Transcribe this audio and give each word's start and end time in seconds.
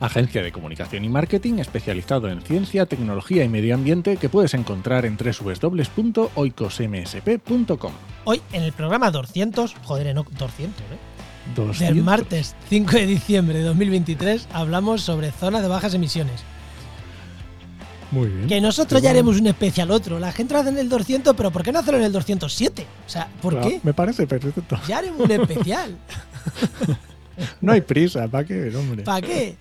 Agencia 0.00 0.42
de 0.42 0.52
comunicación 0.52 1.04
y 1.04 1.08
marketing 1.08 1.54
especializado 1.58 2.28
en 2.28 2.42
ciencia, 2.42 2.86
tecnología 2.86 3.44
y 3.44 3.48
medio 3.48 3.74
ambiente 3.74 4.16
que 4.16 4.28
puedes 4.28 4.54
encontrar 4.54 5.06
en 5.06 5.16
www.oicosmsp.com. 5.16 7.92
Hoy 8.24 8.42
en 8.52 8.62
el 8.62 8.72
programa 8.72 9.10
200, 9.10 9.74
joder, 9.84 10.08
Enoc 10.08 10.28
200, 10.30 10.80
¿eh? 10.80 10.84
200. 11.54 11.94
Del 11.94 12.02
martes 12.04 12.56
5 12.68 12.90
de 12.92 13.06
diciembre 13.06 13.58
de 13.58 13.64
2023 13.64 14.48
hablamos 14.52 15.02
sobre 15.02 15.30
zonas 15.30 15.62
de 15.62 15.68
bajas 15.68 15.94
emisiones. 15.94 16.42
Muy 18.10 18.28
bien. 18.28 18.48
Que 18.48 18.60
nosotros 18.60 19.02
ya 19.02 19.10
haremos 19.10 19.38
un 19.40 19.46
especial 19.48 19.90
otro. 19.90 20.18
La 20.18 20.32
gente 20.32 20.54
lo 20.54 20.60
hace 20.60 20.70
en 20.70 20.78
el 20.78 20.88
200, 20.88 21.34
pero 21.36 21.50
¿por 21.50 21.62
qué 21.62 21.72
no 21.72 21.80
hacerlo 21.80 21.98
en 21.98 22.06
el 22.06 22.12
207? 22.12 22.86
O 23.04 23.08
sea, 23.08 23.28
¿por 23.42 23.54
Claro, 23.54 23.68
qué? 23.68 23.80
Me 23.82 23.92
parece 23.94 24.26
perfecto. 24.26 24.78
Ya 24.86 24.98
haremos 24.98 25.20
un 25.20 25.30
especial. 25.30 25.96
No 27.60 27.72
hay 27.72 27.82
prisa, 27.82 28.28
¿para 28.28 28.46
qué, 28.46 28.74
hombre? 28.74 29.02
¿Para 29.02 29.26
qué? 29.26 29.56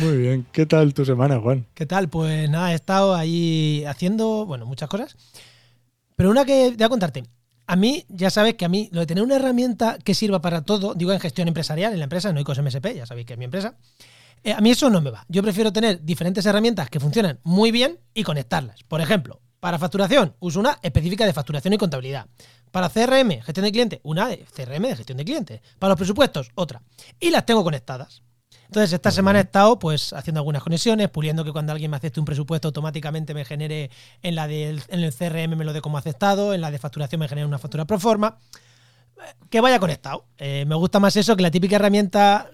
Muy 0.00 0.16
bien. 0.16 0.46
¿Qué 0.50 0.64
tal 0.64 0.94
tu 0.94 1.04
semana, 1.04 1.38
Juan? 1.40 1.66
¿Qué 1.74 1.84
tal? 1.84 2.08
Pues 2.08 2.48
nada, 2.48 2.72
he 2.72 2.74
estado 2.74 3.14
ahí 3.14 3.84
haciendo, 3.86 4.46
bueno, 4.46 4.64
muchas 4.64 4.88
cosas. 4.88 5.14
Pero 6.16 6.30
una 6.30 6.46
que 6.46 6.70
voy 6.70 6.82
a 6.82 6.88
contarte. 6.88 7.24
A 7.66 7.76
mí, 7.76 8.06
ya 8.08 8.30
sabes 8.30 8.54
que 8.54 8.64
a 8.64 8.68
mí, 8.68 8.88
lo 8.92 9.00
de 9.00 9.06
tener 9.06 9.22
una 9.22 9.36
herramienta 9.36 9.98
que 10.02 10.14
sirva 10.14 10.40
para 10.40 10.62
todo, 10.62 10.94
digo 10.94 11.12
en 11.12 11.20
gestión 11.20 11.48
empresarial, 11.48 11.92
en 11.92 11.98
la 11.98 12.04
empresa, 12.04 12.32
no 12.32 12.40
ICOS 12.40 12.62
MSP, 12.62 12.94
ya 12.96 13.06
sabéis 13.06 13.26
que 13.26 13.34
es 13.34 13.38
mi 13.38 13.44
empresa, 13.44 13.76
eh, 14.42 14.52
a 14.52 14.60
mí 14.60 14.70
eso 14.70 14.88
no 14.88 15.02
me 15.02 15.10
va. 15.10 15.24
Yo 15.28 15.42
prefiero 15.42 15.72
tener 15.72 16.02
diferentes 16.02 16.44
herramientas 16.46 16.88
que 16.88 16.98
funcionan 16.98 17.38
muy 17.44 17.70
bien 17.70 18.00
y 18.14 18.24
conectarlas. 18.24 18.82
Por 18.84 19.02
ejemplo, 19.02 19.40
para 19.60 19.78
facturación, 19.78 20.34
uso 20.40 20.58
una 20.58 20.78
específica 20.82 21.26
de 21.26 21.34
facturación 21.34 21.74
y 21.74 21.78
contabilidad. 21.78 22.26
Para 22.70 22.88
CRM, 22.88 23.42
gestión 23.42 23.64
de 23.64 23.72
cliente, 23.72 24.00
una 24.02 24.28
de 24.28 24.46
CRM 24.46 24.82
de 24.82 24.96
gestión 24.96 25.18
de 25.18 25.24
cliente. 25.24 25.62
Para 25.78 25.90
los 25.90 25.98
presupuestos, 25.98 26.50
otra. 26.54 26.82
Y 27.20 27.30
las 27.30 27.44
tengo 27.44 27.62
conectadas. 27.62 28.22
Entonces, 28.70 28.92
esta 28.92 29.10
semana 29.10 29.40
he 29.40 29.42
estado 29.42 29.80
pues 29.80 30.12
haciendo 30.12 30.38
algunas 30.38 30.62
conexiones, 30.62 31.08
puliendo 31.10 31.44
que 31.44 31.50
cuando 31.50 31.72
alguien 31.72 31.90
me 31.90 31.96
acepte 31.96 32.20
un 32.20 32.24
presupuesto 32.24 32.68
automáticamente 32.68 33.34
me 33.34 33.44
genere 33.44 33.90
en 34.22 34.36
la 34.36 34.46
del 34.46 34.80
en 34.86 35.00
el 35.00 35.12
CRM 35.12 35.56
me 35.56 35.64
lo 35.64 35.72
dé 35.72 35.80
como 35.80 35.98
aceptado, 35.98 36.54
en 36.54 36.60
la 36.60 36.70
de 36.70 36.78
facturación 36.78 37.18
me 37.18 37.26
genere 37.26 37.48
una 37.48 37.58
factura 37.58 37.84
pro 37.84 37.98
forma. 37.98 38.38
Que 39.50 39.60
vaya 39.60 39.80
conectado. 39.80 40.24
Eh, 40.38 40.64
me 40.68 40.76
gusta 40.76 41.00
más 41.00 41.16
eso 41.16 41.34
que 41.34 41.42
la 41.42 41.50
típica 41.50 41.74
herramienta 41.74 42.48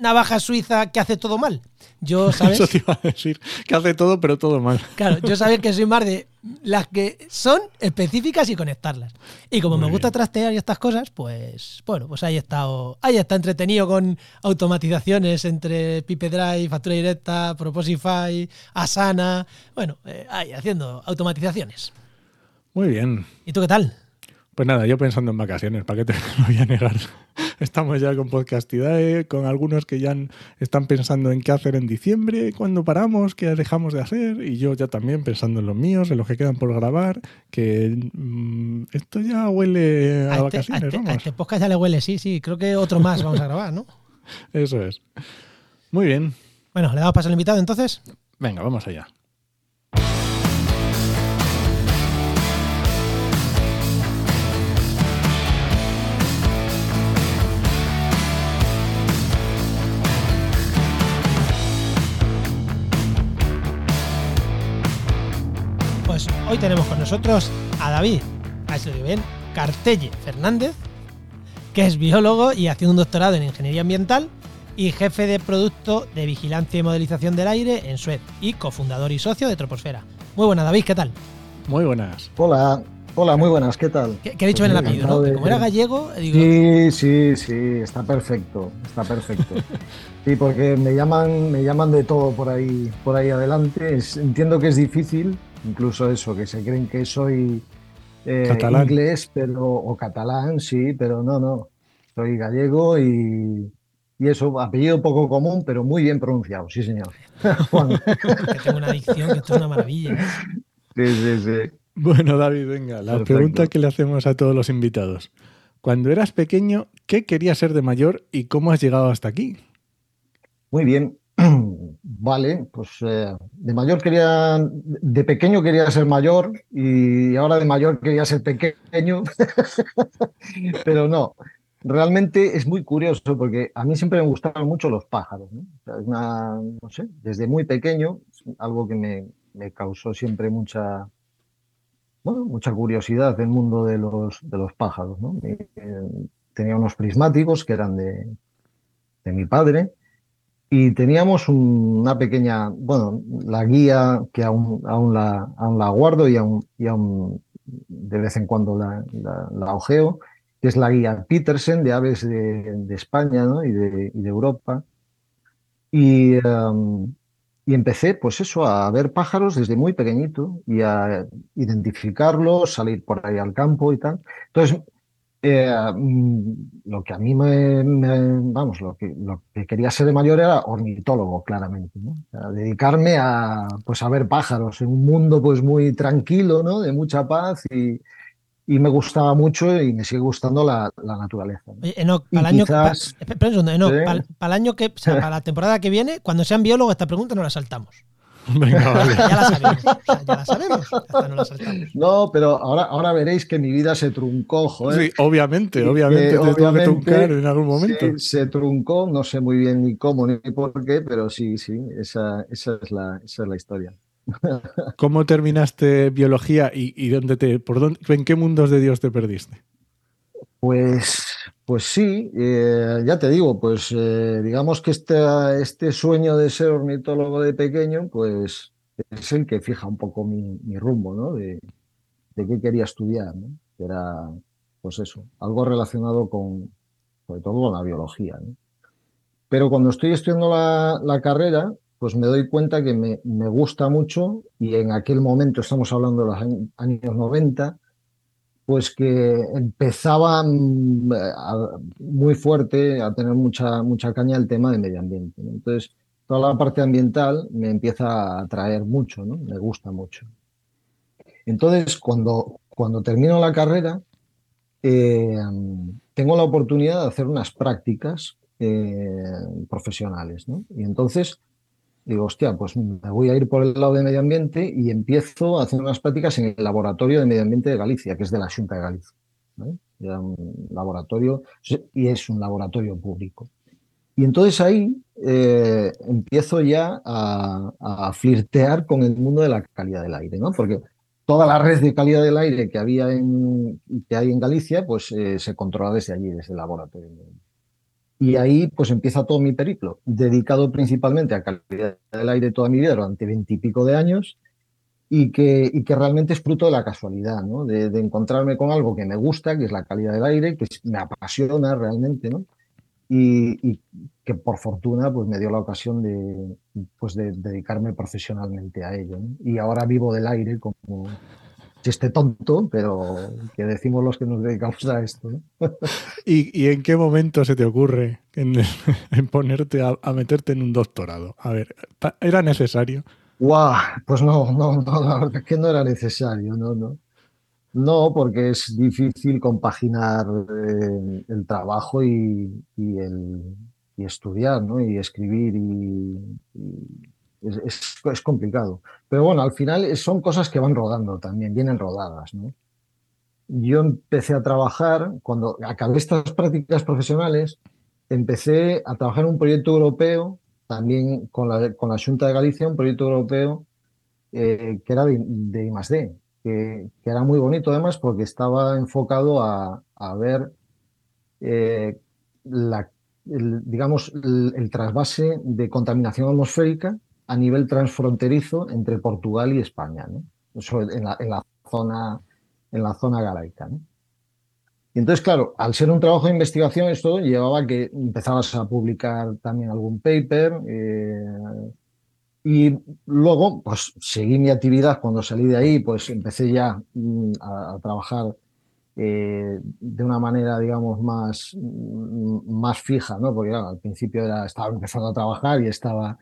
navaja 0.00 0.40
suiza 0.40 0.90
que 0.90 0.98
hace 1.00 1.16
todo 1.16 1.38
mal. 1.38 1.60
Yo, 2.00 2.32
¿sabes? 2.32 2.58
Eso 2.58 2.66
te 2.66 2.78
iba 2.78 2.94
a 2.94 3.00
decir. 3.02 3.38
Que 3.66 3.74
hace 3.74 3.94
todo, 3.94 4.20
pero 4.20 4.38
todo 4.38 4.58
mal. 4.60 4.80
Claro, 4.96 5.18
yo 5.18 5.36
sabía 5.36 5.58
que 5.58 5.72
soy 5.72 5.86
más 5.86 6.04
de 6.04 6.26
las 6.62 6.88
que 6.88 7.18
son 7.28 7.60
específicas 7.78 8.48
y 8.48 8.56
conectarlas. 8.56 9.12
Y 9.50 9.60
como 9.60 9.76
Muy 9.76 9.86
me 9.86 9.90
gusta 9.92 10.08
bien. 10.08 10.12
trastear 10.14 10.52
y 10.54 10.56
estas 10.56 10.78
cosas, 10.78 11.10
pues 11.10 11.82
bueno, 11.86 12.08
pues 12.08 12.22
ahí 12.22 12.36
he 12.36 12.38
estado, 12.38 12.98
ahí 13.02 13.18
está 13.18 13.34
entretenido 13.34 13.86
con 13.86 14.18
automatizaciones 14.42 15.44
entre 15.44 16.02
Pipe 16.02 16.30
Drive, 16.30 16.68
Factura 16.70 16.96
Directa, 16.96 17.54
Proposify, 17.58 18.48
Asana, 18.72 19.46
bueno, 19.74 19.98
eh, 20.06 20.26
ahí 20.30 20.52
haciendo 20.52 21.02
automatizaciones. 21.04 21.92
Muy 22.72 22.88
bien. 22.88 23.26
¿Y 23.44 23.52
tú 23.52 23.60
qué 23.60 23.68
tal? 23.68 23.94
Pues 24.60 24.66
nada, 24.66 24.86
yo 24.86 24.98
pensando 24.98 25.30
en 25.30 25.38
vacaciones, 25.38 25.84
¿para 25.84 26.04
qué 26.04 26.12
te 26.12 26.12
lo 26.38 26.44
voy 26.46 26.58
a 26.58 26.66
negar? 26.66 26.94
Estamos 27.60 27.98
ya 27.98 28.14
con 28.14 28.28
Podcastidae, 28.28 29.24
con 29.26 29.46
algunos 29.46 29.86
que 29.86 29.98
ya 30.00 30.14
están 30.58 30.86
pensando 30.86 31.32
en 31.32 31.40
qué 31.40 31.52
hacer 31.52 31.76
en 31.76 31.86
diciembre, 31.86 32.52
cuándo 32.52 32.84
paramos, 32.84 33.34
qué 33.34 33.54
dejamos 33.54 33.94
de 33.94 34.02
hacer, 34.02 34.42
y 34.42 34.58
yo 34.58 34.74
ya 34.74 34.86
también 34.88 35.24
pensando 35.24 35.60
en 35.60 35.66
los 35.66 35.74
míos, 35.74 36.10
en 36.10 36.18
los 36.18 36.26
que 36.26 36.36
quedan 36.36 36.56
por 36.56 36.74
grabar, 36.74 37.22
que 37.50 38.10
mm, 38.12 38.82
esto 38.92 39.20
ya 39.22 39.48
huele 39.48 40.28
a, 40.28 40.32
A 40.32 40.34
este, 40.34 40.36
a 40.38 40.42
vacaciones, 40.42 40.82
este- 40.84 40.96
a 40.96 41.00
vamos. 41.00 41.16
este 41.16 41.32
podcast 41.32 41.60
ya 41.62 41.68
le 41.68 41.76
huele, 41.76 42.02
sí, 42.02 42.18
sí, 42.18 42.42
creo 42.42 42.58
que 42.58 42.76
otro 42.76 43.00
más 43.00 43.22
vamos 43.22 43.40
a 43.40 43.44
grabar, 43.44 43.72
¿no? 43.72 43.86
Eso 44.52 44.84
es. 44.84 45.00
Muy 45.90 46.04
bien. 46.04 46.34
Bueno, 46.74 46.92
le 46.92 47.00
damos 47.00 47.14
paso 47.14 47.28
al 47.28 47.32
invitado 47.32 47.58
entonces. 47.58 48.02
Venga, 48.38 48.62
vamos 48.62 48.86
allá. 48.86 49.08
Pues 66.26 66.36
hoy 66.50 66.58
tenemos 66.58 66.84
con 66.86 66.98
nosotros 66.98 67.50
a 67.80 67.90
David, 67.90 68.20
a 68.66 69.54
Cartelle 69.54 70.10
Fernández, 70.22 70.72
que 71.72 71.86
es 71.86 71.96
biólogo 71.96 72.52
y 72.52 72.68
haciendo 72.68 72.90
un 72.90 72.96
doctorado 72.98 73.36
en 73.36 73.44
ingeniería 73.44 73.80
ambiental 73.80 74.28
y 74.76 74.92
jefe 74.92 75.26
de 75.26 75.38
producto 75.38 76.06
de 76.14 76.26
vigilancia 76.26 76.78
y 76.78 76.82
modelización 76.82 77.36
del 77.36 77.48
aire 77.48 77.88
en 77.90 77.96
Suez 77.96 78.20
y 78.42 78.52
cofundador 78.52 79.12
y 79.12 79.18
socio 79.18 79.48
de 79.48 79.56
Troposfera. 79.56 80.02
Muy 80.36 80.44
buena, 80.46 80.62
David, 80.62 80.84
¿qué 80.84 80.94
tal? 80.94 81.10
Muy 81.68 81.86
buenas. 81.86 82.30
Hola, 82.36 82.82
hola, 83.14 83.36
muy 83.38 83.48
buenas, 83.48 83.78
¿qué 83.78 83.88
tal? 83.88 84.18
¿Qué, 84.22 84.32
qué 84.32 84.44
he 84.44 84.48
dicho 84.48 84.62
Pues 84.64 84.70
en 84.72 84.76
el 84.76 84.82
muy 84.82 84.88
apellido, 84.90 85.08
no? 85.08 85.20
de- 85.22 85.32
como 85.34 85.46
era 85.46 85.58
gallego, 85.58 86.10
digo, 86.18 86.38
Sí, 86.38 86.90
sí, 86.92 87.36
sí, 87.36 87.80
está 87.82 88.02
perfecto, 88.02 88.70
está 88.84 89.04
perfecto. 89.04 89.54
Sí, 90.22 90.36
porque 90.36 90.76
me 90.76 90.94
llaman, 90.94 91.50
me 91.50 91.62
llaman 91.64 91.90
de 91.92 92.04
todo 92.04 92.32
por 92.32 92.50
ahí, 92.50 92.90
por 93.04 93.16
ahí 93.16 93.30
adelante. 93.30 93.96
Es- 93.96 94.18
entiendo 94.18 94.58
que 94.58 94.68
es 94.68 94.76
difícil, 94.76 95.38
incluso 95.64 96.10
eso, 96.10 96.34
que 96.34 96.46
se 96.46 96.62
creen 96.62 96.86
que 96.88 97.04
soy 97.04 97.62
eh, 98.24 98.44
Catalán. 98.48 98.82
inglés, 98.84 99.30
pero 99.32 99.66
o 99.66 99.96
catalán, 99.96 100.60
sí, 100.60 100.92
pero 100.94 101.22
no, 101.22 101.38
no. 101.40 101.68
Soy 102.14 102.36
gallego 102.36 102.98
y, 102.98 103.72
y 104.18 104.28
eso, 104.28 104.60
apellido 104.60 105.00
poco 105.00 105.28
común, 105.28 105.62
pero 105.64 105.84
muy 105.84 106.02
bien 106.02 106.20
pronunciado, 106.20 106.68
sí, 106.68 106.82
señor. 106.82 107.08
Juan. 107.70 107.90
que 108.52 108.58
tengo 108.62 108.78
una 108.78 108.88
adicción, 108.88 109.30
que 109.32 109.38
esto 109.38 109.54
es 109.54 109.58
una 109.58 109.68
maravilla. 109.68 110.16
Sí, 110.96 111.06
sí, 111.06 111.38
sí. 111.40 111.76
Bueno, 111.94 112.36
David, 112.36 112.66
venga, 112.66 113.02
la 113.02 113.12
Perfecto. 113.12 113.34
pregunta 113.34 113.66
que 113.68 113.78
le 113.78 113.86
hacemos 113.86 114.26
a 114.26 114.34
todos 114.34 114.54
los 114.54 114.68
invitados. 114.68 115.30
Cuando 115.80 116.10
eras 116.10 116.32
pequeño, 116.32 116.88
¿qué 117.06 117.24
querías 117.24 117.58
ser 117.58 117.72
de 117.72 117.82
mayor 117.82 118.24
y 118.32 118.44
cómo 118.44 118.70
has 118.72 118.80
llegado 118.82 119.08
hasta 119.10 119.28
aquí? 119.28 119.56
Muy 120.70 120.84
bien. 120.84 121.16
Vale, 122.02 122.66
pues 122.72 122.90
eh, 123.02 123.34
de 123.52 123.74
mayor 123.74 124.02
quería, 124.02 124.58
de 124.60 125.24
pequeño 125.24 125.62
quería 125.62 125.90
ser 125.90 126.06
mayor 126.06 126.52
y 126.70 127.36
ahora 127.36 127.58
de 127.58 127.64
mayor 127.64 128.00
quería 128.00 128.24
ser 128.24 128.42
pequeño, 128.42 129.22
pero 130.84 131.08
no. 131.08 131.34
Realmente 131.82 132.58
es 132.58 132.66
muy 132.66 132.84
curioso 132.84 133.38
porque 133.38 133.72
a 133.74 133.84
mí 133.84 133.96
siempre 133.96 134.20
me 134.20 134.26
gustaron 134.26 134.68
mucho 134.68 134.90
los 134.90 135.06
pájaros, 135.06 135.48
¿no? 135.50 136.90
Sé, 136.90 137.08
desde 137.22 137.46
muy 137.46 137.64
pequeño, 137.64 138.20
algo 138.58 138.86
que 138.86 138.94
me, 138.94 139.26
me 139.54 139.72
causó 139.72 140.12
siempre 140.12 140.50
mucha, 140.50 141.08
bueno, 142.22 142.44
mucha 142.44 142.70
curiosidad 142.72 143.40
el 143.40 143.48
mundo 143.48 143.86
de 143.86 143.96
los, 143.96 144.40
de 144.42 144.58
los 144.58 144.74
pájaros. 144.74 145.18
Eh, 145.42 145.68
tenía 146.52 146.76
unos 146.76 146.96
prismáticos 146.96 147.64
que 147.64 147.72
eran 147.72 147.96
de, 147.96 148.26
de 149.24 149.32
mi 149.32 149.46
padre 149.46 149.94
y 150.70 150.92
teníamos 150.94 151.48
un- 151.48 152.00
una 152.00 152.18
pequeña, 152.18 152.68
bueno, 152.70 153.22
la 153.46 153.64
guía 153.64 154.22
que 154.32 154.44
aún, 154.44 154.82
aún, 154.86 155.14
la, 155.14 155.48
aún 155.56 155.78
la 155.78 155.88
guardo 155.90 156.28
y 156.28 156.36
aún, 156.36 156.64
y 156.78 156.86
aún 156.86 157.42
de 157.66 158.18
vez 158.18 158.36
en 158.36 158.46
cuando 158.46 158.76
la, 158.78 159.04
la, 159.12 159.48
la 159.52 159.74
ojeo, 159.74 160.20
que 160.60 160.68
es 160.68 160.76
la 160.76 160.90
guía 160.90 161.24
Petersen 161.28 161.82
de 161.84 161.92
aves 161.92 162.26
de, 162.28 162.74
de 162.76 162.94
España 162.94 163.44
¿no? 163.46 163.64
y, 163.64 163.72
de, 163.72 164.12
y 164.14 164.20
de 164.22 164.28
Europa. 164.28 164.84
Y, 165.90 166.34
em, 166.36 167.14
y 167.66 167.74
empecé, 167.74 168.14
pues 168.14 168.40
eso, 168.40 168.64
a 168.66 168.90
ver 168.90 169.12
pájaros 169.12 169.54
desde 169.56 169.76
muy 169.76 169.92
pequeñito 169.92 170.60
y 170.66 170.82
a 170.82 171.26
identificarlos, 171.54 172.72
salir 172.74 173.04
por 173.04 173.24
ahí 173.26 173.38
al 173.38 173.52
campo 173.54 173.92
y 173.92 173.98
tal. 173.98 174.20
Entonces, 174.48 174.80
eh, 175.42 175.74
mm, 175.94 176.52
lo 176.86 177.02
que 177.02 177.14
a 177.14 177.18
mí 177.18 177.34
me, 177.34 177.82
me- 177.82 178.40
vamos, 178.52 178.80
lo 178.80 178.94
que, 178.96 179.14
lo 179.18 179.42
que 179.54 179.66
quería 179.66 179.90
ser 179.90 180.06
de 180.06 180.12
mayor 180.12 180.38
era 180.40 180.60
ornitólogo, 180.60 181.42
claramente, 181.44 181.98
¿no? 181.98 182.10
O 182.10 182.16
sea, 182.30 182.50
dedicarme 182.50 183.16
a, 183.18 183.66
pues, 183.84 184.02
a 184.02 184.08
ver 184.08 184.28
pájaros 184.28 184.80
en 184.82 184.88
un 184.88 185.04
mundo, 185.06 185.40
pues, 185.42 185.62
muy 185.62 185.92
tranquilo, 185.94 186.62
¿no? 186.62 186.80
De 186.80 186.92
mucha 186.92 187.26
paz 187.26 187.64
y, 187.70 188.00
y 188.66 188.78
me 188.78 188.88
gustaba 188.90 189.34
mucho 189.34 189.80
y 189.82 189.92
me 189.94 190.04
sigue 190.04 190.20
gustando 190.20 190.62
la, 190.62 190.90
la 191.02 191.16
naturaleza. 191.16 191.62
¿no? 191.66 191.88
Enoch, 191.96 192.24
para 192.30 192.40
el 192.40 192.46
año, 192.56 192.66
pa- 192.66 192.90
quizás- 192.92 193.14
espera 193.18 193.46
un 193.48 193.50
segundo, 193.52 193.72
Enoch, 193.72 193.92
Sí. 193.92 194.04
para, 194.04 194.22
para 194.38 194.54
el 194.56 194.62
año 194.62 194.76
que, 194.76 194.86
o 194.86 194.92
sea, 194.98 195.14
para 195.14 195.30
la 195.30 195.40
temporada 195.40 195.78
que 195.80 195.90
viene, 195.90 196.20
cuando 196.22 196.44
sean 196.44 196.62
biólogos, 196.62 196.92
esta 196.92 197.06
pregunta 197.06 197.34
no 197.34 197.42
la 197.42 197.50
saltamos. 197.50 198.04
Venga, 198.58 198.92
vale. 198.92 199.14
Ya 199.14 199.28
la 199.28 199.44
sabemos, 199.44 199.82
ya 199.82 200.34
la 200.34 200.44
sabemos. 200.44 200.92
hasta 200.92 201.28
no 201.28 201.34
la 201.34 201.44
saltamos. 201.44 201.94
No, 201.94 202.30
pero 202.32 202.56
ahora, 202.56 202.82
ahora 202.84 203.12
veréis 203.12 203.46
que 203.46 203.58
mi 203.58 203.70
vida 203.70 203.94
se 203.94 204.10
truncó, 204.10 204.68
joder. 204.68 205.02
Sí, 205.02 205.12
obviamente, 205.18 205.82
que 205.82 205.88
obviamente 205.88 206.30
te 206.30 206.36
tuvo 206.36 206.54
que 206.54 206.62
obviamente 206.62 206.84
truncar 206.84 207.30
en 207.32 207.46
algún 207.46 207.66
momento. 207.66 208.06
Se, 208.12 208.18
se 208.18 208.46
truncó, 208.46 209.08
no 209.10 209.22
sé 209.24 209.40
muy 209.40 209.58
bien 209.58 209.82
ni 209.82 209.96
cómo 209.96 210.26
ni 210.26 210.38
por 210.38 210.84
qué, 210.84 211.02
pero 211.02 211.30
sí, 211.30 211.58
sí, 211.58 211.78
esa, 211.98 212.46
esa, 212.50 212.78
es, 212.82 212.90
la, 212.90 213.20
esa 213.24 213.42
es 213.42 213.48
la 213.48 213.56
historia. 213.56 213.94
¿Cómo 214.96 215.26
terminaste 215.26 216.10
biología 216.10 216.70
y, 216.74 216.94
y 216.96 217.08
dónde 217.10 217.36
te, 217.36 217.58
por 217.58 217.80
dónde, 217.80 218.00
en 218.08 218.24
qué 218.24 218.34
mundos 218.34 218.70
de 218.70 218.80
Dios 218.80 219.00
te 219.00 219.10
perdiste? 219.10 219.62
Pues, 220.60 221.24
pues 221.70 221.84
sí, 221.84 222.32
eh, 222.34 223.04
ya 223.06 223.16
te 223.16 223.30
digo, 223.30 223.60
pues 223.60 223.92
eh, 223.92 224.42
digamos 224.42 224.82
que 224.82 224.90
este, 224.90 225.14
este 225.62 225.92
sueño 225.92 226.36
de 226.36 226.50
ser 226.50 226.72
ornitólogo 226.72 227.40
de 227.40 227.54
pequeño, 227.54 228.08
pues 228.08 228.72
es 229.08 229.30
el 229.30 229.46
que 229.46 229.60
fija 229.60 229.86
un 229.86 229.96
poco 229.96 230.24
mi, 230.24 230.58
mi 230.64 230.80
rumbo, 230.80 231.14
¿no? 231.14 231.32
De, 231.34 231.60
de 232.34 232.46
qué 232.48 232.60
quería 232.60 232.82
estudiar, 232.82 233.36
¿no? 233.36 233.50
Que 233.78 233.84
era, 233.84 234.32
pues 234.82 234.98
eso, 234.98 235.22
algo 235.38 235.64
relacionado 235.64 236.28
con, 236.28 236.72
sobre 237.28 237.40
todo 237.40 237.54
con 237.62 237.72
la 237.74 237.82
biología, 237.82 238.36
¿no? 238.44 238.56
Pero 239.48 239.70
cuando 239.70 239.90
estoy 239.90 240.10
estudiando 240.10 240.50
la, 240.50 241.00
la 241.04 241.20
carrera, 241.20 241.72
pues 242.00 242.16
me 242.16 242.26
doy 242.26 242.48
cuenta 242.48 242.82
que 242.82 242.94
me, 242.94 243.20
me, 243.22 243.46
gusta 243.46 243.88
mucho 243.88 244.42
y 244.58 244.74
en 244.74 244.90
aquel 244.90 245.20
momento, 245.20 245.60
estamos 245.60 245.92
hablando 245.92 246.22
de 246.22 246.32
los 246.32 246.36
años, 246.36 246.68
años 246.78 247.14
90, 247.14 247.78
pues 248.66 248.94
que 248.94 249.34
empezaba 249.54 250.42
mm, 250.42 251.12
a, 251.12 251.78
muy 251.98 252.34
fuerte 252.34 253.00
a 253.02 253.12
tener 253.12 253.34
mucha, 253.34 253.82
mucha 253.82 254.12
caña 254.12 254.36
el 254.36 254.46
tema 254.46 254.72
de 254.72 254.78
medio 254.78 255.00
ambiente. 255.00 255.40
Entonces, 255.40 255.90
toda 256.26 256.48
la 256.52 256.58
parte 256.58 256.80
ambiental 256.80 257.48
me 257.50 257.70
empieza 257.70 258.06
a 258.06 258.40
atraer 258.42 258.84
mucho, 258.84 259.24
¿no? 259.24 259.36
me 259.36 259.58
gusta 259.58 259.90
mucho. 259.90 260.26
Entonces, 261.46 261.98
cuando, 261.98 262.60
cuando 262.68 263.02
termino 263.02 263.40
la 263.40 263.52
carrera, 263.52 264.00
eh, 264.82 265.36
tengo 266.14 266.36
la 266.36 266.44
oportunidad 266.44 267.02
de 267.02 267.08
hacer 267.08 267.26
unas 267.26 267.50
prácticas 267.50 268.36
eh, 268.58 269.24
profesionales. 269.68 270.46
Y 270.76 270.84
entonces 270.84 271.40
digo, 272.04 272.24
hostia, 272.24 272.56
pues 272.56 272.76
me 272.76 273.10
voy 273.10 273.30
a 273.30 273.36
ir 273.36 273.48
por 273.48 273.62
el 273.62 273.74
lado 273.74 273.94
de 273.94 274.02
medio 274.02 274.20
ambiente 274.20 274.72
y 274.74 274.90
empiezo 274.90 275.60
a 275.60 275.64
hacer 275.64 275.80
unas 275.80 276.00
prácticas 276.00 276.38
en 276.38 276.54
el 276.56 276.64
laboratorio 276.64 277.20
de 277.20 277.26
medio 277.26 277.42
ambiente 277.42 277.70
de 277.70 277.76
Galicia, 277.76 278.16
que 278.16 278.24
es 278.24 278.30
de 278.30 278.38
la 278.38 278.48
Junta 278.48 278.76
de 278.76 278.80
Galicia. 278.80 279.16
Era 280.00 280.18
un 280.18 280.68
laboratorio 280.70 281.42
y 281.92 282.08
es 282.08 282.28
un 282.28 282.40
laboratorio 282.40 282.96
público. 282.96 283.48
Y 284.16 284.24
entonces 284.24 284.60
ahí 284.60 284.94
eh, 285.22 285.92
empiezo 286.06 286.60
ya 286.60 287.00
a, 287.04 287.72
a, 287.78 288.12
flirtear 288.12 288.86
con 288.86 289.02
el 289.02 289.16
mundo 289.16 289.42
de 289.42 289.48
la 289.48 289.62
calidad 289.62 290.02
del 290.02 290.14
aire, 290.14 290.38
¿no? 290.38 290.50
Porque 290.52 290.80
toda 291.30 291.46
la 291.46 291.60
red 291.60 291.80
de 291.80 291.94
calidad 291.94 292.24
del 292.24 292.36
aire 292.38 292.68
que 292.68 292.76
había 292.76 293.12
en, 293.12 293.80
que 294.08 294.16
hay 294.16 294.32
en 294.32 294.40
Galicia, 294.40 294.84
pues 294.84 295.12
eh, 295.12 295.38
se 295.38 295.54
controla 295.54 295.94
desde 295.94 296.12
allí, 296.12 296.30
desde 296.30 296.52
el 296.52 296.56
laboratorio. 296.56 297.08
Y 298.20 298.36
ahí 298.36 298.68
pues 298.68 298.90
empieza 298.90 299.24
todo 299.24 299.40
mi 299.40 299.52
periplo, 299.52 300.00
dedicado 300.04 300.70
principalmente 300.70 301.34
a 301.34 301.42
calidad 301.42 301.96
del 302.12 302.28
aire 302.28 302.52
toda 302.52 302.68
mi 302.68 302.78
vida 302.78 302.94
durante 302.94 303.24
veintipico 303.24 303.86
de 303.86 303.96
años 303.96 304.36
y 305.08 305.32
que, 305.32 305.70
y 305.72 305.82
que 305.84 305.96
realmente 305.96 306.34
es 306.34 306.42
fruto 306.42 306.66
de 306.66 306.72
la 306.72 306.84
casualidad, 306.84 307.42
¿no? 307.42 307.64
De, 307.64 307.86
encontrarme 307.98 308.58
con 308.58 308.72
algo 308.72 308.94
que 308.94 309.06
me 309.06 309.16
gusta, 309.16 309.56
que 309.56 309.64
es 309.64 309.72
la 309.72 309.84
calidad 309.84 310.12
del 310.12 310.24
aire, 310.24 310.56
que 310.58 310.66
me 310.84 310.98
apasiona 310.98 311.74
realmente, 311.74 312.28
¿no? 312.28 312.44
Y, 313.08 313.80
que 314.22 314.34
por 314.34 314.58
fortuna 314.58 315.10
pues 315.12 315.26
me 315.26 315.38
dio 315.38 315.50
la 315.50 315.58
ocasión 315.58 316.02
de, 316.02 316.56
pues, 316.98 317.14
de 317.14 317.32
dedicarme 317.32 317.94
profesionalmente 317.94 318.84
a 318.84 318.94
ello. 318.94 319.18
Y 319.42 319.56
ahora 319.56 319.86
vivo 319.86 320.12
del 320.12 320.26
aire 320.26 320.60
como, 320.60 321.08
chiste 321.82 322.10
tonto, 322.10 322.68
pero 322.70 323.16
que 323.54 323.64
decimos 323.64 324.04
los 324.04 324.18
que 324.18 324.26
nos 324.26 324.42
dedicamos 324.42 324.84
a 324.86 325.02
esto. 325.02 325.30
¿no? 325.30 325.40
¿Y, 326.24 326.50
¿Y, 326.58 326.68
en 326.68 326.82
qué 326.82 326.96
momento 326.96 327.44
se 327.44 327.56
te 327.56 327.64
ocurre 327.64 328.20
en, 328.34 328.54
en 329.10 329.26
ponerte 329.28 329.82
a, 329.82 329.98
a, 330.02 330.12
meterte 330.12 330.52
en 330.52 330.62
un 330.62 330.72
doctorado? 330.72 331.36
A 331.38 331.52
ver, 331.52 331.74
¿era 332.20 332.42
necesario? 332.42 333.04
¡Guau! 333.38 333.74
Pues 334.06 334.22
no, 334.22 334.52
no, 334.52 334.82
no, 334.82 335.04
la 335.04 335.18
verdad 335.18 335.36
es 335.36 335.44
que 335.44 335.56
no 335.56 335.68
era 335.68 335.82
necesario, 335.82 336.56
no, 336.56 336.74
no. 336.74 336.98
No, 337.72 338.12
porque 338.12 338.50
es 338.50 338.76
difícil 338.76 339.38
compaginar 339.40 340.26
eh, 340.26 341.24
el 341.28 341.46
trabajo 341.46 342.02
y, 342.02 342.64
y, 342.76 342.98
el, 342.98 343.56
y, 343.96 344.04
estudiar, 344.04 344.62
¿no? 344.62 344.80
Y 344.80 344.98
escribir 344.98 345.54
y, 345.54 346.18
y 346.54 347.10
es, 347.42 348.00
es, 348.04 348.20
complicado. 348.20 348.80
Pero 349.08 349.24
bueno, 349.24 349.42
al 349.42 349.52
final 349.52 349.96
son 349.96 350.20
cosas 350.20 350.48
que 350.48 350.60
van 350.60 350.74
rodando 350.74 351.18
también, 351.18 351.54
vienen 351.54 351.78
rodadas. 351.78 352.34
¿no? 352.34 352.52
Yo 353.48 353.80
empecé 353.80 354.34
a 354.34 354.42
trabajar, 354.42 355.12
cuando 355.22 355.56
acabé 355.64 355.98
estas 355.98 356.32
prácticas 356.32 356.84
profesionales, 356.84 357.58
empecé 358.08 358.82
a 358.84 358.94
trabajar 358.96 359.24
en 359.24 359.30
un 359.30 359.38
proyecto 359.38 359.72
europeo, 359.72 360.38
también 360.66 361.26
con 361.28 361.48
la, 361.48 361.74
con 361.74 361.88
la 361.88 361.96
Junta 361.98 362.26
de 362.26 362.32
Galicia, 362.32 362.68
un 362.68 362.76
proyecto 362.76 363.04
europeo 363.04 363.64
eh, 364.32 364.80
que 364.84 364.92
era 364.92 365.04
de, 365.04 365.18
de 365.18 365.72
que, 366.42 366.88
era 367.04 367.24
muy 367.24 367.38
bonito 367.38 367.72
además 367.72 367.98
porque 367.98 368.22
estaba 368.22 368.76
enfocado 368.76 369.42
a, 369.42 369.82
a 369.96 370.14
ver 370.14 370.52
eh, 371.40 371.98
la, 372.44 372.88
digamos, 373.24 374.12
el 374.14 374.70
trasvase 374.70 375.40
de 375.42 375.68
contaminación 375.68 376.28
atmosférica 376.28 376.96
a 377.30 377.36
nivel 377.36 377.68
transfronterizo 377.68 378.68
entre 378.70 378.98
Portugal 378.98 379.52
y 379.52 379.60
España, 379.60 380.04
en, 380.08 381.04
la, 381.04 381.46
zona, 381.70 382.20
en 382.72 382.82
la 382.82 382.94
zona 382.94 383.22
galaica. 383.22 383.68
¿no? 383.68 383.80
Y 384.92 384.98
entonces, 384.98 385.22
claro, 385.22 385.54
al 385.56 385.72
ser 385.72 385.92
un 385.92 386.00
trabajo 386.00 386.26
de 386.26 386.32
investigación, 386.32 386.88
esto 386.88 387.20
llevaba 387.20 387.60
a 387.60 387.66
que 387.68 387.88
empezabas 387.94 388.52
a 388.56 388.68
publicar 388.68 389.36
también 389.40 389.70
algún 389.70 390.00
paper. 390.00 390.60
Eh, 390.66 391.70
y 392.42 392.76
luego, 393.06 393.62
pues 393.62 393.92
seguí 394.00 394.36
mi 394.36 394.50
actividad 394.50 395.00
cuando 395.00 395.22
salí 395.22 395.44
de 395.44 395.56
ahí, 395.56 395.78
pues 395.78 396.10
empecé 396.10 396.50
ya 396.50 396.82
mm, 396.94 397.32
a, 397.40 397.78
trabajar 397.80 398.34
eh, 398.96 399.60
de 399.62 400.04
una 400.04 400.18
manera, 400.18 400.58
digamos, 400.58 401.00
más, 401.00 401.56
mm, 401.56 402.52
más 402.52 402.82
fija, 402.82 403.18
¿no? 403.20 403.32
Porque 403.32 403.54
al 403.54 403.78
principio 403.78 404.24
era, 404.24 404.46
estaba 404.46 404.74
empezando 404.74 405.10
a 405.10 405.14
trabajar 405.14 405.62
y 405.62 405.68
estaba 405.68 406.18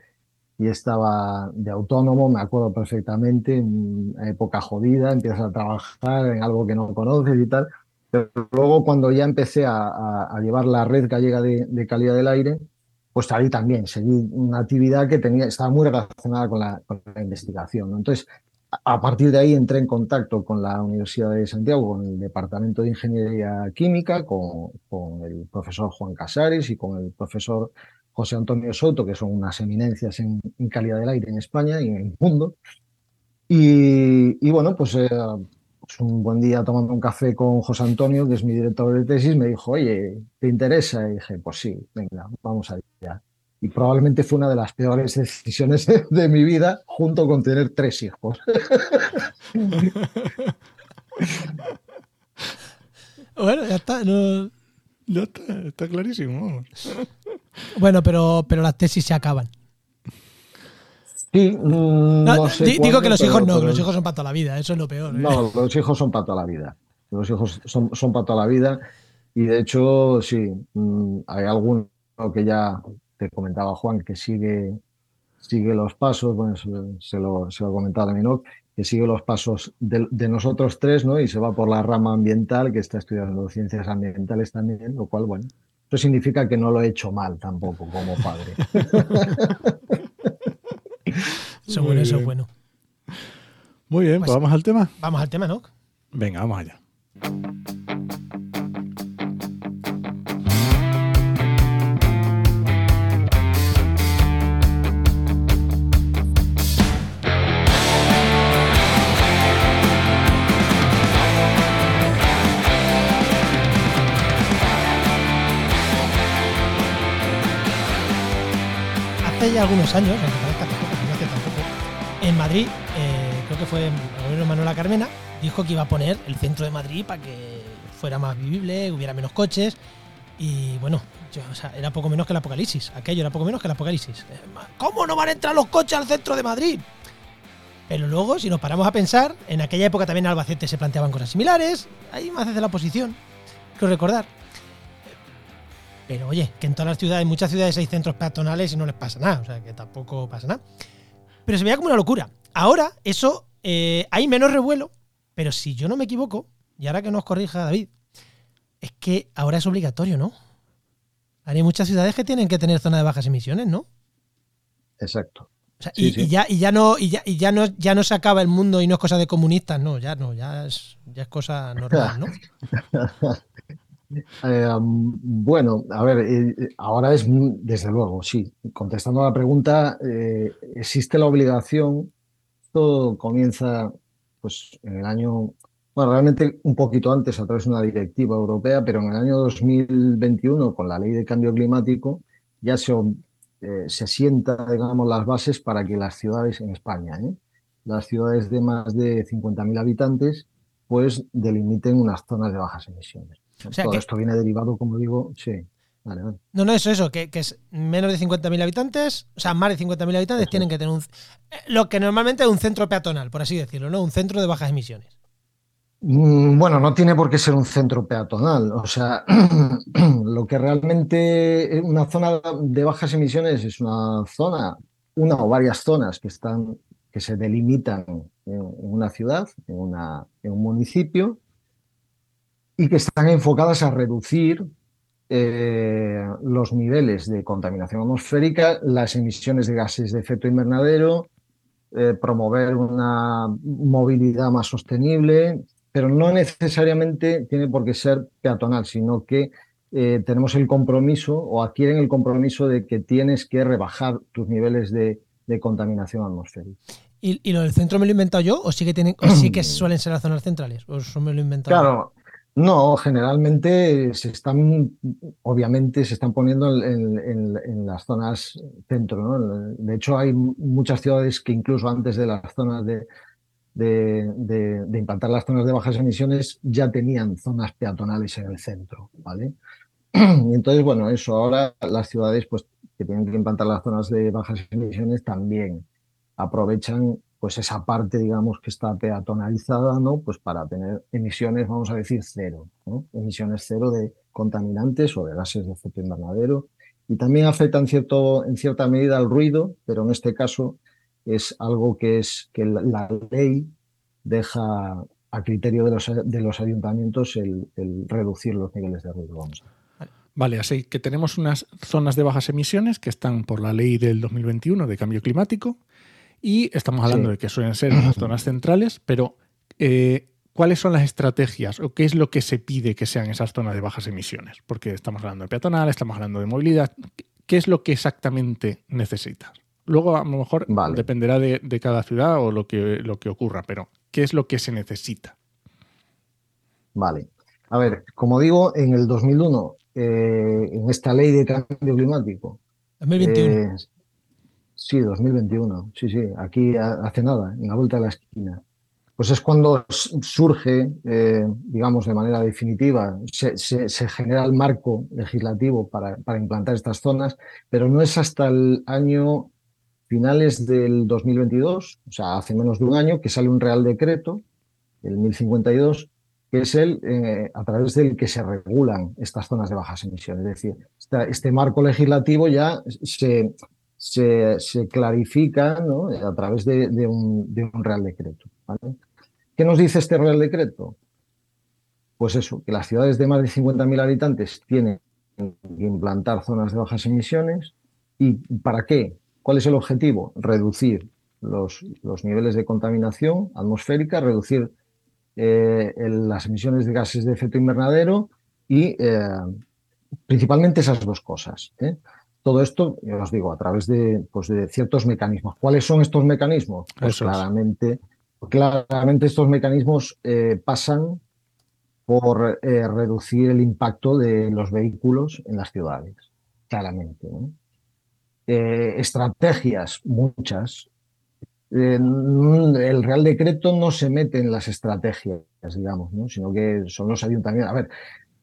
y 0.59 0.67
estaba 0.67 1.51
de 1.55 1.71
autónomo, 1.71 2.29
me 2.29 2.41
acuerdo 2.41 2.73
perfectamente, 2.73 3.57
en 3.57 4.15
época 4.27 4.61
jodida, 4.61 5.13
empiezas 5.13 5.41
a 5.41 5.53
trabajar 5.53 6.27
en 6.27 6.43
algo 6.43 6.67
que 6.67 6.75
no 6.75 6.93
conoces 6.93 7.39
y 7.39 7.47
tal, 7.47 7.69
pero 8.11 8.31
luego 8.51 8.85
cuando 8.85 9.13
ya 9.13 9.25
empecé 9.25 9.65
a, 9.67 9.87
a, 9.87 10.37
a 10.37 10.41
llevar 10.41 10.65
la 10.65 10.85
red 10.85 11.09
gallega 11.09 11.41
de, 11.41 11.67
de, 11.67 11.87
calidad 11.87 12.17
del 12.17 12.27
aire, 12.27 12.59
pues 13.13 13.31
ahí 13.31 13.49
también 13.49 13.87
seguí 13.87 14.29
una 14.33 14.61
actividad 14.61 15.09
que 15.09 15.19
tenía, 15.19 15.47
estaba 15.47 15.71
muy 15.71 15.87
relacionada 15.87 16.49
con 16.49 16.59
la, 16.59 16.83
con 16.87 17.03
la 17.15 17.23
investigación. 17.23 17.91
¿no? 17.91 17.99
Entonces, 17.99 18.27
a 18.85 19.01
partir 19.01 19.31
de 19.31 19.39
ahí 19.39 19.55
entré 19.55 19.79
en 19.79 19.87
contacto 19.87 20.45
con 20.45 20.61
la 20.61 20.83
Universidad 20.83 21.31
de 21.31 21.47
Santiago, 21.47 21.89
con 21.95 22.05
el 22.05 22.19
Departamento 22.19 22.83
de 22.83 22.89
Ingeniería 22.89 23.71
Química, 23.75 24.25
con, 24.25 24.73
con 24.89 25.23
el 25.23 25.47
profesor 25.51 25.91
Juan 25.91 26.15
Casares 26.15 26.69
y 26.69 26.77
con 26.77 27.03
el 27.03 27.13
profesor 27.13 27.71
José 28.19 28.35
Antonio 28.35 28.73
Soto, 28.73 29.07
que 29.07 29.15
son 29.15 29.33
unas 29.33 29.61
eminencias 29.61 30.19
en, 30.19 30.41
calidad 30.69 30.99
del 30.99 31.09
aire 31.09 31.31
en 31.31 31.39
España 31.39 31.81
y 31.81 31.87
en 31.87 31.97
el 31.99 32.17
mundo. 32.19 32.57
Y, 33.47 34.51
bueno, 34.51 34.75
pues, 34.75 34.97
eh, 34.97 35.09
pues, 35.09 36.01
un 36.01 36.25
buen 36.25 36.41
día 36.41 36.65
tomando 36.65 36.93
un 36.93 36.99
café 36.99 37.33
con 37.33 37.61
José 37.61 37.85
Antonio, 37.85 38.27
que 38.27 38.35
es 38.35 38.43
mi 38.43 38.55
director 38.55 38.93
de 38.93 39.05
tesis, 39.05 39.37
me 39.37 39.47
dijo, 39.47 39.71
oye, 39.71 40.21
¿te 40.41 40.49
interesa? 40.49 41.09
Y 41.09 41.15
dije, 41.15 41.39
pues 41.39 41.61
sí, 41.61 41.79
venga, 41.95 42.29
vamos 42.43 42.69
allá. 42.73 43.23
Y 43.61 43.69
probablemente 43.69 44.25
fue 44.25 44.39
una 44.39 44.49
de 44.49 44.57
las 44.57 44.73
peores 44.73 45.15
decisiones 45.15 45.87
de 46.11 46.29
mi 46.29 46.43
vida, 46.43 46.83
junto 46.87 47.25
con 47.29 47.45
tener 47.45 47.71
tres 47.71 48.03
hijos. 48.03 48.41
bueno, 53.37 53.65
ya 53.65 53.77
está. 53.77 54.03
No... 54.03 54.51
Ya 55.07 55.23
está, 55.23 55.61
está 55.61 55.89
clarísimo. 55.89 56.65
Bueno, 57.79 58.03
pero, 58.03 58.45
pero 58.49 58.63
las 58.63 58.77
tesis 58.77 59.05
se 59.05 59.15
acaban. 59.15 59.49
Sí, 61.33 61.51
mmm, 61.53 62.25
no, 62.25 62.37
no 62.37 62.49
sé 62.49 62.65
digo 62.65 62.81
cuándo, 62.81 63.01
que 63.03 63.09
los 63.11 63.21
hijos 63.21 63.41
pero, 63.41 63.47
no, 63.47 63.55
pero... 63.55 63.61
que 63.61 63.67
los 63.67 63.79
hijos 63.79 63.95
son 63.95 64.03
para 64.03 64.15
toda 64.15 64.25
la 64.25 64.33
vida, 64.33 64.59
eso 64.59 64.73
es 64.73 64.79
lo 64.79 64.89
peor. 64.89 65.15
¿eh? 65.15 65.19
No, 65.19 65.51
los 65.55 65.77
hijos 65.77 65.99
son 65.99 66.11
para 66.11 66.25
toda 66.25 66.43
la 66.43 66.47
vida. 66.47 66.77
Los 67.11 67.29
hijos 67.29 67.61
son, 67.65 67.91
son 67.93 68.13
para 68.13 68.25
toda 68.25 68.45
la 68.45 68.49
vida. 68.49 68.79
Y 69.35 69.43
de 69.43 69.61
hecho, 69.61 70.21
sí, 70.23 70.53
mmm, 70.75 71.21
hay 71.27 71.45
alguno 71.45 71.89
que 72.33 72.45
ya 72.45 72.81
te 73.19 73.29
comentaba 73.31 73.75
Juan 73.75 74.01
que 74.01 74.17
sigue, 74.17 74.79
sigue 75.39 75.75
los 75.75 75.95
pasos, 75.95 76.35
bueno, 76.35 76.57
se, 76.57 76.71
se 77.01 77.19
lo, 77.19 77.51
se 77.51 77.65
lo 77.65 77.73
comentaba 77.73 78.13
¿no? 78.15 78.43
que 78.75 78.85
sigue 78.85 79.07
los 79.07 79.23
pasos 79.23 79.75
de, 79.81 80.07
de, 80.11 80.29
nosotros 80.29 80.79
tres, 80.79 81.05
¿no? 81.05 81.19
Y 81.19 81.27
se 81.27 81.41
va 81.41 81.53
por 81.53 81.69
la 81.69 81.83
rama 81.83 82.13
ambiental, 82.13 82.73
que 82.73 82.79
está 82.79 82.99
estudiando 82.99 83.49
ciencias 83.49 83.89
ambientales 83.89 84.53
también, 84.53 84.95
lo 84.95 85.07
cual, 85.07 85.25
bueno, 85.25 85.49
eso 85.89 85.97
significa 85.99 86.49
que 86.49 86.57
no 86.57 86.71
lo 86.71 86.83
he 86.83 86.89
hecho 86.89 87.11
mal 87.13 87.39
tampoco 87.39 87.87
como 87.89 88.15
padre. 88.17 88.53
Eso 91.67 91.83
bueno, 91.83 92.01
eso 92.03 92.19
es 92.19 92.25
bueno. 92.25 92.47
Muy 93.89 94.05
bien, 94.07 94.19
pues 94.19 94.29
Pues- 94.31 94.35
vamos 94.37 94.53
al 94.53 94.63
tema. 94.63 94.91
Vamos 95.01 95.21
al 95.21 95.31
tema, 95.31 95.47
¿no? 95.49 95.63
Venga, 96.13 96.41
vamos 96.41 96.59
allá. 96.59 96.81
Hace 119.39 119.53
ya 119.53 119.63
algunos 119.63 119.95
años, 119.95 120.17
no 120.19 120.27
hace 120.27 121.25
tampoco, 121.25 121.63
en 122.23 122.37
Madrid, 122.37 122.67
eh, 122.97 123.43
creo 123.47 123.59
que 123.61 123.67
fue 123.67 123.87
el 123.87 123.93
gobierno 124.25 124.47
Manuela 124.47 124.75
Carmena, 124.75 125.07
dijo 125.41 125.63
que 125.63 125.75
iba 125.75 125.83
a 125.83 125.89
poner 125.89 126.19
el 126.27 126.35
centro 126.35 126.65
de 126.65 126.73
Madrid 126.73 127.05
para 127.05 127.23
que 127.23 127.63
fuera 128.01 128.19
más 128.19 128.37
vivible, 128.37 128.91
hubiera 128.91 129.15
menos 129.15 129.31
coches. 129.31 129.77
Y 130.41 130.77
bueno, 130.79 131.01
o 131.53 131.55
sea, 131.55 131.73
era 131.77 131.93
poco 131.93 132.09
menos 132.09 132.27
que 132.27 132.33
el 132.33 132.39
apocalipsis. 132.39 132.91
Aquello 132.97 133.21
era 133.21 133.31
poco 133.31 133.45
menos 133.45 133.61
que 133.61 133.69
el 133.69 133.73
apocalipsis. 133.73 134.27
Eh, 134.29 134.41
¿Cómo 134.77 135.07
no 135.07 135.15
van 135.15 135.29
a 135.29 135.33
entrar 135.33 135.55
los 135.55 135.67
coches 135.67 135.97
al 135.97 136.09
centro 136.09 136.35
de 136.35 136.43
Madrid? 136.43 136.81
Pero 137.89 138.09
luego, 138.09 138.41
si 138.41 138.51
nos 138.51 138.59
paramos 138.59 138.89
a 138.89 138.91
pensar, 138.91 139.37
en 139.47 139.61
aquella 139.61 139.87
época 139.87 140.05
también 140.05 140.27
en 140.27 140.31
Albacete 140.31 140.67
se 140.67 140.79
planteaban 140.79 141.13
cosas 141.13 141.31
similares. 141.31 141.87
Hay 142.11 142.33
más 142.33 142.45
desde 142.45 142.61
la 142.61 142.67
oposición, 142.67 143.15
creo 143.79 143.89
recordar. 143.89 144.27
Pero 146.09 146.29
oye, 146.29 146.51
que 146.59 146.67
en 146.67 146.75
todas 146.75 146.87
las 146.89 146.99
ciudades, 146.99 147.23
en 147.23 147.29
muchas 147.29 147.51
ciudades 147.51 147.77
hay 147.77 147.87
centros 147.87 148.17
peatonales 148.17 148.73
y 148.73 148.77
no 148.77 148.87
les 148.87 148.95
pasa 148.95 149.19
nada. 149.21 149.41
O 149.41 149.45
sea, 149.45 149.63
que 149.63 149.75
tampoco 149.75 150.29
pasa 150.29 150.47
nada. 150.47 150.61
Pero 151.45 151.59
se 151.59 151.65
veía 151.65 151.77
como 151.77 151.89
una 151.89 151.97
locura. 151.97 152.31
Ahora, 152.55 152.93
eso, 153.05 153.47
eh, 153.63 154.07
hay 154.11 154.27
menos 154.27 154.51
revuelo. 154.51 154.91
Pero 155.35 155.53
si 155.53 155.75
yo 155.75 155.87
no 155.87 155.97
me 155.97 156.05
equivoco, 156.05 156.49
y 156.79 156.87
ahora 156.87 157.03
que 157.03 157.11
nos 157.11 157.25
corrija 157.25 157.65
David, 157.65 157.89
es 158.81 158.93
que 158.99 159.31
ahora 159.35 159.59
es 159.59 159.67
obligatorio, 159.67 160.17
¿no? 160.17 160.33
Hay 161.45 161.63
muchas 161.63 161.87
ciudades 161.89 162.15
que 162.15 162.25
tienen 162.25 162.49
que 162.49 162.59
tener 162.59 162.81
zona 162.81 162.97
de 162.97 163.03
bajas 163.03 163.27
emisiones, 163.27 163.67
¿no? 163.67 163.87
Exacto. 164.99 165.51
O 165.79 165.83
sea, 165.83 165.93
Sí, 165.95 166.07
y, 166.07 166.13
sí. 166.13 166.21
y 166.23 166.27
ya, 166.29 166.47
y 166.49 166.59
ya 166.59 166.73
no, 166.73 166.99
y 166.99 167.11
ya, 167.11 167.23
y 167.25 167.37
ya 167.37 167.53
no, 167.53 167.67
ya 167.77 167.95
no 167.95 168.03
se 168.03 168.15
acaba 168.15 168.43
el 168.43 168.49
mundo 168.49 168.83
y 168.83 168.87
no 168.87 168.95
es 168.95 168.99
cosa 168.99 169.17
de 169.17 169.27
comunistas, 169.27 169.79
no, 169.79 169.99
ya 169.99 170.17
no, 170.17 170.33
ya 170.35 170.67
es, 170.67 170.99
ya 171.07 171.23
es 171.23 171.29
cosa 171.29 171.73
normal, 171.75 172.19
¿no? 172.19 172.27
Eh, 174.11 174.69
bueno, 174.81 175.85
a 175.91 176.03
ver, 176.03 176.19
eh, 176.19 176.69
ahora 176.79 177.13
es, 177.13 177.27
desde 177.29 177.91
luego, 177.91 178.23
sí. 178.23 178.53
Contestando 178.73 179.21
a 179.23 179.25
la 179.25 179.33
pregunta, 179.33 179.99
eh, 180.03 180.53
existe 180.75 181.19
la 181.19 181.27
obligación, 181.27 182.13
todo 182.73 183.19
comienza 183.19 183.93
pues 184.41 184.79
en 184.83 184.99
el 184.99 185.05
año, 185.05 185.53
bueno, 185.95 186.13
realmente 186.13 186.61
un 186.63 186.75
poquito 186.75 187.13
antes 187.13 187.39
a 187.41 187.47
través 187.47 187.65
de 187.65 187.71
una 187.71 187.83
directiva 187.83 188.37
europea, 188.37 188.85
pero 188.85 189.01
en 189.01 189.09
el 189.09 189.17
año 189.17 189.37
2021, 189.39 190.75
con 190.75 190.89
la 190.89 190.99
ley 190.99 191.11
de 191.13 191.25
cambio 191.25 191.53
climático, 191.53 192.23
ya 192.61 192.77
se, 192.77 192.95
se 193.89 194.07
sienta, 194.07 194.67
digamos, 194.71 195.09
las 195.09 195.27
bases 195.27 195.61
para 195.61 195.85
que 195.85 195.97
las 195.97 196.15
ciudades 196.17 196.61
en 196.61 196.71
España, 196.71 197.19
las 197.85 198.07
ciudades 198.07 198.49
de 198.51 198.61
más 198.61 198.97
de 198.97 199.27
50.000 199.27 199.79
habitantes, 199.79 200.47
pues 200.87 201.25
delimiten 201.33 202.01
unas 202.01 202.25
zonas 202.27 202.53
de 202.53 202.59
bajas 202.59 202.89
emisiones. 202.89 203.48
O 203.67 203.73
sea 203.73 203.85
Todo 203.85 203.93
que- 203.93 203.99
esto 203.99 204.17
viene 204.17 204.35
derivado, 204.35 204.77
como 204.77 204.99
digo, 204.99 205.33
sí. 205.37 205.53
Vale, 206.05 206.23
vale. 206.23 206.39
No, 206.53 206.65
no, 206.65 206.73
eso, 206.73 206.91
eso, 206.91 207.11
que, 207.11 207.29
que 207.29 207.41
es 207.41 207.59
menos 207.71 208.11
de 208.13 208.19
50.000 208.19 208.63
habitantes, 208.63 209.27
o 209.37 209.41
sea, 209.41 209.53
más 209.53 209.71
de 209.71 209.77
50.000 209.85 210.17
habitantes 210.17 210.49
tienen 210.49 210.69
que 210.69 210.79
tener 210.79 210.95
un, 210.95 211.01
eh, 211.51 211.57
lo 211.67 211.89
que 211.91 212.01
normalmente 212.01 212.45
es 212.45 212.49
un 212.49 212.59
centro 212.59 212.89
peatonal, 212.89 213.31
por 213.31 213.43
así 213.43 213.57
decirlo, 213.57 213.91
¿no? 213.91 214.03
Un 214.03 214.11
centro 214.11 214.41
de 214.41 214.47
bajas 214.47 214.71
emisiones. 214.71 215.19
Mm, 216.01 216.59
Bueno, 216.59 216.81
no 216.81 216.95
tiene 216.95 217.15
por 217.15 217.29
qué 217.29 217.37
ser 217.39 217.55
un 217.55 217.65
centro 217.67 218.07
peatonal. 218.07 218.73
O 218.73 218.87
sea, 218.87 219.25
lo 220.25 220.47
que 220.47 220.57
realmente 220.59 221.81
una 221.85 222.07
zona 222.07 222.41
de 222.63 222.85
bajas 222.85 223.13
emisiones 223.15 223.65
es 223.65 223.81
una 223.81 224.25
zona, 224.27 224.77
una 225.17 225.35
o 225.35 225.49
varias 225.49 225.79
zonas 225.79 226.21
que 226.21 226.29
están, 226.29 226.79
que 227.11 227.21
se 227.21 227.37
delimitan 227.37 228.07
en, 228.47 228.55
en 228.55 228.63
una 228.79 229.11
ciudad, 229.11 229.49
en, 229.67 229.79
una, 229.79 230.25
en 230.43 230.53
un 230.53 230.63
municipio, 230.63 231.39
y 232.79 232.89
que 232.89 232.97
están 232.97 233.29
enfocadas 233.29 233.83
a 233.83 233.91
reducir 233.91 234.65
eh, 235.29 236.27
los 236.43 236.73
niveles 236.73 237.29
de 237.29 237.43
contaminación 237.45 238.01
atmosférica, 238.01 238.79
las 238.83 239.17
emisiones 239.17 239.67
de 239.67 239.75
gases 239.75 240.13
de 240.13 240.21
efecto 240.21 240.47
invernadero, 240.47 241.27
eh, 241.91 242.15
promover 242.15 242.77
una 242.77 243.49
movilidad 243.63 244.51
más 244.51 244.69
sostenible, 244.69 245.61
pero 245.91 246.09
no 246.09 246.33
necesariamente 246.33 247.47
tiene 247.51 247.67
por 247.67 247.85
qué 247.85 247.95
ser 247.95 248.29
peatonal, 248.41 248.87
sino 248.87 249.25
que 249.25 249.51
eh, 249.91 250.23
tenemos 250.25 250.55
el 250.55 250.69
compromiso 250.69 251.37
o 251.37 251.65
adquieren 251.65 251.99
el 251.99 252.09
compromiso 252.09 252.69
de 252.69 252.87
que 252.87 253.01
tienes 253.01 253.45
que 253.45 253.65
rebajar 253.65 254.21
tus 254.31 254.49
niveles 254.49 254.93
de, 254.93 255.21
de 255.47 255.61
contaminación 255.61 256.25
atmosférica. 256.25 256.79
¿Y, 257.21 257.41
y 257.43 257.53
lo 257.53 257.63
del 257.63 257.73
centro 257.73 257.99
me 257.99 258.07
lo 258.07 258.11
he 258.11 258.13
inventado 258.13 258.43
yo? 258.43 258.63
¿O 258.63 258.71
sí 258.71 258.85
que, 258.85 258.95
tienen, 258.95 259.17
o 259.19 259.29
sí 259.31 259.51
que 259.51 259.63
suelen 259.65 259.99
ser 259.99 260.13
las 260.13 260.23
zonas 260.23 260.43
centrales? 260.43 260.89
¿O 260.89 260.99
eso 260.99 261.21
me 261.21 261.33
lo 261.33 261.41
he 261.41 261.43
inventado? 261.43 261.81
Claro, 261.81 262.13
no, 262.55 262.97
generalmente 262.97 264.13
se 264.15 264.31
están, 264.31 264.91
obviamente 265.43 266.05
se 266.05 266.15
están 266.15 266.33
poniendo 266.33 266.83
en, 266.83 267.19
en- 267.19 267.87
las 267.87 268.05
zonas 268.05 268.61
centro, 268.89 269.39
¿no? 269.39 269.75
De 269.79 269.95
hecho, 269.95 270.19
hay 270.19 270.33
muchas 270.33 271.01
ciudades 271.01 271.41
que 271.41 271.53
incluso 271.53 271.89
antes 271.89 272.17
de 272.17 272.27
las 272.27 272.53
zonas 272.55 272.85
de, 272.85 273.07
de- 273.75 274.85
de 274.87 274.99
implantar 274.99 275.31
las 275.31 275.45
zonas 275.45 275.65
de 275.67 275.73
bajas 275.73 275.97
emisiones 275.97 276.59
ya 276.63 276.91
tenían 276.91 277.37
zonas 277.37 277.73
peatonales 277.75 278.37
en 278.39 278.47
el 278.51 278.59
centro, 278.59 279.11
¿vale? 279.19 279.53
Y 280.13 280.19
entonces, 280.55 280.83
bueno, 280.85 281.09
eso 281.11 281.37
ahora 281.37 281.75
las 281.81 282.09
ciudades 282.09 282.47
pues 282.47 282.67
que 282.97 283.05
tienen 283.05 283.25
que 283.27 283.37
implantar 283.37 283.67
las 283.69 283.85
zonas 283.85 284.09
de 284.11 284.31
bajas 284.31 284.67
emisiones 284.71 285.23
también 285.23 285.87
aprovechan 286.37 287.19
pues 287.39 287.59
esa 287.59 287.85
parte, 287.85 288.19
digamos, 288.19 288.61
que 288.61 288.71
está 288.71 288.97
peatonalizada, 288.97 290.01
¿no? 290.01 290.19
Pues 290.19 290.39
para 290.39 290.67
tener 290.67 291.05
emisiones, 291.13 291.69
vamos 291.69 291.91
a 291.91 291.95
decir, 291.95 292.23
cero, 292.25 292.69
¿no? 292.85 293.05
Emisiones 293.13 293.65
cero 293.67 293.91
de 293.91 294.13
contaminantes 294.33 295.17
o 295.17 295.25
de 295.25 295.35
gases 295.35 295.67
de 295.67 295.73
efecto 295.73 296.01
invernadero. 296.01 296.69
Y 297.07 297.17
también 297.17 297.47
afecta 297.47 297.79
en, 297.79 297.87
cierto, 297.87 298.45
en 298.45 298.57
cierta 298.57 298.89
medida 298.89 299.17
al 299.17 299.31
ruido, 299.31 299.77
pero 299.87 300.03
en 300.03 300.11
este 300.11 300.35
caso 300.35 300.79
es 301.25 301.55
algo 301.59 301.97
que 301.97 302.19
es 302.19 302.51
que 302.53 302.65
la, 302.65 303.09
ley 303.31 303.67
deja 304.25 305.05
a 305.31 305.45
criterio 305.45 305.85
de 305.85 305.91
los, 305.93 306.11
de 306.25 306.41
los 306.41 306.61
ayuntamientos 306.61 307.37
el, 307.37 307.69
reducir 308.09 308.55
los 308.55 308.75
niveles 308.75 309.03
de 309.03 309.13
ruido. 309.13 309.37
Vamos. 309.37 309.63
Vale, 310.35 310.59
así 310.59 310.85
que 310.85 310.99
tenemos 310.99 311.39
unas 311.39 311.67
zonas 311.85 312.17
de 312.17 312.23
bajas 312.23 312.49
emisiones 312.49 312.99
que 312.99 313.11
están 313.11 313.45
por 313.45 313.61
la 313.61 313.73
ley 313.73 313.99
del 313.99 314.21
2021 314.21 314.87
de 314.87 314.97
cambio 314.97 315.21
climático 315.21 315.79
y 316.41 316.71
estamos 316.77 317.05
hablando 317.05 317.29
Sí. 317.29 317.33
de 317.33 317.39
que 317.39 317.49
suelen 317.49 317.75
ser 317.75 317.93
las 317.93 318.15
zonas 318.17 318.45
centrales, 318.45 319.01
pero 319.05 319.37
eh, 319.79 320.29
¿cuáles 320.53 320.79
son 320.81 320.93
las 320.93 321.03
estrategias 321.03 321.81
o 321.81 321.95
qué 321.95 322.05
es 322.05 322.15
lo 322.15 322.31
que 322.31 322.41
se 322.43 322.59
pide 322.59 322.95
que 322.95 323.07
sean 323.07 323.31
esas 323.31 323.53
zonas 323.53 323.75
de 323.75 323.81
bajas 323.81 324.07
emisiones? 324.07 324.59
Porque 324.67 324.91
estamos 324.91 325.23
hablando 325.23 325.45
de 325.45 325.49
peatonal, 325.49 325.89
estamos 325.89 326.15
hablando 326.17 326.41
de 326.41 326.47
movilidad. 326.47 326.93
¿Qué 327.47 327.57
es 327.57 327.67
lo 327.69 327.83
que 327.83 327.93
exactamente 327.93 328.85
necesitas? 328.89 329.53
Luego 329.87 330.17
a 330.17 330.25
lo 330.25 330.31
mejor 330.39 330.67
Vale. 330.69 330.95
dependerá 330.97 331.39
de, 331.39 331.61
de 331.63 331.81
cada 331.81 332.03
ciudad 332.03 332.39
o 332.41 332.53
lo 332.53 332.67
que, 332.67 332.99
lo 333.03 333.19
que 333.19 333.31
ocurra, 333.31 333.63
pero 333.63 333.89
¿qué 334.11 334.23
es 334.23 334.35
lo 334.35 334.47
que 334.47 334.59
se 334.59 334.71
necesita? 334.71 335.37
Vale. 336.95 337.29
A 337.71 337.79
ver, 337.79 338.05
como 338.15 338.41
digo, 338.41 338.75
en 338.77 338.95
el 338.95 339.07
2001, 339.07 339.77
eh, 339.95 340.69
en 340.73 340.91
esta 340.91 341.13
ley 341.13 341.33
de 341.33 341.45
cambio 341.45 341.95
climático, 341.95 342.59
2021. 343.01 343.75
Eh, 343.75 343.77
sí, 344.79 345.01
2021. 345.01 345.91
Sí, 345.95 346.09
sí, 346.09 346.21
aquí 346.37 346.77
ha- 346.77 347.01
hace 347.03 347.23
nada, 347.23 347.53
en 347.53 347.69
la 347.69 347.75
vuelta 347.75 347.97
de 347.97 348.03
la 348.03 348.09
esquina. 348.09 348.63
Pues 349.17 349.33
es 349.33 349.41
cuando 349.41 349.85
surge, 349.89 350.93
eh, 351.05 351.45
digamos, 351.65 352.07
de 352.07 352.15
manera 352.15 352.41
definitiva, 352.41 353.19
se, 353.27 354.09
genera 354.09 354.45
el 354.45 354.53
marco 354.53 355.07
legislativo 355.11 355.89
para, 355.89 356.17
implantar 356.39 356.77
estas 356.77 357.01
zonas, 357.01 357.37
pero 357.69 357.89
no 357.89 358.01
es 358.01 358.17
hasta 358.17 358.47
el 358.47 358.85
año 358.87 359.51
finales 360.07 360.67
del 360.67 361.09
2022, 361.09 362.01
o 362.07 362.13
sea, 362.13 362.39
hace 362.39 362.55
menos 362.55 362.79
de 362.79 362.85
un 362.85 362.95
año, 362.95 363.21
que 363.21 363.29
sale 363.29 363.49
un 363.49 363.59
Real 363.59 363.83
Decreto, 363.83 364.41
el 365.03 365.19
1052, 365.19 366.09
que 366.53 366.61
es 366.61 366.77
el 366.77 367.01
eh, 367.03 367.51
a 367.53 367.65
través 367.65 367.95
del 367.95 368.15
que 368.15 368.29
se 368.29 368.45
regulan 368.45 369.15
estas 369.19 369.49
zonas 369.49 369.69
de 369.69 369.75
bajas 369.75 370.05
emisiones. 370.05 370.47
Es 370.47 370.63
decir, 370.63 370.77
este 371.29 371.51
marco 371.51 371.83
legislativo 371.83 372.47
ya 372.47 372.81
se, 373.03 373.53
se, 373.99 374.59
se 374.61 374.87
clarifica 374.87 375.81
¿no? 375.81 376.09
a 376.09 376.35
través 376.35 376.65
de, 376.65 377.07
un, 377.07 377.53
de 377.53 377.65
un 377.65 377.85
Real 377.85 378.05
Decreto. 378.05 378.47
¿vale? 378.67 378.97
¿Qué 379.57 379.65
nos 379.65 379.77
dice 379.77 379.99
este 379.99 380.17
Real 380.17 380.39
Decreto? 380.39 380.97
Pues 382.17 382.37
eso, 382.37 382.63
que 382.65 382.73
las 382.73 382.87
ciudades 382.87 383.19
de 383.19 383.27
más 383.27 383.43
de 383.43 383.49
50.000 383.49 384.01
habitantes 384.01 384.63
tienen 384.67 385.01
que 385.37 385.85
implantar 385.85 386.43
zonas 386.45 386.73
de 386.73 386.79
bajas 386.79 387.05
emisiones. 387.07 387.75
¿Y 388.19 388.33
para 388.59 388.87
qué? 388.87 389.17
¿Cuál 389.43 389.59
es 389.59 389.67
el 389.67 389.75
objetivo? 389.75 390.33
Reducir 390.37 391.09
los, 391.41 391.85
los 392.03 392.25
niveles 392.25 392.55
de 392.55 392.65
contaminación 392.65 393.51
atmosférica, 393.55 394.21
reducir 394.21 394.71
eh, 395.37 395.93
las 395.97 396.47
emisiones 396.47 396.87
de 396.87 396.93
gases 396.93 397.25
de 397.25 397.33
efecto 397.33 397.59
invernadero 397.59 398.31
y 398.67 398.97
eh, 398.99 399.29
principalmente 400.27 400.81
esas 400.81 401.05
dos 401.05 401.21
cosas. 401.21 401.73
¿eh? 401.79 401.97
Todo 402.49 402.63
esto, 402.63 402.97
yo 403.03 403.21
os 403.21 403.31
digo, 403.31 403.53
a 403.53 403.59
través 403.59 403.87
de, 403.87 404.25
pues, 404.33 404.49
de 404.49 404.69
ciertos 404.69 405.05
mecanismos. 405.05 405.57
¿Cuáles 405.61 405.85
son 405.85 406.01
estos 406.01 406.25
mecanismos? 406.25 406.87
Pues 406.99 407.19
claramente, 407.19 408.01
claramente 408.49 409.27
estos 409.27 409.47
mecanismos 409.51 410.19
pasan 410.65 411.21
por 412.07 412.59
reducir 412.63 413.51
el 413.51 413.61
impacto 413.61 414.17
de 414.17 414.51
los 414.51 414.73
vehículos 414.73 415.43
en 415.45 415.59
las 415.59 415.73
ciudades, 415.73 416.17
claramente. 416.69 417.29
estrategias, 418.47 420.01
muchas, 420.07 420.89
el 421.71 423.03
Real 423.03 423.25
Decreto 423.25 423.77
no 423.77 423.91
se 423.91 424.09
mete 424.09 424.39
en 424.39 424.51
las 424.51 424.69
estrategias, 424.69 425.43
digamos, 425.77 426.33
sino 426.33 426.51
que 426.51 426.85
son 426.87 427.09
los 427.09 427.23
ayuntamientos. 427.25 427.71
A 427.71 427.75
ver, 427.75 427.91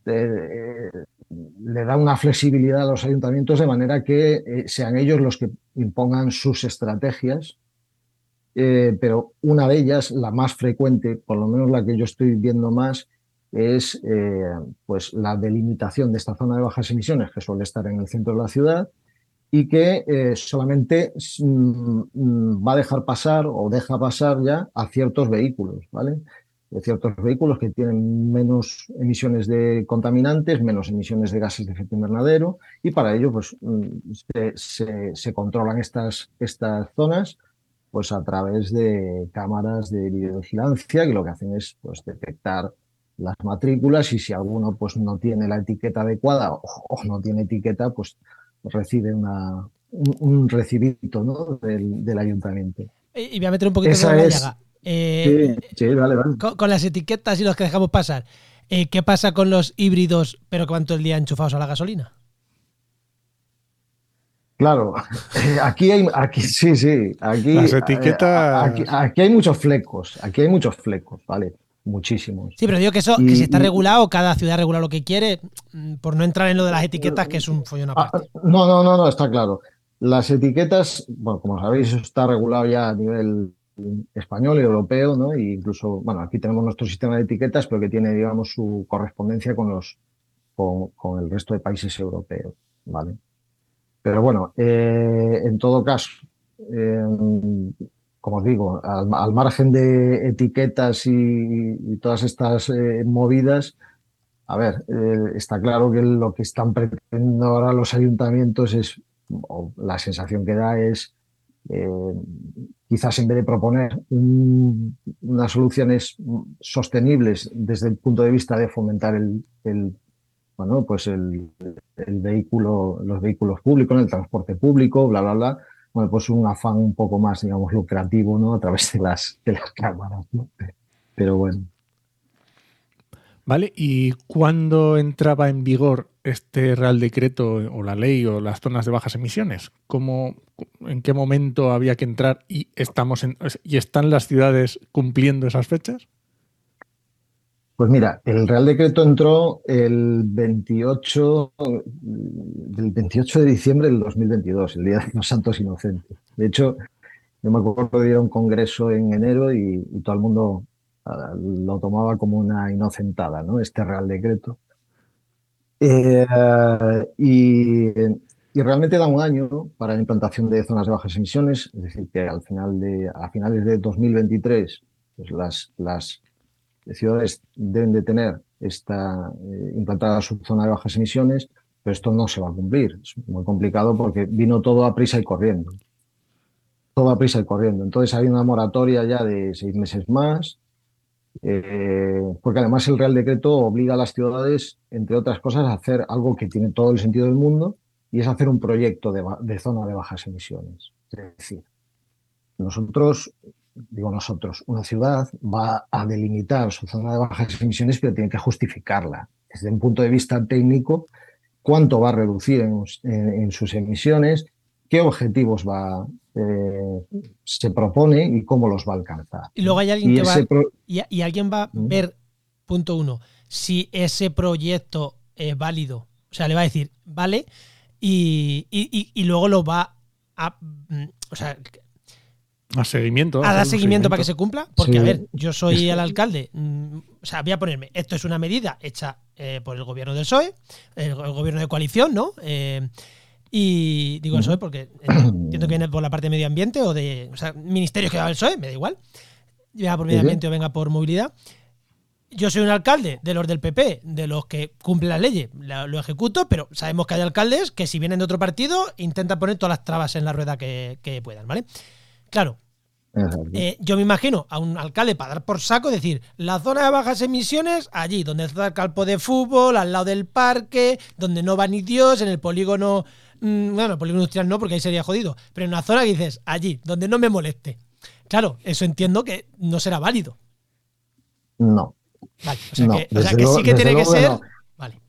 eh, 0.06 0.92
le 1.30 1.86
da 1.86 1.98
una 1.98 2.18
flexibilidad 2.18 2.82
a 2.84 2.92
los 2.92 3.04
ayuntamientos 3.04 3.60
de 3.60 3.68
manera 3.68 4.04
que 4.04 4.36
eh, 4.36 4.64
sean 4.68 4.98
ellos 4.98 5.20
los 5.20 5.38
que 5.38 5.50
impongan 5.76 6.32
sus 6.32 6.64
estrategias, 6.64 7.58
eh, 8.54 8.98
pero 9.00 9.34
una 9.42 9.68
de 9.68 9.78
ellas, 9.78 10.12
la 10.12 10.32
más 10.32 10.54
frecuente, 10.54 11.16
por 11.16 11.38
lo 11.38 11.48
menos 11.48 11.70
la 11.70 11.86
que 11.86 11.98
yo 11.98 12.06
estoy 12.06 12.36
viendo 12.36 12.72
más, 12.72 13.08
es 13.52 14.02
pues 14.86 15.14
la 15.14 15.38
delimitación 15.38 16.12
de 16.12 16.18
esta 16.18 16.36
zona 16.36 16.58
de 16.58 16.64
bajas 16.64 16.92
emisiones 16.92 17.32
que 17.32 17.40
suele 17.40 17.64
estar 17.64 17.88
en 17.88 18.02
el 18.02 18.08
centro 18.10 18.34
de 18.34 18.40
la 18.40 18.50
ciudad 18.50 18.90
y 19.52 19.68
que 19.70 20.04
eh, 20.06 20.36
solamente 20.36 21.14
mm, 21.40 22.02
mm, 22.14 22.68
va 22.68 22.74
a 22.74 22.76
dejar 22.76 23.06
pasar 23.06 23.46
o 23.48 23.70
deja 23.70 23.98
pasar 23.98 24.44
ya 24.44 24.70
a 24.74 24.88
ciertos 24.88 25.30
vehículos, 25.30 25.86
¿vale? 25.92 26.18
De 26.76 26.82
ciertos 26.82 27.16
vehículos 27.16 27.58
que 27.58 27.70
tienen 27.70 28.34
menos 28.34 28.92
emisiones 29.00 29.48
de 29.48 29.86
contaminantes, 29.88 30.62
menos 30.62 30.90
emisiones 30.90 31.32
de 31.32 31.40
gases 31.40 31.66
de 31.66 31.72
efecto 31.72 31.96
invernadero 31.96 32.60
y 32.84 32.92
para 32.92 33.16
ello 33.16 33.32
pues 33.32 33.56
mm, 33.62 34.12
se, 34.56 35.34
controlan 35.34 35.80
estas, 35.80 36.30
estas 36.38 36.90
zonas 36.94 37.38
pues 37.92 38.12
a 38.12 38.22
través 38.26 38.74
de 38.74 39.30
cámaras 39.32 39.90
de 39.90 40.10
videovigilancia 40.10 41.06
que 41.06 41.14
lo 41.14 41.24
que 41.24 41.30
hacen 41.30 41.56
es 41.56 41.78
pues 41.82 42.04
detectar 42.04 42.74
las 43.20 43.36
matrículas 43.42 44.12
y 44.12 44.20
si 44.20 44.34
alguno 44.34 44.76
pues 44.76 44.98
no 44.98 45.18
tiene 45.18 45.48
la 45.48 45.60
etiqueta 45.60 46.02
adecuada 46.02 46.52
o 46.52 47.04
no 47.06 47.22
tiene 47.22 47.44
etiqueta 47.44 47.92
pues 47.92 48.18
recibe 48.66 49.14
una, 49.14 49.66
un, 49.92 50.50
recibito 50.50 51.24
¿no? 51.24 51.60
del, 51.62 52.18
ayuntamiento. 52.18 52.84
Y 53.14 53.40
voy 53.40 53.46
a 53.46 53.52
meter 53.52 53.68
un 53.70 53.74
poquito 53.74 53.98
de 53.98 54.16
la 54.16 54.28
llaga. 54.28 54.58
Eh, 54.86 55.58
sí, 55.76 55.88
vale, 55.88 56.16
vale. 56.16 56.38
Con, 56.38 56.70
las 56.70 56.84
etiquetas 56.84 57.40
y 57.42 57.44
los 57.44 57.56
que 57.56 57.66
dejamos 57.66 57.90
pasar. 57.90 58.24
Eh, 58.70 58.88
¿Qué 58.88 59.04
pasa 59.04 59.34
con 59.34 59.50
los 59.50 59.74
híbridos, 59.76 60.40
pero 60.50 60.68
cuánto 60.68 60.94
el 60.94 61.04
día 61.04 61.18
enchufados 61.18 61.54
a 61.56 61.60
la 61.60 61.66
gasolina? 61.66 62.14
Claro, 64.58 64.94
eh, 65.36 65.58
aquí 65.62 65.92
hay, 65.92 66.08
aquí 66.14 66.42
sí, 66.42 66.76
sí, 66.76 67.12
aquí, 67.20 67.54
las 67.54 67.74
etiquetas... 67.74 68.70
Aquí, 68.70 68.84
aquí, 68.88 69.22
hay 69.22 69.30
muchos 69.30 69.58
flecos, 69.58 70.18
aquí 70.24 70.42
hay 70.42 70.48
muchos 70.48 70.76
flecos, 70.78 71.22
¿vale? 71.28 71.56
muchísimos. 71.86 72.54
Sí, 72.58 72.66
pero 72.66 72.80
digo 72.80 72.92
que 72.92 73.00
eso, 73.00 73.16
que 73.18 73.36
si 73.36 73.44
está 73.44 73.60
regulado, 73.60 74.10
cada 74.10 74.36
ciudad 74.36 74.58
regula 74.58 74.80
lo 74.80 74.90
que 74.90 75.04
quiere, 75.04 75.40
mm, 75.72 75.96
por 75.96 76.16
no 76.16 76.24
entrar 76.24 76.50
en 76.50 76.58
lo 76.58 76.66
de 76.66 76.72
las 76.72 76.84
etiquetas, 76.84 77.28
que 77.28 77.38
es 77.38 77.48
un 77.48 77.64
follón 77.66 77.92
ah, 77.92 77.94
aparte. 77.96 78.30
no, 78.44 78.66
no, 78.68 78.84
no, 78.84 78.98
no, 78.98 79.08
está 79.08 79.30
claro. 79.30 79.62
Las 80.00 80.30
etiquetas, 80.30 81.06
bueno, 81.08 81.40
como 81.40 81.60
sabéis, 81.60 81.94
está 81.94 82.28
regulado 82.28 82.66
ya 82.66 82.90
a 82.90 82.94
nivel 82.94 83.54
español 84.14 84.60
y 84.60 84.62
europeo, 84.62 85.16
¿no? 85.16 85.34
E 85.34 85.42
incluso, 85.42 86.02
bueno, 86.02 86.22
aquí 86.22 86.40
tenemos 86.40 86.64
nuestro 86.64 86.88
sistema 86.88 87.18
de 87.18 87.24
etiquetas, 87.24 87.68
pero 87.68 87.82
que 87.82 87.90
tiene, 87.90 88.14
digamos, 88.14 88.52
su 88.52 88.86
correspondencia 88.88 89.56
con 89.56 89.70
los 89.70 89.98
con, 90.56 91.22
el 91.22 91.30
resto 91.30 91.54
de 91.54 91.60
países 91.60 92.00
europeos, 92.00 92.54
¿vale? 92.86 93.18
Pero 94.02 94.22
bueno, 94.22 94.54
eh, 94.56 95.42
en 95.44 95.58
todo 95.58 95.84
caso, 95.84 96.10
eh, 96.72 97.04
como 98.22 98.38
os 98.38 98.44
digo, 98.44 98.82
al, 98.84 99.34
margen 99.34 99.72
de 99.72 100.30
etiquetas 100.30 101.06
y, 101.08 101.98
todas 101.98 102.24
estas 102.24 102.70
eh, 102.70 103.04
movidas, 103.06 103.76
a 104.48 104.58
ver, 104.58 104.86
está 105.36 105.60
claro 105.60 105.92
que 105.92 106.02
lo 106.02 106.34
que 106.34 106.44
están 106.44 106.74
pretendiendo 106.74 107.48
ahora 107.48 107.74
los 107.74 107.94
ayuntamientos 107.96 108.76
es, 108.76 109.02
la 109.78 109.98
sensación 109.98 110.46
que 110.46 110.56
da 110.56 110.80
es, 110.80 111.14
eh, 111.70 111.90
quizás 112.88 113.18
en 113.20 113.28
vez 113.28 113.38
de 113.38 113.44
proponer 113.44 114.00
unas 114.10 115.52
soluciones 115.52 116.18
sostenibles 116.60 117.52
desde 117.54 117.90
el 117.90 117.98
punto 117.98 118.24
de 118.24 118.32
vista 118.32 118.58
de 118.58 118.70
fomentar 118.70 119.16
el, 119.16 119.96
bueno, 120.58 120.86
pues 120.86 121.08
el, 121.08 121.50
el, 121.98 122.20
vehículo, 122.20 123.00
los 123.04 123.22
vehículos 123.22 123.62
públicos, 123.62 124.00
el 124.00 124.10
transporte 124.10 124.56
público, 124.56 125.08
bla, 125.08 125.22
bla, 125.22 125.34
bla, 125.34 125.58
bueno, 125.94 126.10
pues 126.10 126.30
un 126.30 126.46
afán 126.46 126.76
un 126.76 126.94
poco 126.94 127.20
más, 127.20 127.42
digamos, 127.42 127.72
lucrativo, 127.74 128.38
¿no? 128.38 128.54
A 128.54 128.60
través 128.60 128.92
de 128.94 129.00
las, 129.00 129.40
de 129.46 129.54
las 129.54 129.72
cámaras, 129.72 130.26
¿no? 130.32 130.48
Pero 131.16 131.38
bueno. 131.38 131.62
Vale, 133.46 133.72
¿y 133.76 134.12
cuándo 134.28 134.98
entraba 134.98 135.50
en 135.50 135.64
vigor 135.64 136.10
este 136.26 136.76
Real 136.76 137.00
Decreto 137.00 137.56
o 137.56 137.84
la 137.84 137.96
ley 137.96 138.26
o 138.26 138.42
las 138.42 138.60
zonas 138.60 138.86
de 138.86 138.92
bajas 138.92 139.16
emisiones? 139.16 139.72
¿Cómo, 139.88 140.36
¿En 140.82 141.02
qué 141.02 141.14
momento 141.14 141.72
había 141.72 141.96
que 141.96 142.06
entrar 142.06 142.40
y, 142.48 142.68
estamos 142.76 143.24
en, 143.24 143.38
y 143.64 143.78
están 143.78 144.10
las 144.10 144.28
ciudades 144.28 144.80
cumpliendo 144.92 145.48
esas 145.48 145.68
fechas? 145.68 146.08
Pues 147.76 147.90
mira, 147.90 148.22
el 148.24 148.48
Real 148.48 148.66
Decreto 148.66 149.04
entró 149.04 149.62
el 149.66 150.24
28, 150.24 151.54
del 151.58 152.92
28 152.92 153.40
de 153.42 153.46
diciembre 153.46 153.90
del 153.90 154.00
2022, 154.00 154.78
el 154.78 154.86
Día 154.86 155.00
de 155.00 155.12
los 155.14 155.28
Santos 155.28 155.60
Inocentes. 155.60 156.18
De 156.38 156.46
hecho, 156.46 156.78
yo 157.44 157.52
me 157.52 157.60
acuerdo 157.60 158.00
de 158.00 158.10
ir 158.10 158.16
a 158.16 158.22
un 158.22 158.30
congreso 158.30 158.92
en 158.92 159.14
enero 159.14 159.54
y, 159.54 159.84
todo 160.04 160.16
el 160.16 160.22
mundo 160.22 160.64
ah, 161.04 161.36
lo 161.38 161.78
tomaba 161.80 162.18
como 162.18 162.38
una 162.38 162.72
inocentada, 162.72 163.44
¿no? 163.44 163.60
Este 163.60 163.84
Real 163.84 164.08
Decreto. 164.08 164.58
Eh, 165.88 166.26
y, 167.18 167.92
realmente 168.64 168.98
da 168.98 169.06
un 169.06 169.22
año 169.22 169.70
para 169.78 169.94
la 169.94 170.00
implantación 170.00 170.50
de 170.50 170.64
zonas 170.64 170.88
de 170.88 170.92
bajas 170.94 171.16
emisiones, 171.16 171.70
es 171.74 171.82
decir, 171.84 172.10
que 172.12 172.22
al 172.28 172.42
final 172.42 172.80
de, 172.80 173.12
a 173.14 173.30
finales 173.30 173.66
de 173.66 173.78
2023 173.78 174.82
pues 175.16 175.32
las, 175.32 175.72
las 175.78 176.22
ciudades 176.92 177.42
deben 177.56 177.92
de 177.94 178.02
tener 178.02 178.42
esta, 178.60 179.32
eh, 179.44 179.74
implantada 179.76 180.22
su 180.22 180.40
zona 180.44 180.64
de 180.64 180.72
bajas 180.72 180.96
emisiones, 180.96 181.50
pero 181.84 181.92
esto 181.94 182.12
no 182.12 182.28
se 182.28 182.42
va 182.42 182.50
a 182.50 182.54
cumplir. 182.54 183.00
Es 183.04 183.14
muy 183.28 183.44
complicado 183.44 183.96
porque 183.96 184.26
vino 184.26 184.62
todo 184.62 184.86
a 184.86 184.96
prisa 184.96 185.20
y 185.20 185.24
corriendo. 185.24 185.72
Todo 186.96 187.12
a 187.12 187.18
prisa 187.18 187.40
y 187.40 187.46
corriendo. 187.46 187.84
Entonces 187.84 188.16
hay 188.16 188.28
una 188.28 188.44
moratoria 188.44 189.04
ya 189.04 189.24
de 189.24 189.54
seis 189.54 189.76
meses 189.76 190.10
más, 190.10 190.58
eh, 191.42 192.22
porque 192.42 192.60
además 192.60 192.88
el 192.88 192.98
Real 192.98 193.14
Decreto 193.14 193.52
obliga 193.58 193.94
a 193.94 193.98
las 193.98 194.14
ciudades, 194.14 194.78
entre 194.92 195.16
otras 195.16 195.40
cosas, 195.40 195.66
a 195.66 195.74
hacer 195.74 196.06
algo 196.08 196.36
que 196.36 196.48
tiene 196.48 196.72
todo 196.72 196.92
el 196.92 197.00
sentido 197.00 197.26
del 197.26 197.36
mundo, 197.36 197.78
y 198.12 198.20
es 198.20 198.28
hacer 198.28 198.48
un 198.48 198.60
proyecto 198.60 199.12
de, 199.12 199.24
de 199.42 199.60
zona 199.60 199.86
de 199.86 199.94
bajas 199.94 200.26
emisiones. 200.28 200.92
Es 201.12 201.38
decir, 201.38 201.64
nosotros 202.58 203.34
digo 203.90 204.12
nosotros, 204.12 204.64
una 204.68 204.84
ciudad 204.84 205.28
va 205.44 205.86
a 205.92 206.06
delimitar 206.06 206.72
su 206.72 206.88
zona 206.88 207.14
de 207.14 207.20
bajas 207.20 207.62
emisiones, 207.62 208.00
pero 208.00 208.14
tiene 208.14 208.30
que 208.30 208.38
justificarla. 208.38 209.30
Desde 209.52 209.70
un 209.70 209.80
punto 209.80 210.02
de 210.02 210.10
vista 210.10 210.46
técnico, 210.46 211.08
cuánto 211.62 212.00
va 212.00 212.10
a 212.10 212.14
reducir 212.14 212.62
en, 212.62 213.52
sus 213.52 213.74
emisiones, 213.74 214.46
qué 214.90 215.02
objetivos 215.02 215.68
va, 215.68 216.06
eh, 216.36 217.06
se 217.44 217.72
propone 217.72 218.26
y 218.26 218.46
cómo 218.46 218.68
los 218.68 218.86
va 218.88 218.94
a 218.94 218.98
alcanzar. 218.98 219.44
Y 219.54 219.62
luego 219.62 219.80
hay 219.80 219.92
alguien 219.92 220.16
que 220.16 220.24
va, 220.24 220.36
y, 220.88 221.22
alguien 221.22 221.50
va 221.52 221.64
a 221.64 221.70
ver, 221.74 222.16
punto 222.66 222.96
uno, 222.96 223.20
si 223.48 223.90
ese 223.92 224.32
proyecto 224.32 225.16
es 225.36 225.58
válido. 225.58 226.08
O 226.32 226.36
sea, 226.36 226.48
le 226.48 226.56
va 226.56 226.62
a 226.62 226.66
decir, 226.66 226.92
vale, 227.06 227.46
y, 228.00 228.68
y 228.72 229.24
luego 229.24 229.48
lo 229.48 229.64
va 229.64 229.96
a... 230.36 230.58
Mm, 230.90 231.06
o 231.32 231.36
sea, 231.36 231.58
a 232.76 232.84
seguimiento. 232.84 233.44
A 233.44 233.54
dar 233.54 233.66
seguimiento, 233.66 234.10
para 234.10 234.20
que 234.20 234.26
se 234.26 234.34
cumpla. 234.34 234.68
Porque, 234.76 234.98
a 234.98 235.02
ver, 235.02 235.28
yo 235.32 235.54
soy 235.54 235.90
el 235.90 236.00
alcalde. 236.00 236.50
Mm, 236.52 236.98
o 236.98 237.26
sea, 237.26 237.42
voy 237.42 237.54
a 237.54 237.60
ponerme. 237.60 237.90
Esto 237.94 238.16
es 238.16 238.26
una 238.26 238.38
medida 238.38 238.78
hecha 238.82 239.20
eh, 239.36 239.62
por 239.64 239.78
el 239.78 239.84
gobierno 239.84 240.14
del 240.14 240.24
PSOE, 240.24 240.54
el, 240.96 241.16
gobierno 241.16 241.62
de 241.62 241.68
coalición, 241.68 242.14
¿no? 242.14 242.34
Eh, 242.42 242.88
y 243.58 244.20
digo 244.20 244.36
el 244.36 244.42
PSOE 244.42 244.58
porque 244.58 244.90
entiendo 245.08 245.66
que 245.66 245.72
viene 245.72 245.88
por 245.88 246.02
la 246.02 246.10
parte 246.10 246.26
de 246.26 246.32
medio 246.32 246.46
ambiente 246.46 246.82
o 246.82 246.94
de. 246.94 247.30
O 247.32 247.38
sea, 247.38 247.54
ministerios 247.54 248.12
que 248.12 248.18
va 248.18 248.28
el 248.28 248.36
PSOE, 248.36 248.58
me 248.58 248.68
da 248.68 248.74
igual. 248.74 248.98
Venga 249.72 249.96
por 249.96 250.08
medio 250.08 250.20
ambiente 250.20 250.46
o 250.48 250.50
venga 250.50 250.74
por 250.74 250.90
movilidad. 250.90 251.34
Yo 252.32 252.50
soy 252.50 252.64
un 252.64 252.70
alcalde 252.70 253.22
de 253.24 253.34
los 253.34 253.48
del 253.48 253.62
PP, 253.62 254.02
de 254.04 254.28
los 254.28 254.48
que 254.48 254.74
cumplen 254.84 255.08
las 255.08 255.22
leyes, 255.22 255.52
lo, 255.54 255.98
ejecuto, 255.98 256.50
pero 256.50 256.68
sabemos 256.74 257.08
que 257.08 257.14
hay 257.14 257.22
alcaldes 257.22 257.72
que 257.72 257.88
si 257.88 257.98
vienen 257.98 258.20
de 258.20 258.26
otro 258.26 258.40
partido 258.40 258.88
intentan 258.98 259.40
poner 259.40 259.58
todas 259.58 259.78
las 259.78 259.86
trabas 259.86 260.18
en 260.18 260.26
la 260.26 260.34
rueda 260.34 260.58
que, 260.58 261.00
que 261.02 261.22
puedan, 261.22 261.48
¿vale? 261.48 261.64
Claro, 262.30 262.58
Eh, 263.54 263.78
yo 263.80 263.96
me 263.96 264.02
imagino 264.02 264.46
a 264.50 264.60
un 264.60 264.78
alcalde 264.78 265.16
para 265.16 265.36
dar 265.36 265.46
por 265.46 265.62
saco 265.62 265.90
decir, 265.90 266.22
la 266.36 266.60
zona 266.60 266.84
de 266.84 266.92
bajas 266.92 267.22
emisiones, 267.22 267.90
allí, 267.94 268.26
donde 268.26 268.44
está 268.44 268.68
el 268.68 268.74
campo 268.74 269.06
de 269.06 269.20
fútbol, 269.20 269.78
al 269.78 269.94
lado 269.94 270.04
del 270.04 270.26
parque, 270.26 271.00
donde 271.16 271.42
no 271.42 271.56
va 271.56 271.68
ni 271.68 271.82
Dios, 271.82 272.20
en 272.20 272.28
el 272.28 272.42
polígono, 272.42 273.06
mm, 273.42 273.74
bueno, 273.74 273.98
polígono 273.98 274.22
industrial 274.22 274.48
no, 274.48 274.60
porque 274.60 274.76
ahí 274.76 274.80
sería 274.80 275.04
jodido, 275.04 275.36
pero 275.54 275.66
en 275.66 275.72
una 275.72 275.82
zona 275.82 276.02
que 276.02 276.08
dices, 276.08 276.42
allí, 276.46 276.80
donde 276.84 277.08
no 277.08 277.20
me 277.20 277.30
moleste. 277.30 277.78
Claro, 278.28 278.58
eso 278.64 278.86
entiendo 278.86 279.24
que 279.24 279.46
no 279.58 279.80
será 279.80 280.00
válido. 280.00 280.38
No. 281.58 281.96
Vale, 282.44 282.60
o 282.72 282.76
sea, 283.22 283.36
que, 283.36 283.46
sí 283.46 283.64
que 283.64 283.74
tiene 283.74 283.96
que 283.96 284.06
ser... 284.06 284.32
Vale. 284.78 285.00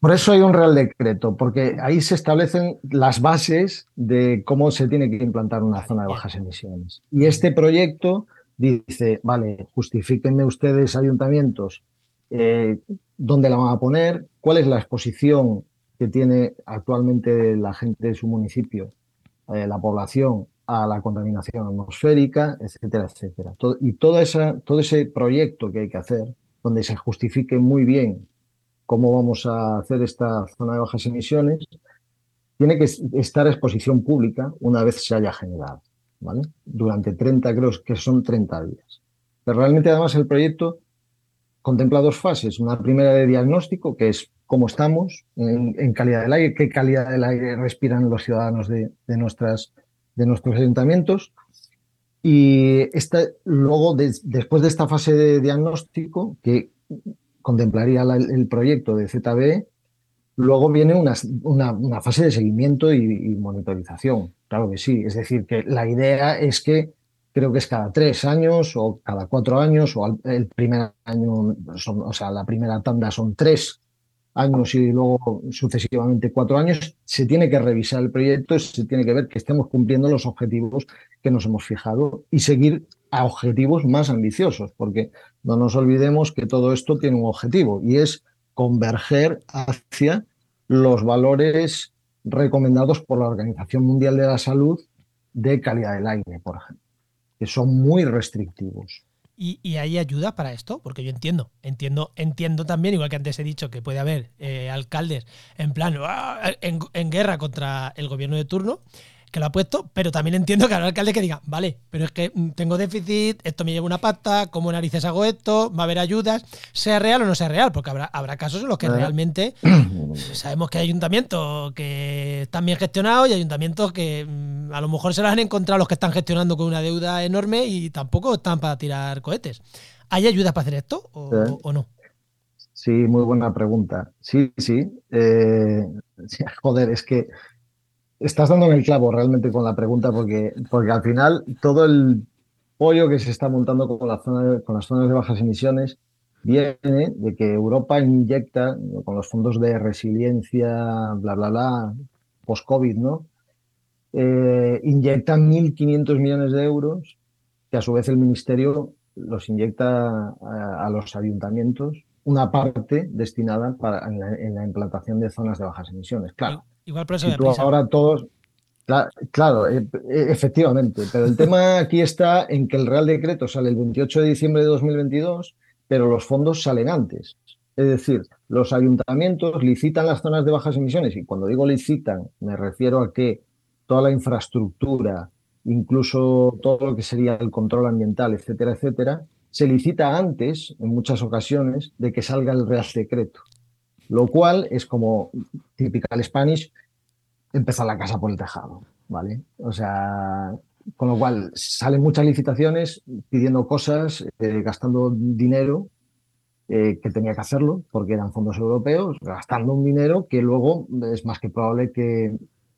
Por 0.00 0.12
eso 0.12 0.32
hay 0.32 0.40
un 0.40 0.52
real 0.52 0.74
decreto, 0.74 1.36
porque 1.36 1.76
ahí 1.80 2.00
se 2.00 2.14
establecen 2.14 2.78
las 2.90 3.20
bases 3.20 3.86
de 3.96 4.42
cómo 4.44 4.70
se 4.70 4.88
tiene 4.88 5.08
que 5.08 5.16
implantar 5.16 5.62
una 5.62 5.86
zona 5.86 6.02
de 6.02 6.08
bajas 6.08 6.34
emisiones. 6.34 7.02
Y 7.10 7.26
este 7.26 7.52
proyecto 7.52 8.26
dice, 8.56 9.20
vale, 9.22 9.66
justifíquenme 9.74 10.44
ustedes, 10.44 10.96
ayuntamientos, 10.96 11.82
eh, 12.30 12.78
dónde 13.16 13.48
la 13.48 13.56
van 13.56 13.74
a 13.74 13.78
poner, 13.78 14.26
cuál 14.40 14.58
es 14.58 14.66
la 14.66 14.78
exposición 14.78 15.64
que 15.98 16.08
tiene 16.08 16.54
actualmente 16.66 17.56
la 17.56 17.72
gente 17.74 18.08
de 18.08 18.14
su 18.14 18.26
municipio, 18.26 18.92
eh, 19.54 19.66
la 19.66 19.78
población, 19.78 20.46
a 20.66 20.86
la 20.86 21.02
contaminación 21.02 21.66
atmosférica, 21.66 22.56
etcétera, 22.58 23.04
etcétera. 23.04 23.54
y 23.80 23.92
toda 23.92 24.22
esa, 24.22 24.58
todo 24.60 24.80
ese 24.80 25.06
proyecto 25.06 25.70
que 25.70 25.80
hay 25.80 25.88
que 25.88 25.98
hacer, 25.98 26.34
donde 26.62 26.82
se 26.82 26.96
justifique 26.96 27.58
muy 27.58 27.84
bien 27.84 28.26
cómo 28.86 29.14
vamos 29.14 29.46
a 29.46 29.78
hacer 29.78 30.02
esta 30.02 30.46
zona 30.56 30.74
de 30.74 30.80
bajas 30.80 31.04
emisiones, 31.06 31.64
tiene 32.56 32.78
que 32.78 32.84
estar 32.84 33.46
a 33.46 33.50
exposición 33.50 34.02
pública 34.02 34.52
una 34.60 34.82
vez 34.84 35.04
se 35.04 35.14
haya 35.14 35.32
generado, 35.32 35.82
¿vale? 36.20 36.42
Durante 36.64 37.12
30, 37.12 37.54
creo 37.54 37.70
que 37.84 37.96
son 37.96 38.22
30 38.22 38.64
días. 38.66 39.02
Pero 39.44 39.58
realmente 39.58 39.90
además 39.90 40.14
el 40.14 40.26
proyecto 40.26 40.78
contempla 41.60 42.00
dos 42.00 42.16
fases. 42.16 42.60
Una 42.60 42.80
primera 42.80 43.12
de 43.14 43.26
diagnóstico, 43.26 43.96
que 43.96 44.08
es 44.08 44.30
cómo 44.54 44.68
estamos 44.68 45.24
en, 45.34 45.92
calidad 45.94 46.22
del 46.22 46.32
aire, 46.32 46.54
qué 46.54 46.68
calidad 46.68 47.10
del 47.10 47.24
aire 47.24 47.56
respiran 47.56 48.08
los 48.08 48.22
ciudadanos 48.22 48.68
de, 48.68 48.92
nuestras, 49.08 49.72
de 50.14 50.26
nuestros 50.26 50.54
ayuntamientos. 50.54 51.32
Y 52.22 52.82
esta, 52.96 53.18
luego, 53.42 53.96
después 53.96 54.62
de 54.62 54.68
esta 54.68 54.86
fase 54.86 55.12
de 55.12 55.40
diagnóstico, 55.40 56.36
que 56.40 56.70
contemplaría 57.42 58.02
el 58.02 58.46
proyecto 58.46 58.94
de 58.94 59.08
ZB, 59.08 59.66
luego 60.36 60.70
viene 60.70 60.94
una, 60.94 61.14
una, 61.42 62.00
fase 62.00 62.26
de 62.26 62.30
seguimiento 62.30 62.94
y, 62.94 63.34
monitorización. 63.34 64.34
Claro 64.46 64.70
que 64.70 64.78
sí. 64.78 65.02
Es 65.04 65.14
decir, 65.14 65.46
que 65.46 65.64
la 65.64 65.88
idea 65.88 66.38
es 66.38 66.62
que 66.62 66.92
creo 67.32 67.50
que 67.50 67.58
es 67.58 67.66
cada 67.66 67.90
tres 67.90 68.24
años 68.24 68.76
o 68.76 69.00
cada 69.02 69.26
cuatro 69.26 69.58
años, 69.58 69.96
o 69.96 70.16
el 70.22 70.46
primer 70.46 70.92
año, 71.04 71.56
o 71.74 72.12
sea, 72.12 72.30
la 72.30 72.44
primera 72.44 72.80
tanda 72.82 73.10
son 73.10 73.34
tres 73.34 73.80
años 74.34 74.74
y 74.74 74.90
luego 74.90 75.42
sucesivamente 75.50 76.32
cuatro 76.32 76.58
años, 76.58 76.96
se 77.04 77.24
tiene 77.24 77.48
que 77.48 77.58
revisar 77.58 78.02
el 78.02 78.10
proyecto, 78.10 78.58
se 78.58 78.84
tiene 78.84 79.04
que 79.04 79.14
ver 79.14 79.28
que 79.28 79.38
estemos 79.38 79.68
cumpliendo 79.68 80.08
los 80.08 80.26
objetivos 80.26 80.86
que 81.22 81.30
nos 81.30 81.46
hemos 81.46 81.64
fijado 81.64 82.24
y 82.30 82.40
seguir 82.40 82.84
a 83.10 83.24
objetivos 83.24 83.84
más 83.84 84.10
ambiciosos, 84.10 84.72
porque 84.76 85.12
no 85.44 85.56
nos 85.56 85.76
olvidemos 85.76 86.32
que 86.32 86.46
todo 86.46 86.72
esto 86.72 86.98
tiene 86.98 87.16
un 87.16 87.26
objetivo 87.26 87.80
y 87.82 87.98
es 87.98 88.24
converger 88.54 89.40
hacia 89.48 90.24
los 90.66 91.04
valores 91.04 91.92
recomendados 92.24 93.00
por 93.00 93.20
la 93.20 93.28
Organización 93.28 93.84
Mundial 93.84 94.16
de 94.16 94.26
la 94.26 94.38
Salud 94.38 94.80
de 95.32 95.60
calidad 95.60 95.94
del 95.94 96.06
aire, 96.06 96.40
por 96.42 96.56
ejemplo, 96.56 96.84
que 97.38 97.46
son 97.46 97.76
muy 97.80 98.04
restrictivos. 98.04 99.04
¿Y, 99.36 99.76
hay 99.78 99.98
ayuda 99.98 100.36
para 100.36 100.52
esto? 100.52 100.78
Porque 100.78 101.02
yo 101.02 101.10
entiendo, 101.10 101.50
entiendo, 101.62 102.12
entiendo 102.14 102.64
también, 102.66 102.94
igual 102.94 103.10
que 103.10 103.16
antes 103.16 103.38
he 103.40 103.44
dicho, 103.44 103.68
que 103.68 103.82
puede 103.82 103.98
haber 103.98 104.30
eh, 104.38 104.70
alcaldes 104.70 105.26
en 105.58 105.72
plan 105.72 105.96
¡ah! 106.00 106.52
en, 106.60 107.10
guerra 107.10 107.36
contra 107.36 107.92
el 107.96 108.08
gobierno 108.08 108.36
de 108.36 108.44
turno, 108.44 108.80
que 109.34 109.40
lo 109.40 109.46
ha 109.46 109.52
puesto, 109.52 109.90
pero 109.92 110.12
también 110.12 110.36
entiendo 110.36 110.68
que 110.68 110.74
habrá 110.74 110.86
alcalde 110.86 111.12
que 111.12 111.20
diga, 111.20 111.40
vale, 111.44 111.76
pero 111.90 112.04
es 112.04 112.12
que 112.12 112.30
mm, 112.32 112.50
tengo 112.50 112.78
déficit, 112.78 113.40
esto 113.42 113.64
me 113.64 113.72
lleva 113.72 113.84
una 113.84 113.98
pata, 113.98 114.46
¿cómo 114.46 114.70
narices 114.70 115.04
hago 115.04 115.24
esto? 115.24 115.72
Va 115.74 115.82
a 115.82 115.84
haber 115.86 115.98
ayudas, 115.98 116.44
sea 116.72 117.00
real 117.00 117.22
o 117.22 117.26
no 117.26 117.34
sea 117.34 117.48
real, 117.48 117.72
porque 117.72 117.90
habrá, 117.90 118.04
habrá 118.04 118.36
casos 118.36 118.62
en 118.62 118.68
los 118.68 118.78
que 118.78 118.88
realmente 118.88 119.56
sabemos 120.34 120.70
que 120.70 120.78
hay 120.78 120.84
ayuntamientos 120.84 121.72
que 121.72 122.42
están 122.42 122.64
bien 122.64 122.78
gestionados 122.78 123.28
y 123.28 123.32
ayuntamientos 123.32 123.92
que 123.92 124.24
mm, 124.24 124.72
a 124.72 124.80
lo 124.80 124.88
mejor 124.88 125.12
se 125.14 125.22
las 125.22 125.32
han 125.32 125.40
encontrado 125.40 125.78
los 125.78 125.88
que 125.88 125.94
están 125.94 126.12
gestionando 126.12 126.56
con 126.56 126.66
una 126.66 126.80
deuda 126.80 127.24
enorme 127.24 127.64
y 127.66 127.90
tampoco 127.90 128.34
están 128.34 128.60
para 128.60 128.78
tirar 128.78 129.20
cohetes. 129.20 129.62
¿Hay 130.10 130.28
ayudas 130.28 130.52
para 130.52 130.62
hacer 130.62 130.74
esto 130.74 131.10
o, 131.12 131.72
no? 131.72 131.86
Sí, 132.72 132.92
muy 132.92 133.24
buena 133.24 133.52
pregunta. 133.52 134.12
Sí, 134.20 134.52
sí. 134.58 134.92
Eh, 135.10 135.84
joder, 136.62 136.90
es 136.90 137.02
que 137.02 137.30
estás 138.20 138.48
dando 138.48 138.66
en 138.66 138.72
el 138.72 138.84
clavo 138.84 139.10
realmente 139.10 139.50
con 139.50 139.64
la 139.64 139.74
pregunta 139.74 140.12
porque, 140.12 140.54
porque 140.70 140.90
al 140.90 141.02
final 141.02 141.44
todo 141.60 141.84
el 141.84 142.22
pollo 142.76 143.08
que 143.08 143.18
se 143.18 143.30
está 143.30 143.48
montando 143.48 143.86
con, 143.98 144.08
la 144.08 144.18
zona 144.18 144.60
con 144.60 144.76
las 144.76 144.86
zonas 144.86 145.08
de 145.08 145.14
bajas 145.14 145.40
emisiones 145.40 145.98
viene 146.42 146.76
de 147.14 147.34
que 147.36 147.54
Europa 147.54 148.00
inyecta 148.00 148.76
con 149.04 149.16
los 149.16 149.28
fondos 149.28 149.60
de 149.60 149.78
resiliencia, 149.78 151.12
bla, 151.14 151.34
bla, 151.34 151.50
bla, 151.50 151.94
post-COVID, 152.44 152.96
¿no? 152.96 153.26
Eh, 154.12 154.80
inyecta 154.84 155.36
1.500 155.36 156.18
millones 156.18 156.52
de 156.52 156.64
euros 156.64 157.16
que 157.70 157.78
a 157.78 157.82
su 157.82 157.92
vez 157.94 158.08
el 158.08 158.18
Ministerio 158.18 158.92
los 159.16 159.48
inyecta 159.48 160.34
a, 160.40 160.88
los 160.90 161.16
ayuntamientos, 161.16 162.04
una 162.24 162.50
parte 162.50 163.08
destinada 163.10 163.76
para, 163.76 164.06
en, 164.06 164.20
la, 164.20 164.34
en 164.34 164.54
la 164.54 164.64
implantación 164.64 165.20
de 165.20 165.30
zonas 165.30 165.58
de 165.58 165.64
bajas 165.64 165.90
emisiones. 165.90 166.32
Claro, 166.34 166.64
Igual 166.84 167.06
por 167.06 167.16
eso 167.16 167.28
ahora 167.58 167.86
todos. 167.86 168.26
Claro, 169.30 169.66
e, 169.66 169.78
e, 169.78 170.30
efectivamente, 170.30 171.02
pero 171.10 171.24
el 171.24 171.36
tema 171.36 171.78
aquí 171.78 172.02
está 172.02 172.44
en 172.46 172.68
que 172.68 172.76
el 172.76 172.86
Real 172.86 173.06
Decreto 173.06 173.48
sale 173.48 173.70
el 173.70 173.76
28 173.76 174.20
de 174.20 174.28
diciembre 174.28 174.62
de 174.62 174.68
2022, 174.68 175.54
pero 175.88 176.06
los 176.06 176.26
fondos 176.26 176.62
salen 176.62 176.90
antes. 176.90 177.36
Es 177.76 177.86
decir, 177.86 178.22
los 178.48 178.74
ayuntamientos 178.74 179.62
licitan 179.62 180.06
las 180.06 180.20
zonas 180.20 180.44
de 180.44 180.52
bajas 180.52 180.76
emisiones 180.76 181.16
y 181.16 181.24
cuando 181.24 181.46
digo 181.46 181.66
licitan 181.66 182.28
me 182.40 182.56
refiero 182.56 183.00
a 183.00 183.12
que 183.12 183.42
toda 183.86 184.02
la 184.02 184.10
infraestructura, 184.10 185.30
incluso 185.64 186.58
todo 186.62 186.86
lo 186.86 186.96
que 186.96 187.02
sería 187.02 187.36
el 187.36 187.50
control 187.50 187.86
ambiental, 187.86 188.34
etcétera, 188.34 188.72
etcétera, 188.72 189.24
se 189.50 189.66
licita 189.66 190.16
antes, 190.16 190.74
en 190.78 190.88
muchas 190.88 191.22
ocasiones, 191.22 191.92
de 191.96 192.12
que 192.12 192.22
salga 192.22 192.52
el 192.52 192.66
Real 192.66 192.86
Decreto 192.94 193.40
lo 194.08 194.26
cual 194.26 194.66
es 194.70 194.86
como 194.86 195.30
typical 195.76 196.22
Spanish, 196.22 196.72
empezar 197.52 197.86
la 197.86 197.98
casa 197.98 198.18
por 198.18 198.30
el 198.30 198.36
tejado, 198.36 198.82
¿vale? 199.08 199.42
O 199.58 199.72
sea, 199.72 200.52
con 200.96 201.08
lo 201.08 201.18
cual 201.18 201.50
salen 201.54 202.02
muchas 202.02 202.24
licitaciones 202.24 203.02
pidiendo 203.28 203.66
cosas, 203.66 204.26
eh, 204.38 204.62
gastando 204.62 205.10
dinero 205.10 205.88
eh, 206.68 206.98
que 207.02 207.10
tenía 207.10 207.34
que 207.34 207.40
hacerlo 207.40 207.82
porque 207.90 208.14
eran 208.14 208.32
fondos 208.32 208.58
europeos, 208.58 209.16
gastando 209.20 209.72
un 209.72 209.84
dinero 209.84 210.26
que 210.28 210.42
luego 210.42 210.86
es 211.12 211.24
más 211.24 211.38
que 211.38 211.50
probable 211.50 211.92
que 211.92 212.36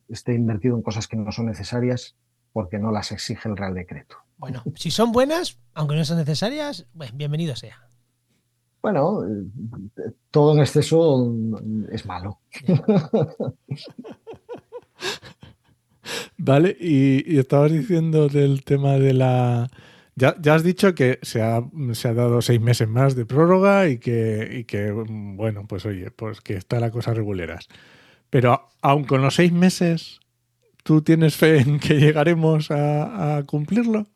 esté 0.08 0.34
invertido 0.34 0.76
en 0.76 0.82
cosas 0.82 1.08
que 1.08 1.16
no 1.16 1.32
son 1.32 1.46
necesarias 1.46 2.16
porque 2.52 2.78
no 2.78 2.90
las 2.90 3.12
exige 3.12 3.48
el 3.48 3.56
Real 3.56 3.74
Decreto. 3.74 4.16
Bueno, 4.38 4.62
si 4.76 4.90
son 4.90 5.12
buenas, 5.12 5.58
aunque 5.74 5.96
no 5.96 6.04
son 6.04 6.18
necesarias, 6.18 6.86
bienvenido 7.14 7.56
sea. 7.56 7.85
Bueno, 8.86 9.20
todo 10.30 10.54
en 10.54 10.60
exceso 10.60 11.34
es 11.90 12.06
malo. 12.06 12.38
Vale, 16.38 16.76
y, 16.78 17.36
estabas 17.36 17.72
diciendo 17.72 18.28
del 18.28 18.62
tema 18.62 18.92
de 18.92 19.12
la... 19.12 19.68
Ya, 20.14 20.36
has 20.54 20.62
dicho 20.62 20.94
que 20.94 21.18
se 21.22 21.42
ha, 21.42 21.62
dado 22.14 22.40
seis 22.42 22.60
meses 22.60 22.88
más 22.88 23.16
de 23.16 23.26
prórroga 23.26 23.88
y 23.88 23.98
que, 23.98 24.64
que, 24.68 24.92
bueno, 24.92 25.66
pues 25.66 25.84
oye, 25.84 26.12
pues 26.12 26.40
que 26.40 26.54
está 26.54 26.78
la 26.78 26.92
cosa 26.92 27.12
reguleras. 27.12 27.66
Pero 28.30 28.68
aun 28.82 29.02
con 29.02 29.20
los 29.20 29.34
seis 29.34 29.50
meses, 29.50 30.20
¿tú 30.84 31.02
tienes 31.02 31.34
fe 31.34 31.58
en 31.58 31.80
que 31.80 31.94
llegaremos 31.94 32.70
a 32.70 33.42
cumplirlo? 33.46 34.06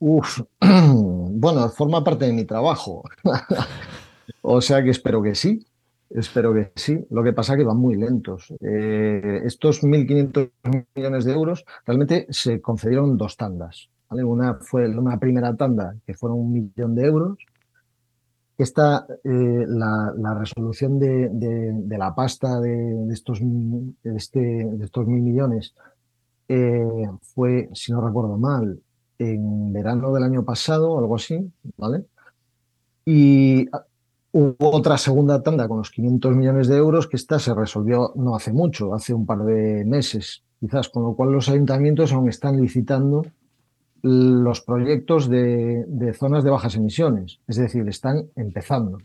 Bueno, 1.40 1.68
forma 1.68 2.02
parte 2.02 2.26
de 2.26 2.32
mi 2.32 2.44
trabajo. 2.44 3.04
o 4.42 4.60
sea 4.60 4.82
que 4.82 4.90
espero 4.90 5.22
que 5.22 5.34
sí, 5.34 5.64
espero 6.10 6.52
que 6.52 6.72
sí. 6.74 7.06
Lo 7.10 7.22
que 7.22 7.32
pasa 7.32 7.52
es 7.52 7.58
que 7.58 7.64
van 7.64 7.76
muy 7.76 7.96
lentos. 7.96 8.52
Eh, 8.60 9.42
estos 9.44 9.82
1.500 9.82 10.50
millones 10.94 11.24
de 11.24 11.32
euros 11.32 11.64
realmente 11.86 12.26
se 12.30 12.60
concedieron 12.60 13.16
dos 13.16 13.36
tandas. 13.36 13.88
Una 14.10 14.54
fue 14.54 14.88
una 14.88 15.18
primera 15.18 15.54
tanda 15.54 15.94
que 16.06 16.14
fueron 16.14 16.38
un 16.38 16.52
millón 16.52 16.94
de 16.94 17.04
euros. 17.04 17.38
Esta, 18.56 19.06
eh, 19.22 19.64
la, 19.68 20.34
resolución 20.36 20.98
de, 20.98 21.96
la 21.96 22.14
pasta 22.14 22.58
de, 22.60 23.12
estos, 23.12 23.40
este, 24.02 24.68
estos 24.82 25.06
mil 25.06 25.22
millones 25.22 25.74
eh, 26.48 27.06
fue, 27.22 27.68
si 27.74 27.92
no 27.92 28.00
recuerdo 28.00 28.36
mal, 28.36 28.80
en 29.18 29.72
verano 29.72 30.12
del 30.12 30.24
año 30.24 30.44
pasado, 30.44 30.98
algo 30.98 31.16
así, 31.16 31.50
¿vale? 31.76 32.04
Y 33.04 33.68
hubo 34.32 34.70
otra 34.70 34.98
segunda 34.98 35.42
tanda 35.42 35.66
con 35.66 35.78
los 35.78 35.90
500 35.90 36.36
millones 36.36 36.68
de 36.68 36.76
euros 36.76 37.06
que 37.06 37.16
esta 37.16 37.38
se 37.38 37.54
resolvió 37.54 38.12
no 38.14 38.36
hace 38.36 38.52
mucho, 38.52 38.94
hace 38.94 39.14
un 39.14 39.26
par 39.26 39.44
de 39.44 39.84
meses, 39.84 40.42
quizás, 40.60 40.88
con 40.88 41.02
lo 41.02 41.14
cual 41.14 41.32
los 41.32 41.48
ayuntamientos 41.48 42.12
aún 42.12 42.28
están 42.28 42.60
licitando 42.60 43.24
los 44.02 44.60
proyectos 44.60 45.28
de, 45.28 46.14
zonas 46.16 46.44
de 46.44 46.50
bajas 46.50 46.76
emisiones, 46.76 47.40
es 47.48 47.56
decir, 47.56 47.88
están 47.88 48.28
empezando, 48.36 48.98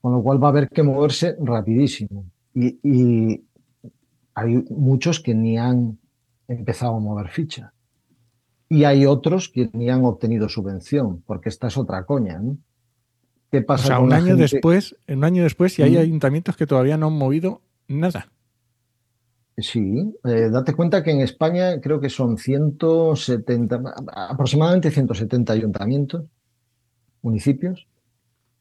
con 0.00 0.12
lo 0.12 0.22
cual 0.22 0.42
va 0.42 0.48
a 0.48 0.50
haber 0.50 0.68
que 0.68 0.82
moverse 0.82 1.36
rapidísimo. 1.40 2.26
Y, 2.54 3.42
hay 4.36 4.64
muchos 4.68 5.20
que 5.20 5.32
ni 5.32 5.58
han 5.58 5.96
empezado 6.48 6.96
a 6.96 6.98
mover 6.98 7.28
ficha. 7.28 7.72
Y 8.68 8.84
hay 8.84 9.06
otros 9.06 9.48
que 9.48 9.70
ni 9.72 9.90
han 9.90 10.04
obtenido 10.04 10.48
subvención, 10.48 11.22
porque 11.26 11.48
esta 11.48 11.68
es 11.68 11.76
otra 11.76 12.04
coña. 12.04 12.38
¿no? 12.38 12.56
¿Qué 13.50 13.62
pasa 13.62 13.84
o 13.84 13.86
sea, 13.86 13.98
un 14.00 14.12
año 14.12 14.36
después, 14.36 14.96
un 15.06 15.22
año 15.24 15.42
después, 15.42 15.78
y 15.78 15.82
hay 15.82 15.96
ayuntamientos 15.96 16.56
que 16.56 16.66
todavía 16.66 16.96
no 16.96 17.08
han 17.08 17.12
movido 17.12 17.60
nada. 17.88 18.28
Sí, 19.56 20.16
eh, 20.24 20.48
date 20.50 20.74
cuenta 20.74 21.04
que 21.04 21.12
en 21.12 21.20
España 21.20 21.80
creo 21.80 22.00
que 22.00 22.10
son 22.10 22.38
170, 22.38 23.82
aproximadamente 24.12 24.90
170 24.90 25.52
ayuntamientos, 25.52 26.24
municipios, 27.22 27.86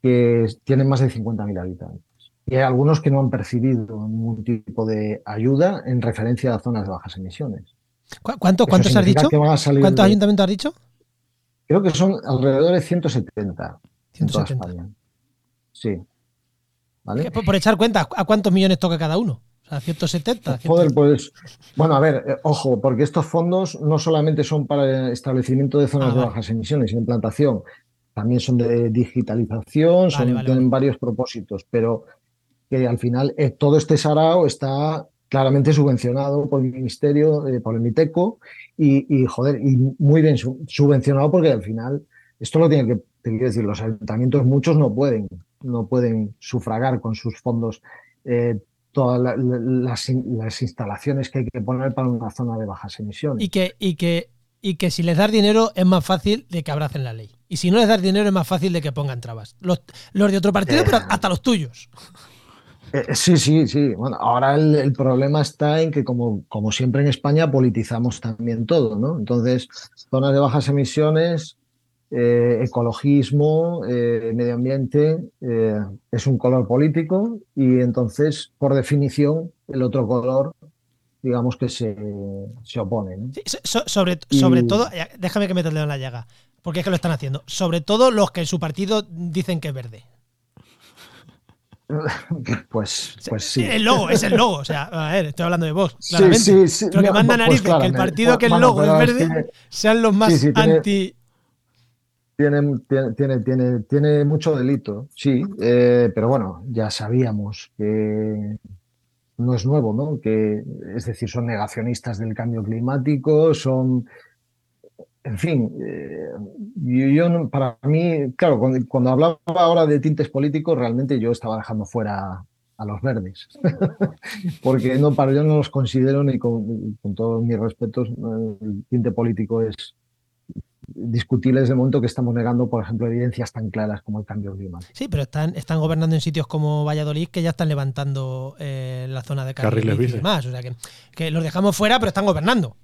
que 0.04 0.46
tienen 0.64 0.88
más 0.88 1.00
de 1.00 1.10
50.000 1.10 1.60
habitantes. 1.60 2.04
Y 2.46 2.56
hay 2.56 2.62
algunos 2.62 3.02
que 3.02 3.10
no 3.10 3.22
han 3.22 3.32
percibido 3.32 4.08
ningún 4.08 4.44
tipo 4.44 4.86
de 4.86 5.24
ayuda 5.26 5.82
en 5.86 6.02
referencia 6.02 6.54
a 6.54 6.60
zonas 6.60 6.84
de 6.84 6.92
bajas 6.92 7.18
emisiones. 7.18 7.74
¿Cuánto, 8.22 8.68
¿Cuántos 8.68 8.96
has 8.96 9.06
dicho? 9.06 9.30
¿Cuántos 9.30 10.00
ayuntamientos 10.00 10.44
has 10.44 10.50
dicho? 10.50 10.74
Creo 11.68 11.82
que 11.82 11.92
son 11.92 12.16
alrededor 12.26 12.74
de 12.74 12.82
170 12.82 13.80
en 14.16 14.28
toda 14.28 14.44
España. 14.44 14.90
Sí. 15.72 15.98
¿Vale? 17.04 17.32
Por, 17.32 17.56
echar 17.56 17.78
cuenta, 17.78 18.08
¿a 18.16 18.26
cuántos 18.26 18.54
millones 18.54 18.80
toca 18.80 18.98
cada 18.98 19.18
uno? 19.18 19.42
O 19.66 19.70
sea, 19.70 19.80
170. 19.80 20.60
Joder, 20.66 20.94
pues. 20.94 21.32
Bueno, 21.76 21.96
a 21.96 22.00
ver, 22.00 22.24
eh, 22.28 22.36
ojo, 22.44 22.80
porque 22.80 23.04
estos 23.04 23.26
fondos 23.26 23.80
no 23.82 23.98
solamente 23.98 24.44
son 24.44 24.68
para 24.68 25.08
el 25.08 25.12
establecimiento 25.12 25.80
de 25.80 25.88
zonas 25.88 26.14
ah, 26.14 26.20
de 26.20 26.26
bajas 26.26 26.50
emisiones 26.50 26.94
y 26.94 26.96
implantación, 26.96 27.64
también 28.14 28.40
son 28.40 28.58
de 28.58 28.90
digitalización, 28.90 30.12
son, 30.12 30.46
tienen 30.46 30.70
varios 30.70 30.98
propósitos, 30.98 31.66
pero 31.70 32.06
que 32.70 32.88
al 32.88 33.00
final 33.00 33.34
eh, 33.38 33.52
todo 33.52 33.78
este 33.78 33.98
sarao 33.98 34.46
está 34.46 35.08
claramente 35.34 35.74
subvencionado 35.74 36.48
por 36.48 36.62
el 36.62 36.72
Ministerio, 36.72 37.48
eh, 37.48 37.60
por 37.60 37.74
el 37.74 37.82
MITECO, 37.82 38.38
y, 38.78 39.26
joder, 39.26 39.60
y 39.60 39.78
muy 39.98 40.22
bien 40.22 40.38
subvencionado 40.38 41.32
porque 41.32 41.52
al 41.52 41.64
final 41.64 42.04
esto 42.40 42.60
lo 42.60 42.70
tiene 42.70 43.00
que, 43.24 43.32
decir, 43.32 43.64
los 43.64 43.82
ayuntamientos 43.82 44.46
muchos 44.46 44.78
no 44.78 44.94
pueden, 44.94 45.28
no 45.64 45.88
pueden 45.88 46.36
sufragar 46.38 47.00
con 47.02 47.16
sus 47.16 47.40
fondos 47.42 47.82
todas 48.92 49.20
las, 49.36 50.62
instalaciones 50.62 51.32
que 51.32 51.40
hay 51.40 51.46
que 51.46 51.62
poner 51.62 51.96
para 51.96 52.08
una 52.08 52.30
zona 52.30 52.58
de 52.58 52.66
bajas 52.66 53.00
emisiones. 53.00 53.44
Y 53.44 53.50
que, 53.50 53.74
y 53.80 53.96
que, 53.96 54.30
y 54.62 54.76
que 54.76 54.92
si 54.92 55.02
les 55.02 55.18
das 55.18 55.32
dinero 55.32 55.72
es 55.76 55.86
más 55.86 56.06
fácil 56.06 56.46
de 56.50 56.64
que 56.64 56.72
abracen 56.72 57.04
la 57.04 57.14
ley. 57.14 57.32
Y 57.50 57.58
si 57.58 57.70
no 57.70 57.80
les 57.80 57.88
das 57.88 58.02
dinero 58.02 58.28
es 58.28 58.34
más 58.34 58.48
fácil 58.48 58.72
de 58.72 58.82
que 58.82 58.92
pongan 58.92 59.20
trabas. 59.20 59.56
Los, 59.60 59.82
de 60.14 60.38
otro 60.38 60.54
partido, 60.54 60.84
pero 60.86 60.98
eh. 60.98 61.02
hasta 61.10 61.28
los 61.28 61.42
tuyos. 61.42 61.90
Eh, 62.94 63.16
sí, 63.16 63.38
sí, 63.38 63.68
sí. 63.68 63.96
Bueno, 63.96 64.18
ahora 64.20 64.54
el, 64.56 64.94
problema 64.94 65.42
está 65.42 65.82
en 65.82 65.90
que, 65.90 66.04
como, 66.04 66.44
como 66.48 66.72
siempre 66.72 67.02
en 67.02 67.08
España, 67.08 67.50
politizamos 67.50 68.22
también 68.22 68.68
todo, 68.68 68.96
¿no? 68.96 69.18
Entonces, 69.18 69.68
zonas 70.12 70.32
de 70.32 70.40
bajas 70.40 70.70
emisiones 70.70 71.58
eh, 72.12 72.60
ecologismo, 72.62 73.82
eh, 73.90 74.32
medio 74.36 74.54
ambiente, 74.54 75.18
es 76.12 76.28
un 76.28 76.38
color 76.38 76.68
político 76.68 77.40
y 77.56 77.80
entonces, 77.80 78.52
por 78.60 78.76
definición, 78.76 79.52
el 79.68 79.82
otro 79.82 80.08
color, 80.08 80.54
digamos 81.24 81.58
que 81.58 81.70
se, 81.70 81.98
se 82.64 82.80
opone. 82.80 83.18
sobre, 83.64 84.20
sobre 84.30 84.62
todo, 84.62 84.88
déjame 85.18 85.48
que 85.48 85.56
me 85.56 85.64
dedo 85.64 85.82
en 85.82 85.88
la 85.88 85.98
llaga, 85.98 86.28
porque 86.62 86.82
es 86.82 86.84
que 86.84 86.92
lo 86.92 86.96
están 86.96 87.12
haciendo, 87.12 87.42
sobre 87.48 87.82
todo 87.82 88.12
los 88.12 88.30
que 88.30 88.42
en 88.42 88.48
su 88.48 88.60
partido 88.60 89.02
dicen 89.02 89.60
que 89.60 89.70
es 89.70 89.74
verde. 89.74 90.04
Pues, 92.70 93.18
pues 93.30 93.44
sí. 93.44 93.64
El 93.64 93.84
logo, 93.84 94.10
es 94.10 94.24
el 94.24 94.36
logo. 94.36 94.58
O 94.58 94.66
sea, 94.66 94.84
a 94.86 95.12
ver, 95.12 95.28
estoy 95.28 95.44
hablando 95.44 95.66
de 95.66 95.74
vos, 95.74 95.96
claramente. 96.10 96.40
Sí, 96.40 96.68
sí, 96.68 96.68
sí. 96.68 96.86
Pero 96.90 97.04
que 97.04 97.12
manda 97.12 97.36
pues 97.36 97.38
narices 97.38 97.76
que 97.76 97.86
el 97.86 97.94
partido 97.94 98.38
que 98.38 98.46
el 98.48 98.60
logo 98.60 98.84
es 98.84 98.98
verde 98.98 99.52
sean 99.70 100.02
los 100.02 100.16
más 100.16 100.46
anti 100.56 101.16
tiene, 102.36 102.80
tiene, 103.16 103.40
tiene, 103.42 103.80
tiene, 103.82 104.26
mucho 104.26 104.56
delito, 104.56 105.08
sí, 105.16 105.44
eh, 105.62 106.12
pero 106.14 106.28
bueno, 106.28 106.64
ya 106.70 106.90
sabíamos 106.90 107.72
que 107.78 108.58
no 109.38 109.54
es 109.54 109.66
nuevo, 109.66 109.94
¿no? 109.94 110.20
Que, 110.20 110.64
es 110.96 111.06
decir, 111.06 111.30
son 111.30 111.46
negacionistas 111.46 112.18
del 112.18 112.34
cambio 112.34 112.64
climático, 112.64 113.54
son, 113.54 114.08
en 115.24 115.38
fin, 115.38 115.72
eh, 115.82 116.30
yo, 116.76 117.50
para 117.50 117.78
mí, 117.84 118.34
claro, 118.36 118.60
cuando, 118.88 119.10
hablaba 119.10 119.40
ahora 119.46 119.86
de 119.86 120.00
tintes 120.00 120.30
políticos, 120.30 120.78
realmente 120.78 121.20
yo 121.20 121.32
estaba 121.32 121.58
dejando 121.58 121.86
fuera 121.86 122.46
a 122.78 122.86
los 122.86 123.02
verdes, 123.02 123.48
porque 124.64 124.96
no, 124.96 125.14
para 125.14 125.32
yo 125.32 125.44
no 125.44 125.58
los 125.58 125.70
considero 125.70 126.24
ni 126.24 126.38
con, 126.40 126.98
con 127.02 127.16
todos 127.16 127.44
mis 127.44 127.58
respetos, 127.58 128.10
el 128.10 128.84
tinte 128.90 129.12
político 129.12 129.62
es 129.62 129.96
discutibles 130.88 131.70
de 131.70 131.76
momento 131.76 132.02
que 132.02 132.08
estamos 132.08 132.34
negando, 132.34 132.70
por 132.70 132.84
ejemplo, 132.84 133.08
evidencias 133.08 133.52
tan 133.52 133.70
claras 133.70 134.02
como 134.02 134.20
el 134.20 134.26
cambio 134.26 134.56
climático. 134.56 134.92
Sí, 134.94 135.08
pero 135.08 135.24
están, 135.24 135.56
están 135.56 135.80
gobernando 135.80 136.16
en 136.16 136.22
sitios 136.22 136.48
como 136.48 136.84
Valladolid 136.86 137.30
que 137.30 137.42
ya 137.42 137.52
están 137.52 137.70
levantando 137.70 138.56
eh, 138.60 139.08
la 139.10 139.24
zona 139.24 139.46
de 139.46 139.54
carriles, 139.54 139.98
y 140.00 140.14
demás. 140.14 140.46
O 140.46 140.52
sea, 140.52 140.62
que, 140.62 140.74
que 141.16 141.32
los 141.32 141.44
dejamos 141.44 141.76
fuera, 141.76 142.00
pero 142.00 142.10
están 142.10 142.26
gobernando. 142.26 142.76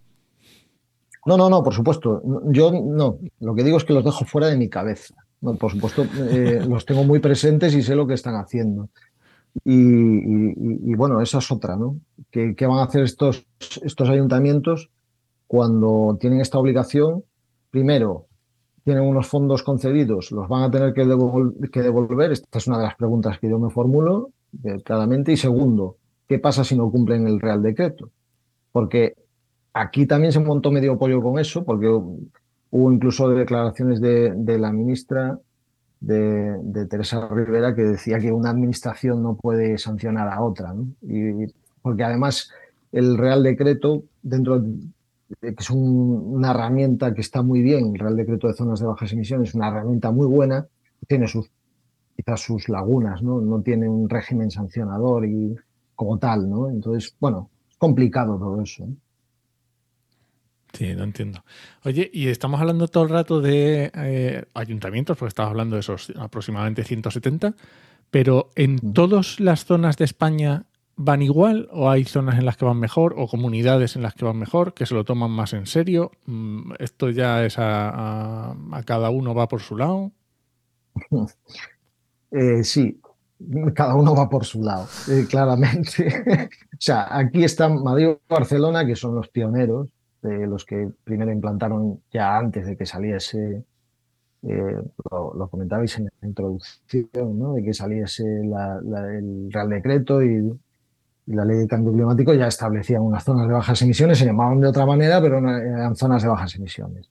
No, 1.25 1.37
no, 1.37 1.49
no, 1.49 1.63
por 1.63 1.73
supuesto. 1.73 2.21
Yo 2.45 2.71
no. 2.71 3.19
Lo 3.39 3.55
que 3.55 3.63
digo 3.63 3.77
es 3.77 3.83
que 3.83 3.93
los 3.93 4.03
dejo 4.03 4.25
fuera 4.25 4.47
de 4.47 4.57
mi 4.57 4.69
cabeza. 4.69 5.15
No, 5.41 5.55
por 5.55 5.71
supuesto, 5.71 6.05
eh, 6.29 6.63
los 6.67 6.85
tengo 6.85 7.03
muy 7.03 7.19
presentes 7.19 7.73
y 7.73 7.81
sé 7.81 7.95
lo 7.95 8.07
que 8.07 8.13
están 8.13 8.35
haciendo. 8.35 8.89
Y, 9.65 10.93
bueno, 10.95 11.21
esa 11.21 11.39
es 11.39 11.51
otra, 11.51 11.75
¿no? 11.75 11.99
¿Qué, 12.29 12.55
¿Qué, 12.55 12.65
van 12.65 12.79
a 12.79 12.83
hacer 12.83 13.03
estos, 13.03 13.45
estos 13.81 14.07
ayuntamientos 14.07 14.89
cuando 15.47 16.17
tienen 16.19 16.39
esta 16.39 16.59
obligación 16.59 17.23
primero, 17.71 18.27
tienen 18.83 19.03
unos 19.03 19.27
fondos 19.27 19.63
concedidos, 19.63 20.31
los 20.31 20.47
van 20.47 20.63
a 20.63 20.71
tener 20.71 20.93
que, 20.93 21.05
devolver. 21.05 22.31
Esta 22.31 22.57
es 22.57 22.67
una 22.67 22.77
de 22.77 22.85
las 22.85 22.95
preguntas 22.95 23.39
que 23.39 23.49
yo 23.49 23.59
me 23.59 23.69
formulo 23.69 24.31
eh, 24.63 24.81
claramente. 24.83 25.31
Y 25.31 25.37
segundo, 25.37 25.97
¿qué 26.27 26.39
pasa 26.39 26.63
si 26.63 26.75
no 26.75 26.91
cumplen 26.91 27.27
el 27.27 27.39
Real 27.39 27.61
Decreto? 27.61 28.09
Porque 28.71 29.15
aquí 29.79 30.05
también 30.05 30.31
se 30.31 30.39
montó 30.39 30.71
medio 30.71 30.97
pollo 30.97 31.21
con 31.21 31.39
eso, 31.39 31.63
porque 31.63 31.87
hubo 31.87 32.91
incluso 32.91 33.29
declaraciones 33.29 34.01
de, 34.01 34.57
la 34.59 34.71
ministra 34.71 35.39
de, 35.99 36.85
Teresa 36.89 37.27
Rivera 37.29 37.73
que 37.75 37.83
decía 37.83 38.19
que 38.19 38.31
una 38.31 38.49
administración 38.49 39.23
no 39.23 39.35
puede 39.35 39.77
sancionar 39.77 40.27
a 40.27 40.41
otra. 40.41 40.73
Y, 41.01 41.45
porque 41.81 42.03
además 42.03 42.51
el 42.91 43.17
Real 43.17 43.43
Decreto, 43.43 44.03
dentro 44.21 44.63
que 45.41 45.55
es 45.57 45.69
una 45.69 46.51
herramienta 46.51 47.13
que 47.13 47.21
está 47.21 47.41
muy 47.41 47.61
bien, 47.61 47.93
el 47.93 47.99
Real 47.99 48.15
Decreto 48.15 48.47
de 48.47 48.53
Zonas 48.53 48.79
de 48.79 48.87
Bajas 48.87 49.13
Emisiones, 49.13 49.49
es 49.49 49.55
una 49.55 49.69
herramienta 49.69 50.11
muy 50.11 50.27
buena, 50.27 50.67
tiene 51.07 51.27
sus 51.27 51.49
quizás 52.15 52.41
sus 52.41 52.67
lagunas, 52.67 53.21
¿no? 53.21 53.39
No 53.39 53.61
tiene 53.61 53.87
un 53.87 54.09
régimen 54.09 54.51
sancionador 54.51 55.25
y 55.25 55.55
como 55.95 56.17
tal, 56.17 56.49
¿no? 56.49 56.69
Entonces, 56.69 57.15
bueno, 57.19 57.49
es 57.69 57.77
complicado 57.77 58.37
todo 58.37 58.61
eso. 58.61 58.85
Sí, 60.73 60.93
no 60.95 61.03
entiendo. 61.03 61.43
Oye, 61.83 62.09
y 62.13 62.27
estamos 62.27 62.59
hablando 62.59 62.87
todo 62.87 63.03
el 63.03 63.09
rato 63.09 63.41
de 63.41 63.91
eh, 63.93 64.45
ayuntamientos, 64.53 65.17
porque 65.17 65.29
estamos 65.29 65.51
hablando 65.51 65.75
de 65.75 65.81
esos 65.81 66.13
aproximadamente 66.17 66.83
170, 66.83 67.55
pero 68.11 68.51
en 68.55 68.75
mm. 68.75 68.93
todas 68.93 69.39
las 69.39 69.65
zonas 69.65 69.97
de 69.97 70.05
España 70.05 70.65
van 71.01 71.21
igual 71.21 71.69
o 71.71 71.89
hay 71.89 72.03
zonas 72.03 72.37
en 72.37 72.45
las 72.45 72.57
que 72.57 72.65
van 72.65 72.77
mejor 72.77 73.15
o 73.17 73.27
comunidades 73.27 73.95
en 73.95 74.01
las 74.01 74.13
que 74.15 74.25
van 74.25 74.37
mejor, 74.37 74.73
que 74.73 74.85
se 74.85 74.93
lo 74.93 75.05
toman 75.05 75.31
más 75.31 75.53
en 75.53 75.65
serio? 75.65 76.11
Mm, 76.25 76.73
¿Esto 76.77 77.09
ya 77.09 77.45
es 77.45 77.55
a, 77.57 78.53
cada 78.85 79.09
uno 79.09 79.33
va 79.33 79.47
por 79.47 79.61
su 79.61 79.77
lado? 79.77 80.11
Eh, 82.31 82.63
sí, 82.63 83.01
cada 83.73 83.95
uno 83.95 84.13
va 84.13 84.29
por 84.29 84.45
su 84.45 84.61
lado, 84.61 84.87
eh, 85.09 85.25
claramente. 85.27 86.23
o 86.73 86.77
sea, 86.77 87.07
aquí 87.09 87.43
están 87.43 87.81
Madrid 87.81 88.09
y 88.09 88.17
Barcelona, 88.31 88.85
que 88.85 88.95
son 88.95 89.15
los 89.15 89.29
pioneros, 89.29 89.87
los 90.21 90.65
que 90.65 90.89
primero 91.03 91.31
implantaron 91.31 92.01
ya 92.11 92.37
antes 92.37 92.65
de 92.65 92.75
que 92.75 92.85
saliese, 92.85 93.63
eh, 94.43 94.81
lo, 95.11 95.47
comentabais 95.49 95.97
en 95.97 96.05
la 96.05 96.27
introducción, 96.27 97.37
¿no? 97.37 97.53
de 97.53 97.63
que 97.63 97.73
saliese 97.73 98.23
el 98.23 99.51
Real 99.51 99.69
Decreto 99.69 100.21
y 100.21 100.51
la 101.27 101.45
ley 101.45 101.57
de 101.57 101.67
cambio 101.67 101.93
climático 101.93 102.33
ya 102.33 102.47
establecía 102.47 103.01
unas 103.01 103.23
zonas 103.23 103.47
de 103.47 103.53
bajas 103.53 103.81
emisiones, 103.81 104.17
se 104.17 104.25
llamaban 104.25 104.59
de 104.61 104.67
otra 104.67 104.85
manera, 104.85 105.21
pero 105.21 105.37
eran 105.37 105.95
zonas 105.95 106.23
de 106.23 106.29
bajas 106.29 106.55
emisiones. 106.55 107.09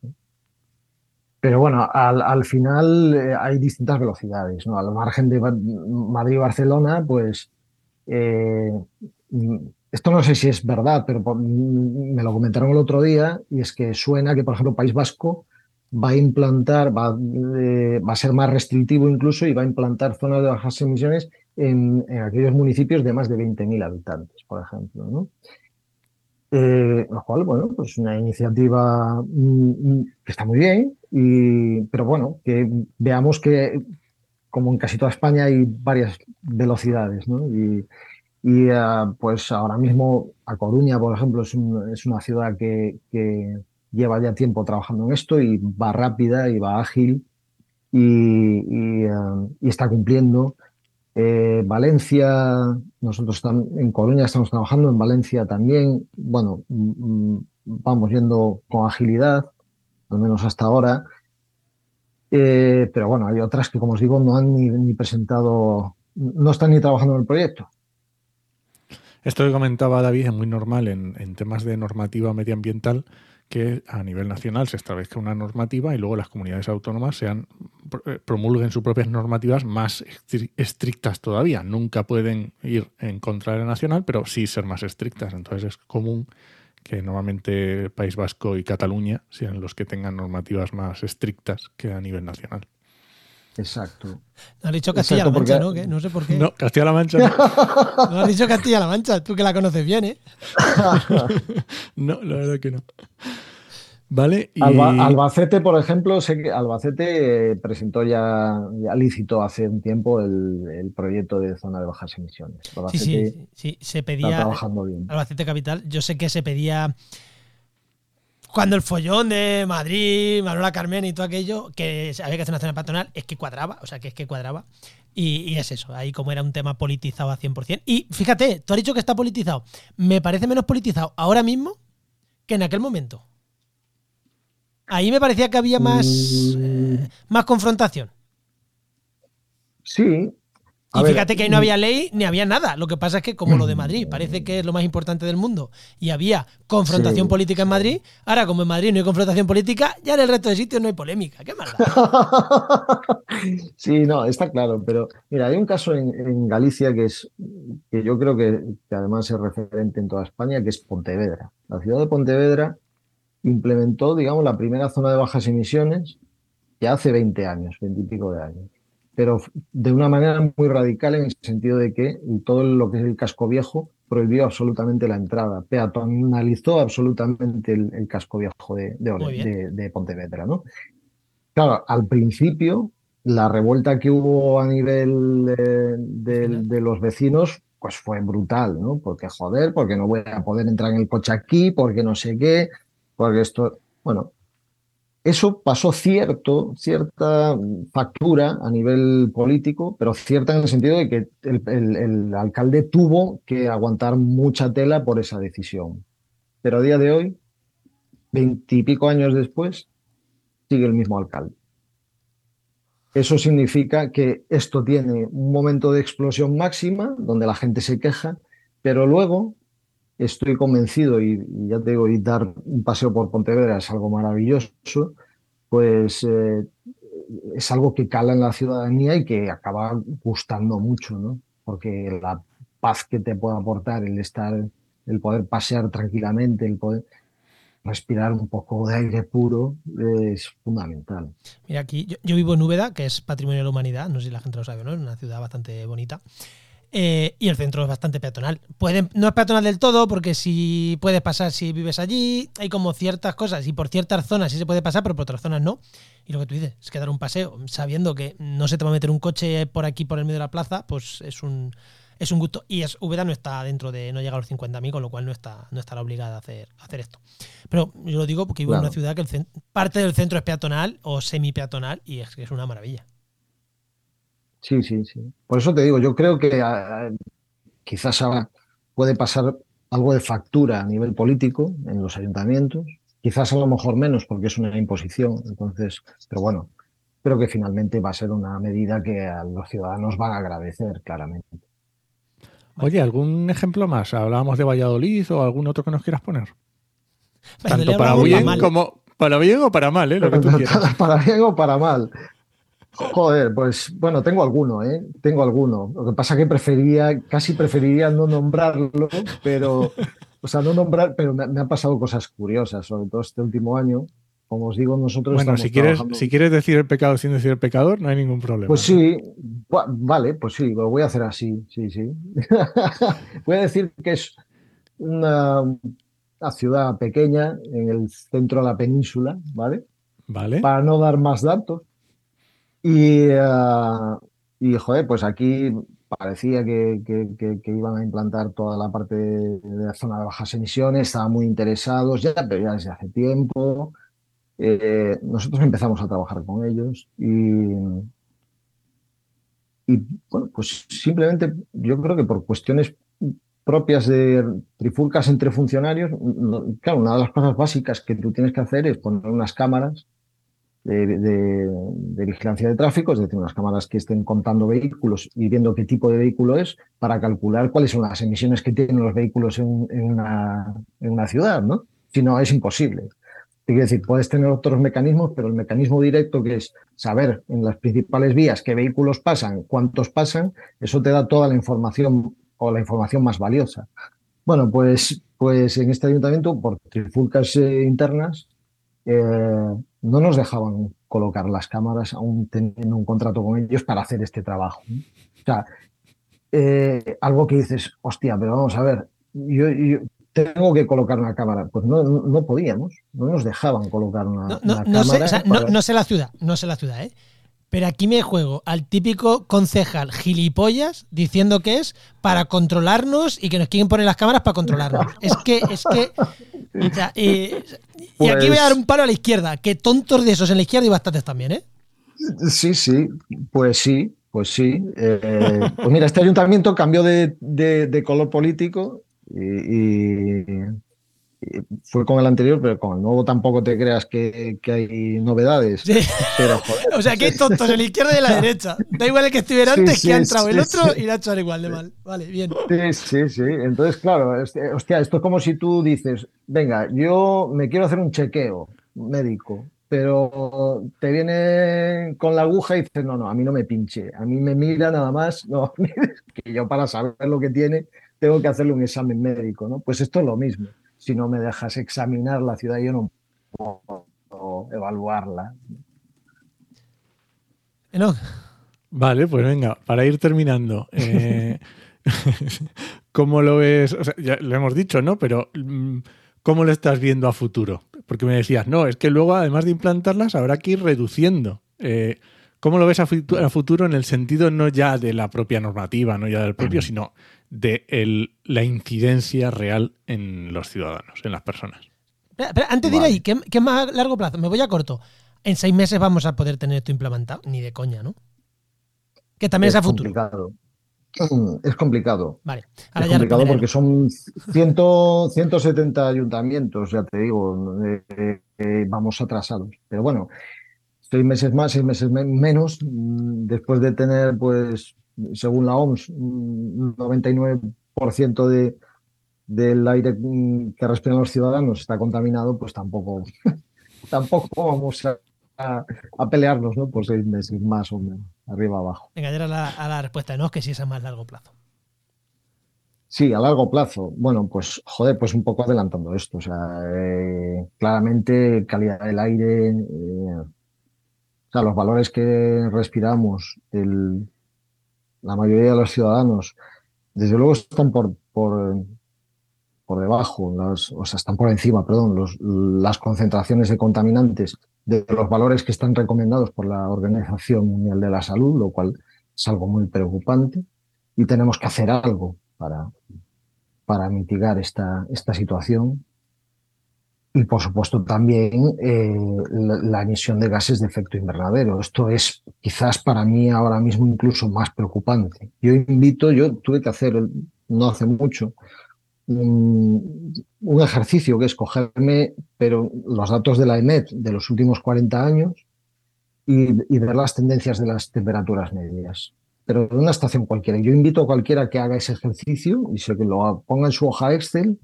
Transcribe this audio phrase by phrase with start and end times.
[1.40, 4.76] Pero bueno, al, final eh, hay distintas velocidades, ¿no?
[4.76, 7.48] Al margen de Madrid-Barcelona, pues
[8.06, 8.72] eh,
[9.90, 13.72] esto no sé si es verdad, pero me lo comentaron el otro día, y es
[13.72, 15.46] que suena que, por ejemplo, País Vasco
[15.92, 17.16] va a implantar, va,
[17.58, 21.30] eh, va a ser más restrictivo incluso y va a implantar zonas de bajas emisiones
[21.56, 25.06] en, aquellos municipios de más de 20.000 habitantes, por ejemplo.
[25.06, 25.28] ¿no?
[26.50, 32.04] Eh, lo cual, bueno, pues una iniciativa mm, mm, que está muy bien, y, pero
[32.04, 33.82] bueno, que veamos que
[34.50, 37.46] como en casi toda España hay varias velocidades, ¿no?
[38.42, 41.54] Y ah, pues ahora mismo a Coruña, por ejemplo, es,
[42.06, 42.98] una ciudad que,
[43.90, 47.24] lleva ya tiempo trabajando en esto y va rápida y va ágil
[47.90, 50.56] y, ah, está cumpliendo.
[51.14, 58.60] Eh, Valencia, nosotros en Coruña estamos trabajando, en Valencia también, bueno, mm, mm, vamos yendo
[58.68, 59.46] con agilidad,
[60.10, 61.04] al menos hasta ahora.
[62.30, 66.70] Eh, pero bueno, hay otras que, como os digo, no han ni presentado, no están
[66.70, 67.68] ni trabajando en el proyecto.
[69.24, 73.04] Esto que comentaba David es muy normal en, temas de normativa medioambiental
[73.48, 77.46] que a nivel nacional se establezca una normativa y luego las comunidades autónomas sean
[78.04, 80.04] eh, promulguen sus propias normativas más
[80.56, 81.62] estrictas todavía.
[81.62, 85.32] Nunca pueden ir en contra de la nacional, pero sí ser más estrictas.
[85.32, 86.26] Entonces es común
[86.82, 92.00] que normalmente País Vasco y Cataluña sean los que tengan normativas más estrictas que a
[92.00, 92.66] nivel nacional.
[93.58, 94.08] Exacto.
[94.62, 95.74] No has dicho Castilla-La Mancha, ¿no?
[95.74, 96.34] No sé por qué.
[96.38, 97.28] No, Castilla-La Mancha no.
[98.10, 100.18] no has dicho Castilla-La Mancha, tú que la conoces bien, ¿eh?
[101.96, 102.84] no, la verdad que no.
[104.10, 104.52] Vale.
[104.60, 110.92] Albacete, por ejemplo, sé que Albacete eh, presentó ya, ya licitó hace un tiempo el,
[110.96, 112.60] proyecto de zona de bajas emisiones.
[112.92, 114.28] sí, sí, sí, se pedía.
[114.28, 115.04] Está trabajando bien.
[115.08, 116.94] Albacete Capital, yo sé que se pedía
[118.58, 122.58] cuando el follón de Madrid, Manuela Carmen y todo aquello, que había que hacer una
[122.58, 124.64] zona patronal, es que cuadraba, o sea, que es que cuadraba.
[125.14, 127.82] Y, es eso, ahí como era un tema politizado a 100%.
[127.86, 129.62] Y fíjate, tú has dicho que está politizado.
[129.96, 131.78] Me parece menos politizado ahora mismo
[132.46, 133.22] que en aquel momento.
[134.88, 136.04] Ahí me parecía que había más,
[136.56, 136.60] mm.
[136.60, 138.10] eh, más confrontación.
[139.84, 140.34] Sí,
[140.94, 142.76] y fíjate que ahí no había ley ni había nada.
[142.76, 145.26] Lo que pasa es que, como lo de Madrid parece que es lo más importante
[145.26, 149.46] del mundo y había confrontación política en Madrid, ahora como en Madrid no hay confrontación
[149.46, 151.44] política, ya en el resto de sitios no hay polémica.
[151.44, 151.74] ¿Qué más
[153.76, 154.82] sí, no, está claro.
[154.84, 157.30] Pero mira, hay un caso en, Galicia que es
[157.90, 161.50] que yo creo que, que, además es referente en toda España, que es Pontevedra.
[161.68, 162.78] La ciudad de Pontevedra
[163.42, 166.18] implementó, digamos, la primera zona de bajas emisiones
[166.80, 168.77] ya hace 20 años, 20 y pico de años
[169.18, 173.04] pero de una manera muy radical en el sentido de que todo lo que es
[173.04, 180.46] el casco viejo prohibió absolutamente la entrada, peatonalizó absolutamente el, casco viejo de, de, Pontevedra.
[180.46, 180.62] ¿no?
[181.52, 182.92] Claro, al principio
[183.24, 189.00] la revuelta que hubo a nivel de, los vecinos pues fue brutal, ¿no?
[189.02, 192.38] Porque joder, porque no voy a poder entrar en el coche aquí, porque no sé
[192.38, 192.68] qué,
[193.16, 194.30] porque esto, bueno,
[195.28, 197.56] eso pasó cierto, cierta
[197.92, 203.68] factura a nivel político, pero cierta en el sentido de que el, alcalde tuvo que
[203.68, 206.04] aguantar mucha tela por esa decisión.
[206.62, 207.36] Pero a día de hoy,
[208.32, 209.88] veintipico años después,
[210.68, 211.54] sigue el mismo alcalde.
[213.14, 218.38] Eso significa que esto tiene un momento de explosión máxima, donde la gente se queja,
[218.80, 219.54] pero luego
[220.18, 225.14] estoy convencido, y, ya te digo, y dar un paseo por Pontevedra es algo maravilloso,
[225.68, 226.66] pues eh,
[227.54, 231.40] es algo que cala en la ciudadanía y que acaba gustando mucho, ¿no?
[231.64, 232.42] Porque la
[232.80, 234.54] paz que te puede aportar el estar,
[235.06, 237.04] el poder pasear tranquilamente, el poder
[237.84, 239.76] respirar un poco de aire puro
[240.22, 241.30] es fundamental.
[241.68, 244.26] Mira, aquí yo, yo vivo en Úbeda, que es patrimonio de la humanidad, no sé
[244.26, 246.20] si la gente lo sabe no, es una ciudad bastante bonita.
[246.90, 248.60] Eh, y el centro es bastante peatonal.
[249.14, 253.34] no es peatonal del todo, porque si puedes pasar si vives allí, hay como ciertas
[253.34, 255.80] cosas, y por ciertas zonas sí se puede pasar, pero por otras zonas no.
[256.24, 258.84] Y lo que tú dices, es que dar un paseo, sabiendo que no se te
[258.84, 261.42] va a meter un coche por aquí, por el medio de la plaza, pues es
[261.42, 261.72] un,
[262.18, 262.64] es un gusto.
[262.68, 265.26] Y es, Úbeda no está dentro de, no llega a los 50.000, con lo cual
[265.26, 267.20] no está, no estará obligada a hacer, hacer esto.
[267.68, 270.44] Pero yo lo digo porque vivo en una ciudad que el, parte del centro es
[270.44, 273.04] peatonal o semi peatonal, y es, es una maravilla.
[274.60, 275.32] Sí, sí, sí.
[275.46, 277.10] Por eso te digo, yo creo que ah,
[277.84, 278.50] quizás ahora
[278.94, 279.56] puede pasar
[279.90, 282.86] algo de factura a nivel político en los ayuntamientos,
[283.20, 286.68] quizás a lo mejor menos porque es una imposición, entonces, pero bueno,
[287.22, 291.00] creo que finalmente va a ser una medida que a los ciudadanos van a agradecer
[291.04, 291.58] claramente.
[292.80, 294.14] Oye, ¿algún ejemplo más?
[294.14, 296.48] Hablábamos de Valladolid o algún otro que nos quieras poner.
[297.62, 300.20] Tanto para bien como, Para bien o para mal, ¿eh?
[300.20, 300.94] Lo que tú quieras.
[300.94, 302.10] Para bien o para mal.
[302.92, 305.02] Joder, pues bueno, tengo alguno, ¿eh?
[305.20, 305.92] Tengo alguno.
[305.94, 309.08] Lo que pasa que prefería, casi preferiría no nombrarlo,
[309.42, 309.92] pero,
[310.40, 313.76] o sea, no nombrar, pero me, me han pasado cosas curiosas, sobre todo este último
[313.76, 314.06] año.
[314.48, 315.34] Como os digo, nosotros.
[315.34, 318.16] Bueno, si quieres, trabajando- si quieres decir el pecado sin decir el pecador, no hay
[318.16, 318.66] ningún problema.
[318.68, 319.16] Pues sí,
[319.72, 322.10] va- vale, pues sí, lo voy a hacer así, sí, sí.
[323.44, 324.34] voy a decir que es
[324.98, 329.84] una, una ciudad pequeña en el centro de la península, ¿vale?
[330.26, 330.60] Vale.
[330.60, 331.82] Para no dar más datos.
[332.82, 333.28] Y,
[334.60, 335.72] y joder, pues aquí
[336.08, 337.02] parecía que,
[337.66, 342.22] iban a implantar toda la parte de la zona de bajas emisiones, estaban muy interesados
[342.22, 343.92] ya, pero ya desde hace tiempo.
[344.56, 347.74] Eh, nosotros empezamos a trabajar con ellos y,
[350.30, 352.94] bueno, pues simplemente yo creo que por cuestiones
[353.64, 354.44] propias de
[354.76, 356.10] trifulcas entre funcionarios,
[356.80, 360.06] claro, una de las cosas básicas que tú tienes que hacer es poner unas cámaras
[360.88, 365.48] de, de- de vigilancia de tráfico, es decir, unas cámaras que estén contando vehículos y
[365.48, 369.14] viendo qué tipo de vehículo es para calcular cuáles son las emisiones que tienen los
[369.14, 369.86] vehículos en,
[371.00, 371.84] una ciudad, ¿no?
[372.12, 373.02] Si no, es imposible.
[373.66, 377.76] Quiero decir, puedes tener otros mecanismos, pero el mecanismo directo que es saber en las
[377.76, 382.80] principales vías qué vehículos pasan, cuántos pasan, eso te da toda la información o la
[382.80, 383.86] información más valiosa.
[384.46, 388.48] Bueno, pues, pues en este ayuntamiento, por trifulcas eh, internas,
[389.04, 394.22] eh, no nos dejaban colocar las cámaras aún teniendo un contrato con ellos para hacer
[394.22, 394.82] este trabajo.
[394.88, 395.64] O sea,
[396.52, 399.98] eh, algo que dices, hostia, pero vamos a ver, yo, yo
[400.32, 401.66] tengo que colocar una cámara.
[401.66, 405.24] Pues no, no, podíamos, no nos dejaban colocar una, No, no- una no sé, cámara.
[405.24, 407.12] o sea, no- para- no sé la ciudad, no sé la ciudad, ¿eh?
[407.70, 413.58] Pero aquí me juego al típico concejal gilipollas diciendo que es para controlarnos y que
[413.58, 415.06] nos quieren poner las cámaras para controlarnos.
[415.20, 416.10] Es que, es que.
[416.80, 417.50] o sea, y,
[418.18, 420.56] y aquí voy a dar un palo a la izquierda, que tontos de esos en
[420.56, 421.62] la izquierda y bastantes también, ¿eh?
[422.50, 423.08] Sí, sí,
[423.52, 424.82] pues sí, pues sí.
[424.96, 430.42] Eh, pues mira, este ayuntamiento cambió de, de- de color político y
[431.84, 435.82] fue con el anterior, pero con el nuevo tampoco te creas que, que hay novedades.
[435.82, 435.98] Sí.
[436.36, 438.76] Pero, joder, O sea, que hay tontos en la izquierda y la derecha.
[438.90, 441.14] Da igual el que estuviera Sí, antes sí, que ha entrado el otro y la
[441.14, 441.92] ha hecho igual de mal.
[442.04, 442.50] Vale, bien.
[442.68, 443.42] Sí, sí, sí.
[443.42, 447.98] Entonces, claro, este- hostia, esto es como si tú dices, venga, yo me quiero hacer
[447.98, 453.44] un chequeo médico, pero te viene con la aguja y dices, no, no, a mí
[453.44, 455.72] no me pinche, a mí me mira nada más, no,
[456.34, 457.86] que yo para saber lo que tiene
[458.18, 459.78] tengo que hacerle un examen médico, ¿no?
[459.78, 460.68] Pues esto es lo mismo.
[461.08, 463.10] Si no me dejas examinar la ciudad, yo no
[463.50, 465.54] puedo evaluarla.
[468.90, 470.86] Vale, pues venga, para ir terminando.
[470.92, 471.58] eh,
[473.12, 473.94] ¿Cómo lo ves?
[473.94, 475.18] O sea, ya lo hemos dicho, ¿no?
[475.18, 476.00] Pero mm,
[476.42, 477.84] ¿cómo lo estás viendo a futuro?
[478.04, 481.62] Porque me decías, no, es que luego, además de implantarlas, habrá que ir reduciendo.
[481.78, 482.18] Eh,
[482.60, 485.58] ¿Cómo lo ves a, futu- a futuro en el sentido no ya de la propia
[485.58, 487.14] normativa, no ya del propio, sino
[487.50, 491.80] de el- la incidencia real en los ciudadanos, en las personas?
[492.30, 493.14] Espera, espera, antes de ir Vale.
[493.14, 494.38] ahí, ¿qué, qué más a largo plazo?
[494.38, 495.00] Me voy a corto.
[495.44, 497.40] En seis meses vamos a poder tener esto implementado.
[497.46, 498.14] Ni de coña, ¿no?
[499.38, 500.04] Que también es, a futuro.
[500.12, 500.52] complicado.
[501.64, 502.40] Es complicado.
[502.44, 502.64] Vale.
[502.92, 504.74] Ahora es ya complicado porque son 100,
[505.30, 509.70] 170 ayuntamientos, ya te digo, eh, eh, vamos atrasados.
[509.88, 510.28] Pero bueno,
[511.00, 514.94] seis meses más, seis meses me- menos, mm, después de tener, pues,
[515.34, 518.76] según la OMS, un 99% de,
[519.46, 520.16] del aire
[520.76, 523.22] que respiran los ciudadanos está contaminado, pues tampoco,
[524.10, 525.18] tampoco vamos a,
[525.58, 525.84] a-
[526.18, 526.88] a pelearnos ¿no?
[526.88, 529.10] por seis meses más o menos, arriba abajo.
[529.14, 531.26] Venga, ya era la, a la respuesta de no, que sí es a más largo
[531.26, 531.52] plazo.
[533.10, 534.12] Sí, a largo plazo.
[534.16, 536.36] Bueno, pues joder, pues un poco adelantando esto.
[536.38, 536.54] O sea,
[536.94, 540.46] eh, claramente calidad del aire, eh, o
[541.50, 544.28] sea, los valores que respiramos, el-
[545.22, 546.56] la mayoría de los ciudadanos,
[547.14, 548.84] desde luego están por, por,
[549.86, 555.04] por debajo, las- o sea, están por encima, perdón, los- las concentraciones de contaminantes de
[555.08, 558.94] los valores que están recomendados por la Organización Mundial de la Salud, lo cual
[559.36, 560.64] es algo muy preocupante
[561.16, 562.88] y tenemos que hacer algo para,
[563.84, 566.04] para mitigar esta, esta situación.
[567.38, 569.16] Y por supuesto también eh,
[569.52, 571.78] la, emisión de gases de efecto invernadero.
[571.78, 575.52] Esto es quizás para mí ahora mismo incluso más preocupante.
[575.62, 577.14] Yo invito, yo tuve que hacer
[577.68, 578.54] no hace mucho
[579.28, 580.34] un,
[580.80, 585.52] ejercicio que es cogerme pero los datos de la EMET de los últimos 40 años
[586.44, 589.32] y, ver las tendencias de las temperaturas medias
[589.64, 590.80] pero de una estación cualquiera.
[590.80, 594.34] Yo invito a cualquiera que haga ese ejercicio y se lo ponga en su hoja
[594.34, 594.78] Excel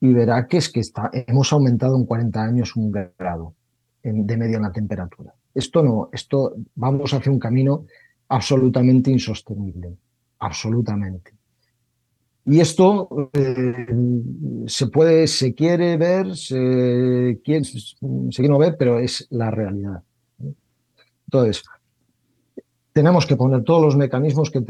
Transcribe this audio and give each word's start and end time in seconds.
y 0.00 0.12
verá 0.12 0.46
que 0.46 0.58
es 0.58 0.68
que 0.68 0.80
está, 0.80 1.10
hemos 1.12 1.52
aumentado 1.52 1.96
en 1.96 2.04
40 2.04 2.42
años 2.42 2.76
un 2.76 2.92
grado 2.92 3.54
de 4.02 4.36
media 4.36 4.56
en 4.56 4.62
la 4.62 4.72
temperatura. 4.72 5.34
Esto 5.54 5.82
no, 5.82 6.10
esto 6.12 6.54
vamos 6.74 7.12
hacia 7.12 7.32
un 7.32 7.38
camino 7.38 7.86
absolutamente 8.28 9.10
insostenible, 9.10 9.96
absolutamente. 10.38 11.32
Y 12.44 12.60
esto 12.60 13.30
eh, 13.32 13.86
se 14.66 14.86
puede, 14.86 15.26
se 15.26 15.54
quiere 15.54 15.96
ver, 15.96 16.36
se 16.36 17.40
quiere, 17.42 17.68
no 18.48 18.58
ver, 18.58 18.76
pero 18.78 19.00
es 19.00 19.26
la 19.30 19.50
realidad. 19.50 20.02
Entonces, 21.26 21.64
tenemos 22.92 23.26
que 23.26 23.34
poner 23.34 23.64
todos 23.64 23.82
los 23.82 23.96
mecanismos 23.96 24.52
que, 24.52 24.60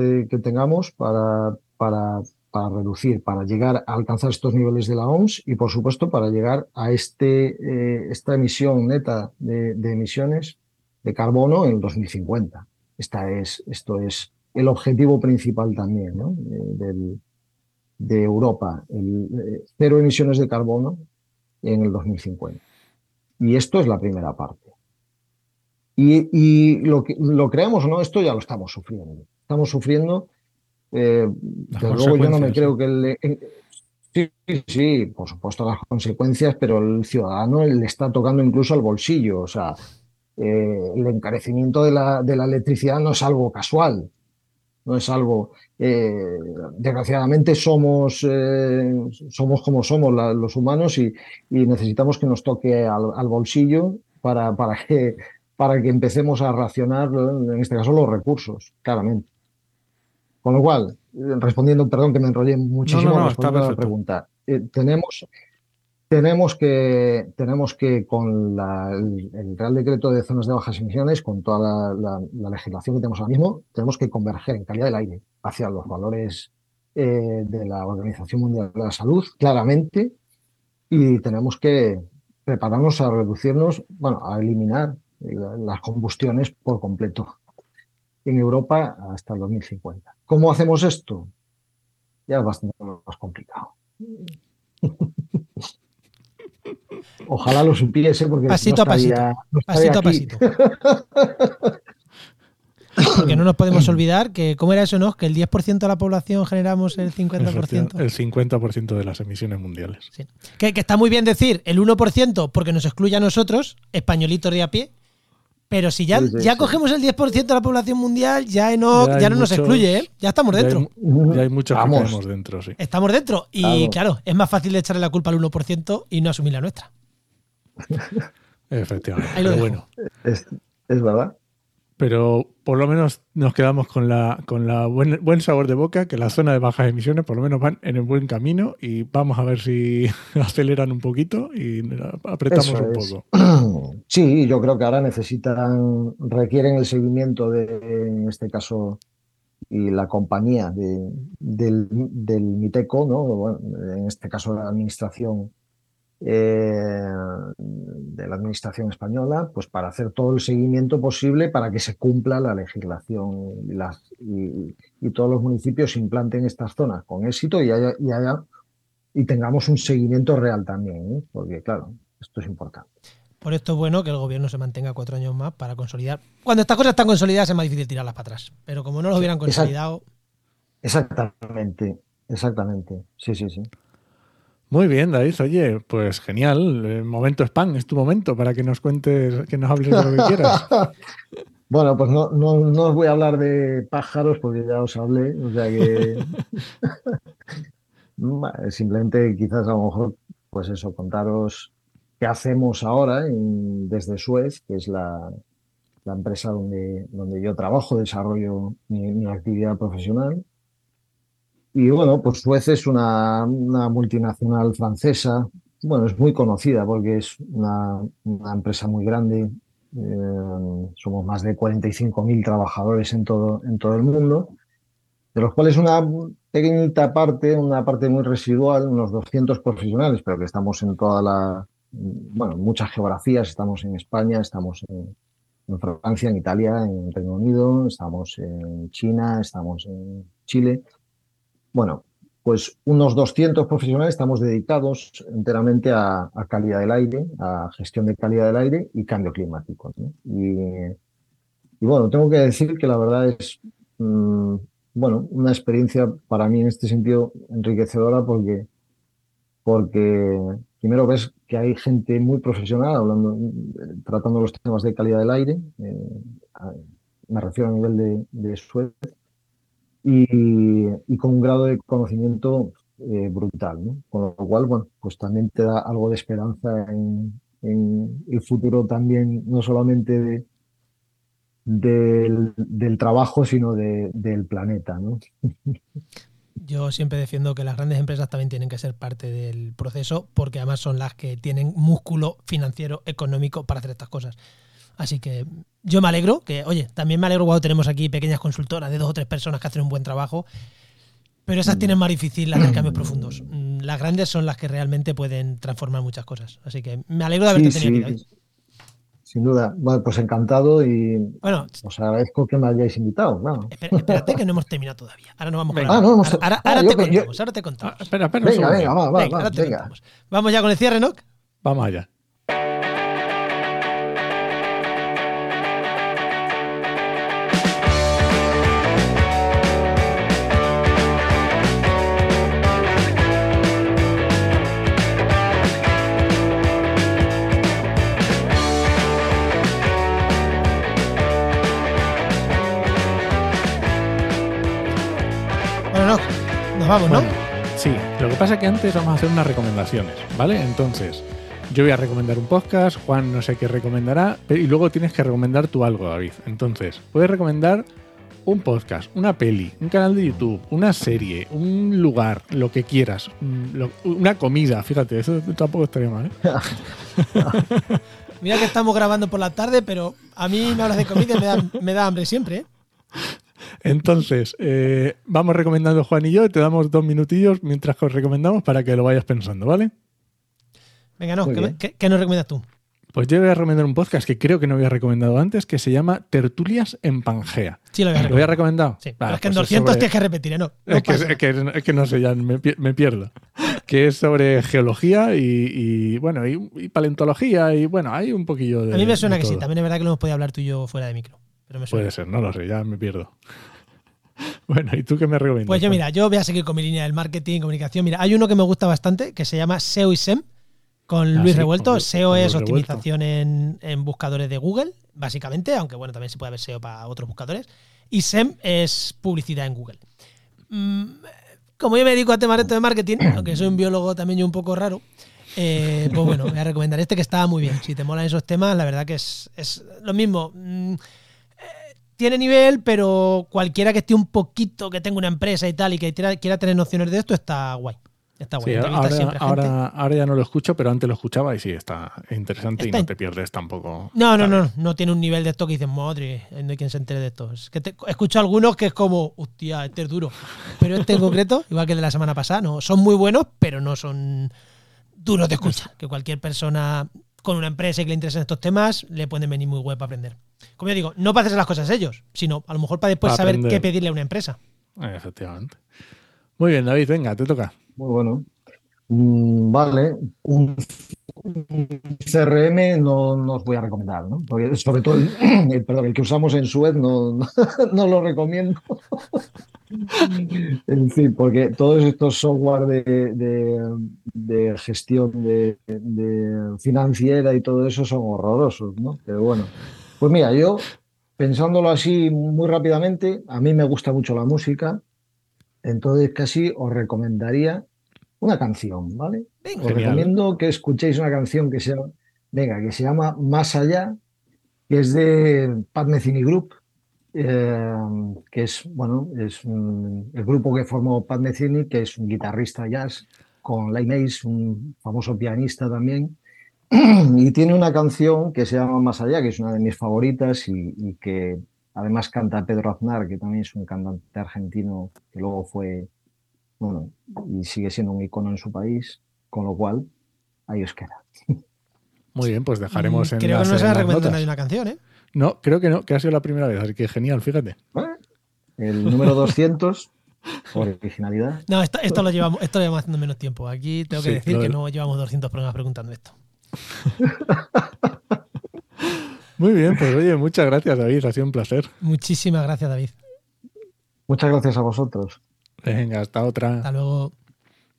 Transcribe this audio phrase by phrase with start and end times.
[0.42, 5.54] tengamos para, para, para, reducir, para llegar a alcanzar estos niveles de la OMS y,
[5.56, 10.58] por supuesto, para llegar a este, eh, esta emisión neta de, emisiones
[11.02, 12.66] de carbono en el 2050.
[12.98, 16.14] Esta es, esto es el objetivo principal también
[17.98, 20.98] de Europa, el, eh, cero emisiones de carbono
[21.62, 22.60] en el 2050.
[23.40, 24.66] Y esto es la primera parte.
[25.98, 29.22] Y, lo, que, lo creemos o no, esto ya lo estamos sufriendo.
[29.40, 30.28] Estamos sufriendo,
[30.96, 31.28] eh,
[31.80, 33.38] luego yo no me creo que el,
[34.14, 34.30] sí,
[34.66, 39.40] sí, por supuesto las consecuencias, pero el ciudadano le está tocando incluso al bolsillo.
[39.40, 39.74] O sea,
[40.36, 44.10] eh, el encarecimiento de la, de la electricidad no es algo casual
[44.86, 45.50] no es algo.
[45.78, 46.38] Eh,
[46.78, 48.94] desgraciadamente somos, eh,
[49.28, 51.12] somos como somos los humanos y,
[51.50, 55.16] necesitamos que nos toque al, bolsillo para, para, que,
[55.56, 59.28] para que empecemos a racionar, en este caso, los recursos, claramente.
[60.46, 60.96] Con lo cual,
[61.40, 64.28] respondiendo, perdón que me enrollé muchísimo, no, la pregunta.
[64.46, 65.26] Eh, tenemos,
[66.06, 71.92] tenemos que, tenemos que con el, Real Decreto de Zonas de Bajas Emisiones, con toda
[71.94, 75.84] la, legislación que tenemos ahora mismo, tenemos que converger en calidad del aire hacia los
[75.88, 76.52] valores
[76.94, 80.12] eh, de la Organización Mundial de la Salud, claramente,
[80.88, 82.00] y tenemos que
[82.44, 87.38] prepararnos a reducirnos, bueno, a eliminar las combustiones por completo
[88.24, 90.15] en Europa hasta el 2050.
[90.26, 91.28] ¿Cómo hacemos esto?
[92.26, 93.72] Ya es bastante más complicado.
[97.28, 99.14] Ojalá lo supiese porque pasito a pasito,
[99.66, 100.38] pasito a pasito.
[103.16, 105.12] Porque no nos podemos olvidar que, ¿cómo era eso, no?
[105.12, 108.00] Que el 10% de la población generamos el 50%.
[108.00, 110.10] El 50% de las emisiones mundiales.
[110.58, 114.62] Que, que, está muy bien decir el 1% porque nos excluye a nosotros, españolitos de
[114.62, 114.92] a pie,
[115.68, 119.36] pero si ya, ya cogemos el 10% de la población mundial, ya no, ya, no
[119.36, 120.10] nos excluye, ¿eh?
[120.18, 120.90] Ya estamos dentro.
[121.34, 122.72] Ya hay, muchos que estamos dentro, sí.
[122.78, 123.48] Estamos dentro.
[123.50, 126.60] Y claro, es más fácil de echarle la culpa al 1% y no asumir la
[126.60, 126.92] nuestra.
[128.70, 129.32] Efectivamente.
[129.36, 129.88] Pero bueno.
[130.24, 130.46] Es,
[130.88, 131.36] es verdad
[131.96, 136.06] pero por lo menos nos quedamos con la con la buen, buen sabor de boca
[136.06, 139.04] que la zona de bajas emisiones por lo menos van en el buen camino y
[139.04, 141.82] vamos a ver si aceleran un poquito y
[142.24, 143.24] apretamos un poco.
[144.08, 147.64] Sí, yo creo que ahora necesitan requieren el seguimiento de
[148.08, 148.98] en este caso
[149.68, 153.94] y la compañía de, del, del MITECO, ¿no?
[153.94, 155.50] en este caso la administración
[156.20, 157.06] eh,
[157.58, 162.40] de la Administración española, pues para hacer todo el seguimiento posible para que se cumpla
[162.40, 167.92] la legislación y, las, y, todos los municipios implanten estas zonas con éxito y, haya,
[167.98, 168.42] y, haya,
[169.14, 171.22] y tengamos un seguimiento real también, ¿eh?
[171.32, 172.90] porque claro, esto es importante.
[173.38, 176.20] Por esto es bueno que el gobierno se mantenga cuatro años más para consolidar.
[176.42, 179.18] Cuando estas cosas están consolidadas es más difícil tirarlas para atrás, pero como no lo
[179.18, 180.02] hubieran consolidado...
[180.82, 181.98] Exactamente,
[182.28, 183.62] exactamente, sí, sí, sí.
[184.68, 185.34] Muy bien, David.
[185.40, 186.84] Oye, pues genial.
[186.84, 190.10] El momento spam es tu momento para que nos cuentes, que nos hables de lo
[190.10, 190.66] que quieras.
[191.68, 195.36] bueno, pues no, no, os voy a hablar de pájaros porque ya os hablé.
[195.36, 196.24] O sea que.
[198.70, 200.14] Simplemente, quizás a lo mejor,
[200.50, 201.72] pues eso, contaros
[202.18, 205.30] qué hacemos ahora desde Suez, que es la,
[206.06, 210.42] empresa donde, donde yo trabajo, desarrollo mi actividad profesional.
[211.78, 215.46] Y bueno, pues Suez es una, multinacional francesa.
[215.82, 219.50] Bueno, es muy conocida porque es una, empresa muy grande.
[219.94, 224.48] Eh, somos más de 45.000 trabajadores en todo, en todo el mundo,
[225.34, 226.00] de los cuales una
[226.50, 231.66] pequeñita parte, una parte muy residual, unos 200 profesionales, pero que estamos en toda la,
[231.92, 233.50] bueno, muchas geografías.
[233.50, 235.14] Estamos en España, estamos en,
[235.68, 240.82] en Francia, en Italia, en Reino Unido, estamos en China, estamos en Chile.
[241.76, 242.04] Bueno,
[242.42, 248.46] pues unos 200 profesionales estamos dedicados enteramente a, calidad del aire, a gestión de calidad
[248.46, 249.92] del aire y cambio climático.
[250.24, 250.56] Y,
[251.80, 253.60] bueno, tengo que decir que la verdad es
[253.98, 254.54] mm,
[254.94, 258.66] bueno, una experiencia para mí en este sentido enriquecedora porque,
[259.62, 260.40] porque
[260.80, 263.36] primero ves que hay gente muy profesional hablando,
[264.02, 266.22] tratando los temas de calidad del aire, eh,
[267.28, 268.56] me refiero a nivel de, de
[270.08, 273.96] y, con un grado de conocimiento eh, brutal, ¿no?
[274.08, 279.42] Con lo cual, bueno, pues también te da algo de esperanza en, el futuro también,
[279.46, 280.46] no solamente de,
[281.64, 285.00] del, trabajo, sino de- del planeta.
[286.54, 290.60] Yo siempre defiendo que las grandes empresas también tienen que ser parte del proceso porque
[290.60, 294.36] además son las que tienen músculo financiero, económico para hacer estas cosas.
[294.96, 295.44] Así que
[295.82, 299.10] yo me alegro, que oye, también me alegro cuando tenemos aquí pequeñas consultoras de dos
[299.10, 300.46] o tres personas que hacen un buen trabajo,
[301.44, 303.42] pero esas tienen más difícil hacer cambios profundos.
[303.48, 306.58] Mm, Las grandes son las que realmente pueden transformar muchas cosas.
[306.64, 308.26] Así que me alegro de haberte Sí, tenido sí, aquí.
[309.22, 309.74] Sin duda.
[309.76, 313.40] Bueno, pues encantado y Bueno, os agradezco que me hayáis invitado.
[313.40, 313.68] claro.
[313.70, 315.34] espera- espérate que no hemos terminado todavía.
[315.36, 315.92] Ahora no vamos con Venga.
[315.92, 317.94] la- Ah, no hemos- Ahora, ahora- ah, ahora te yo- contamos, ahora te contamos.
[317.98, 319.76] Ah, espera, espera Venga, venga, va, va, Venga, va, ahora te venga.
[319.78, 320.02] contamos.
[320.30, 321.12] Vamos ya con el cierre, ¿no?
[321.62, 322.08] Vamos allá.
[346.86, 347.20] Nos vamos, ¿no?
[347.20, 347.32] Bueno,
[347.76, 350.60] sí, lo que pasa es que antes vamos a hacer unas recomendaciones, ¿vale?
[350.62, 351.22] Entonces,
[351.74, 355.12] yo voy a recomendar un podcast, Juan no sé qué recomendará, pero- y luego tienes
[355.12, 356.32] que recomendar tú algo, David.
[356.46, 357.84] Entonces, puedes recomendar
[358.44, 363.30] un podcast, una peli, un canal de YouTube, una serie, un lugar, lo que quieras,
[363.72, 366.30] lo- una comida, fíjate, eso tampoco estaría mal, ¿eh?
[368.42, 371.40] Mira que estamos grabando por la tarde, pero a mí me hablas de comida y
[371.40, 372.66] me da, me da hambre siempre, ¿eh?
[373.82, 378.62] Entonces, eh, vamos recomendando Juan y yo, te damos dos minutillos mientras que os recomendamos
[378.62, 379.90] para que lo vayas pensando, ¿vale?
[381.18, 381.76] Venga, no, ¿qué, bien.
[381.78, 382.62] qué- qué nos recomiendas tú?
[383.12, 385.78] Pues yo voy a recomendar un podcast que creo que no había recomendado antes, que
[385.78, 387.80] se llama Tertulias en Pangea.
[387.92, 388.98] Sí, lo voy a ¿Lo había recomendado?
[389.00, 390.58] Sí, pero Vale, es que en pues 200 sobre- tienes que repetir, ¿eh?
[390.58, 391.32] No, no Es que, pasa.
[391.32, 393.32] es, que, es que no sé, ya me, pi- me pierdo.
[393.86, 395.40] Que es sobre geología y,
[395.72, 398.92] y, bueno, y, y paleontología y bueno, hay un poquillo de.
[398.94, 400.60] a mí me suena que sí, también es verdad que lo hemos podido hablar tú
[400.60, 401.38] y yo fuera de micro.
[401.68, 402.02] Pero me suena.
[402.02, 403.32] Puede ser, no lo sé, ya me pierdo.
[404.68, 405.68] Bueno, ¿y tú qué me recomiendas?
[405.68, 408.04] Pues yo, mira, yo voy a seguir con mi línea del marketing, comunicación.
[408.04, 410.42] Mira, hay uno que me gusta bastante que se llama SEO y SEM
[411.06, 411.92] con Ah, Luis sí, Revuelto.
[411.92, 416.30] con SEO con es Luis optimización en, en buscadores de Google, básicamente, aunque bueno, también
[416.30, 417.66] se puede ver SEO para otros buscadores.
[418.10, 419.98] Y SEM es publicidad en Google.
[420.68, 421.04] Mm,
[421.78, 424.52] como yo me dedico a temas de marketing, aunque soy un biólogo también yo un
[424.52, 425.00] poco raro,
[425.56, 427.80] eh, pues bueno, voy a recomendar este que está muy bien.
[427.82, 430.52] Si te molan esos temas, la verdad que es, es lo mismo.
[432.16, 435.98] Tiene nivel, pero cualquiera que esté un poquito, que tenga una empresa y tal, y
[435.98, 437.96] que quiera, quiera tener nociones de esto, está guay.
[438.38, 438.74] Está guay.
[438.74, 442.12] Sí, ahora, ahora, ahora ya no lo escucho, pero antes lo escuchaba y sí, está
[442.30, 444.10] interesante Está y no te pierdes tampoco.
[444.14, 444.72] No, no, no, bien.
[444.76, 447.28] no tiene un nivel de esto que dices, madre, no hay quien se entere de
[447.28, 447.52] esto.
[447.52, 450.30] Es que te- escucho algunos que es como, hostia, este es duro.
[450.80, 453.44] Pero este en concreto, igual que el de la semana pasada, no, son muy buenos,
[453.58, 454.52] pero no son
[455.16, 455.92] duros de escuchar.
[455.96, 457.08] Que cualquier persona
[457.46, 460.06] con una empresa y que le interesen estos temas, le pueden venir muy guay para
[460.06, 460.36] aprender.
[460.76, 463.30] Como yo digo, no para hacerse las cosas ellos, sino a lo mejor para después
[463.30, 463.70] Para saber aprender.
[463.70, 464.58] qué pedirle a una empresa.
[465.00, 465.76] Eh, Efectivamente.
[466.58, 467.72] Muy bien, David, venga, te toca.
[467.96, 468.44] Muy bueno.
[469.08, 470.74] Mm, vale, un,
[471.44, 471.86] un
[472.18, 474.42] CRM no, no os voy a recomendar, ¿no?
[474.48, 475.30] Porque sobre todo el,
[475.72, 477.46] el- perdón, el que usamos en Suez no, no,
[477.92, 478.80] no lo recomiendo.
[480.86, 483.98] En fin, porque todos estos software de, de-
[484.34, 489.18] de gestión de, de financiera y todo eso son horrorosos, ¿no?
[489.24, 489.64] Pero bueno,
[490.18, 490.76] pues mira, yo
[491.36, 495.00] pensándolo así muy rápidamente, a mí me gusta mucho la música,
[495.82, 497.84] entonces casi os recomendaría
[498.40, 499.44] una canción, ¿vale?
[499.62, 499.82] Venga.
[499.82, 500.10] Os Genial.
[500.16, 502.10] recomiendo que escuchéis una canción que se llama,
[502.50, 504.16] venga, que se llama Más Allá,
[504.88, 506.74] que es de Pat Metheny Group,
[507.38, 507.94] eh,
[508.50, 512.86] que es, bueno, es un- el grupo que formó Pat Metheny, que es un guitarrista
[512.88, 513.26] jazz,
[513.60, 516.36] con Lane Ace, un famoso pianista también,
[517.36, 520.68] y tiene una canción que se llama Más Allá, que es una de mis favoritas
[520.68, 521.58] y, y que
[521.94, 526.08] además canta Pedro Aznar, que también es un cantante argentino que luego fue,
[526.78, 527.10] bueno,
[527.50, 529.20] y sigue siendo un icono en su país,
[529.50, 530.04] con lo cual
[530.68, 531.22] ahí os queda.
[532.34, 534.88] Muy bien, pues dejaremos Mm, en Creo las, que no se ha recomendado una canción,
[534.88, 534.98] ¿eh?
[535.34, 537.70] No, creo que no, que ha sido la primera vez, así que genial, fíjate.
[537.94, 538.00] ¿Eh?
[538.78, 540.10] El número 200,
[540.72, 541.62] por originalidad.
[541.68, 543.68] No, esto, esto lo llevamos, esto lo llevamos haciendo menos tiempo.
[543.68, 546.32] Aquí tengo que Sí, decir que no llevamos 200 programas preguntando esto.
[549.58, 551.86] Muy bien, pues oye, muchas gracias, David, ha sido un placer.
[552.00, 553.10] Muchísimas gracias, David.
[554.28, 555.40] Muchas gracias a vosotros.
[555.82, 556.76] Venga, hasta otra.
[556.78, 557.32] Hasta luego.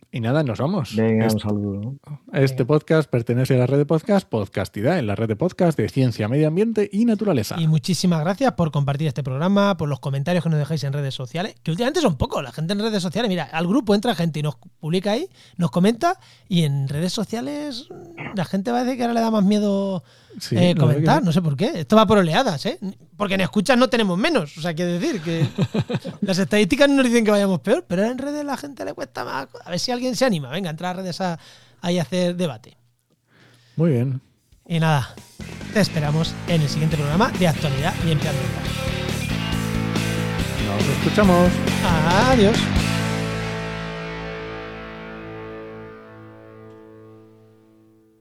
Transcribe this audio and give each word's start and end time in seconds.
Y 0.09 0.21
nada, 0.21 0.41
nos 0.41 0.57
vamos. 0.59 0.95
Venga, 0.95 1.25
Este- 1.27 1.35
un 1.35 1.39
saludo. 1.41 1.95
Este 2.31 2.63
podcast 2.65 3.09
pertenece 3.09 3.55
a 3.55 3.57
la 3.57 3.67
red 3.67 3.77
de 3.77 3.85
podcast 3.85 4.27
Podcastidad, 4.27 4.99
en 4.99 5.05
la 5.05 5.15
red 5.15 5.27
de 5.27 5.35
podcast 5.35 5.77
de 5.77 5.89
ciencia, 5.89 6.29
medio 6.29 6.47
ambiente 6.47 6.89
y 6.91 7.03
naturaleza. 7.03 7.59
Y 7.59 7.67
muchísimas 7.67 8.21
gracias 8.21 8.53
por 8.53 8.71
compartir 8.71 9.07
este 9.07 9.21
programa, 9.21 9.75
por 9.75 9.89
los 9.89 9.99
comentarios 9.99 10.43
que 10.43 10.49
nos 10.49 10.59
dejáis 10.59 10.83
en 10.85 10.93
redes 10.93 11.13
sociales, 11.13 11.55
que 11.61 11.71
últimamente 11.71 11.99
son 11.99 12.15
pocos. 12.17 12.41
La 12.41 12.53
gente 12.53 12.71
en 12.73 12.79
redes 12.79 13.03
sociales, 13.03 13.27
mira, 13.27 13.43
al 13.43 13.67
grupo 13.67 13.93
entra 13.95 14.15
gente 14.15 14.39
y 14.39 14.43
nos 14.43 14.55
publica 14.79 15.11
ahí, 15.11 15.27
nos 15.57 15.71
comenta, 15.71 16.19
y 16.47 16.63
en 16.63 16.87
redes 16.87 17.11
sociales 17.11 17.89
la 18.33 18.45
gente 18.45 18.71
va 18.71 18.79
a 18.79 18.83
decir 18.85 18.97
que 18.97 19.03
ahora 19.03 19.13
le 19.13 19.19
da 19.21 19.29
más 19.29 19.43
miedo 19.43 20.03
Sí, 20.39 20.55
eh, 20.57 20.75
comentar, 20.77 21.19
que- 21.19 21.25
no 21.25 21.31
sé 21.31 21.41
por 21.41 21.55
qué. 21.57 21.71
Esto 21.81 21.95
va 21.95 22.05
por 22.05 22.19
oleadas, 22.19 22.65
¿eh? 22.67 22.77
Porque 23.15 23.33
en 23.35 23.41
escuchas 23.41 23.77
no 23.77 23.87
tenemos 23.89 24.17
menos. 24.17 24.57
O 24.57 24.61
sea, 24.61 24.73
quiere 24.73 24.99
decir 24.99 25.21
que 25.21 25.47
las 26.21 26.37
estadísticas 26.37 26.87
no 26.89 26.95
nos 26.97 27.05
dicen 27.05 27.25
que 27.25 27.31
vayamos 27.31 27.59
peor, 27.61 27.85
pero 27.87 28.03
en 28.05 28.17
redes 28.17 28.45
la 28.45 28.55
gente 28.57 28.85
le 28.85 28.93
cuesta 28.93 29.25
más. 29.25 29.47
A 29.65 29.69
ver 29.71 29.79
si 29.79 29.91
alguien 29.91 30.15
se 30.15 30.25
anima. 30.25 30.49
Venga, 30.49 30.69
entrar 30.69 30.95
a 30.95 31.01
redes 31.01 31.19
a, 31.21 31.39
ahí 31.81 31.97
a 31.99 32.03
hacer 32.03 32.35
debate. 32.35 32.77
Muy 33.75 33.91
bien. 33.91 34.21
Y 34.67 34.79
nada, 34.79 35.15
te 35.73 35.79
esperamos 35.79 36.33
en 36.47 36.61
el 36.61 36.69
siguiente 36.69 36.97
programa 36.97 37.29
de 37.39 37.47
actualidad 37.47 37.93
y 38.05 38.11
empleo 38.11 38.31
ambiental. 38.31 38.63
Nos 40.67 40.97
escuchamos. 40.97 41.49
Adiós. 42.29 42.57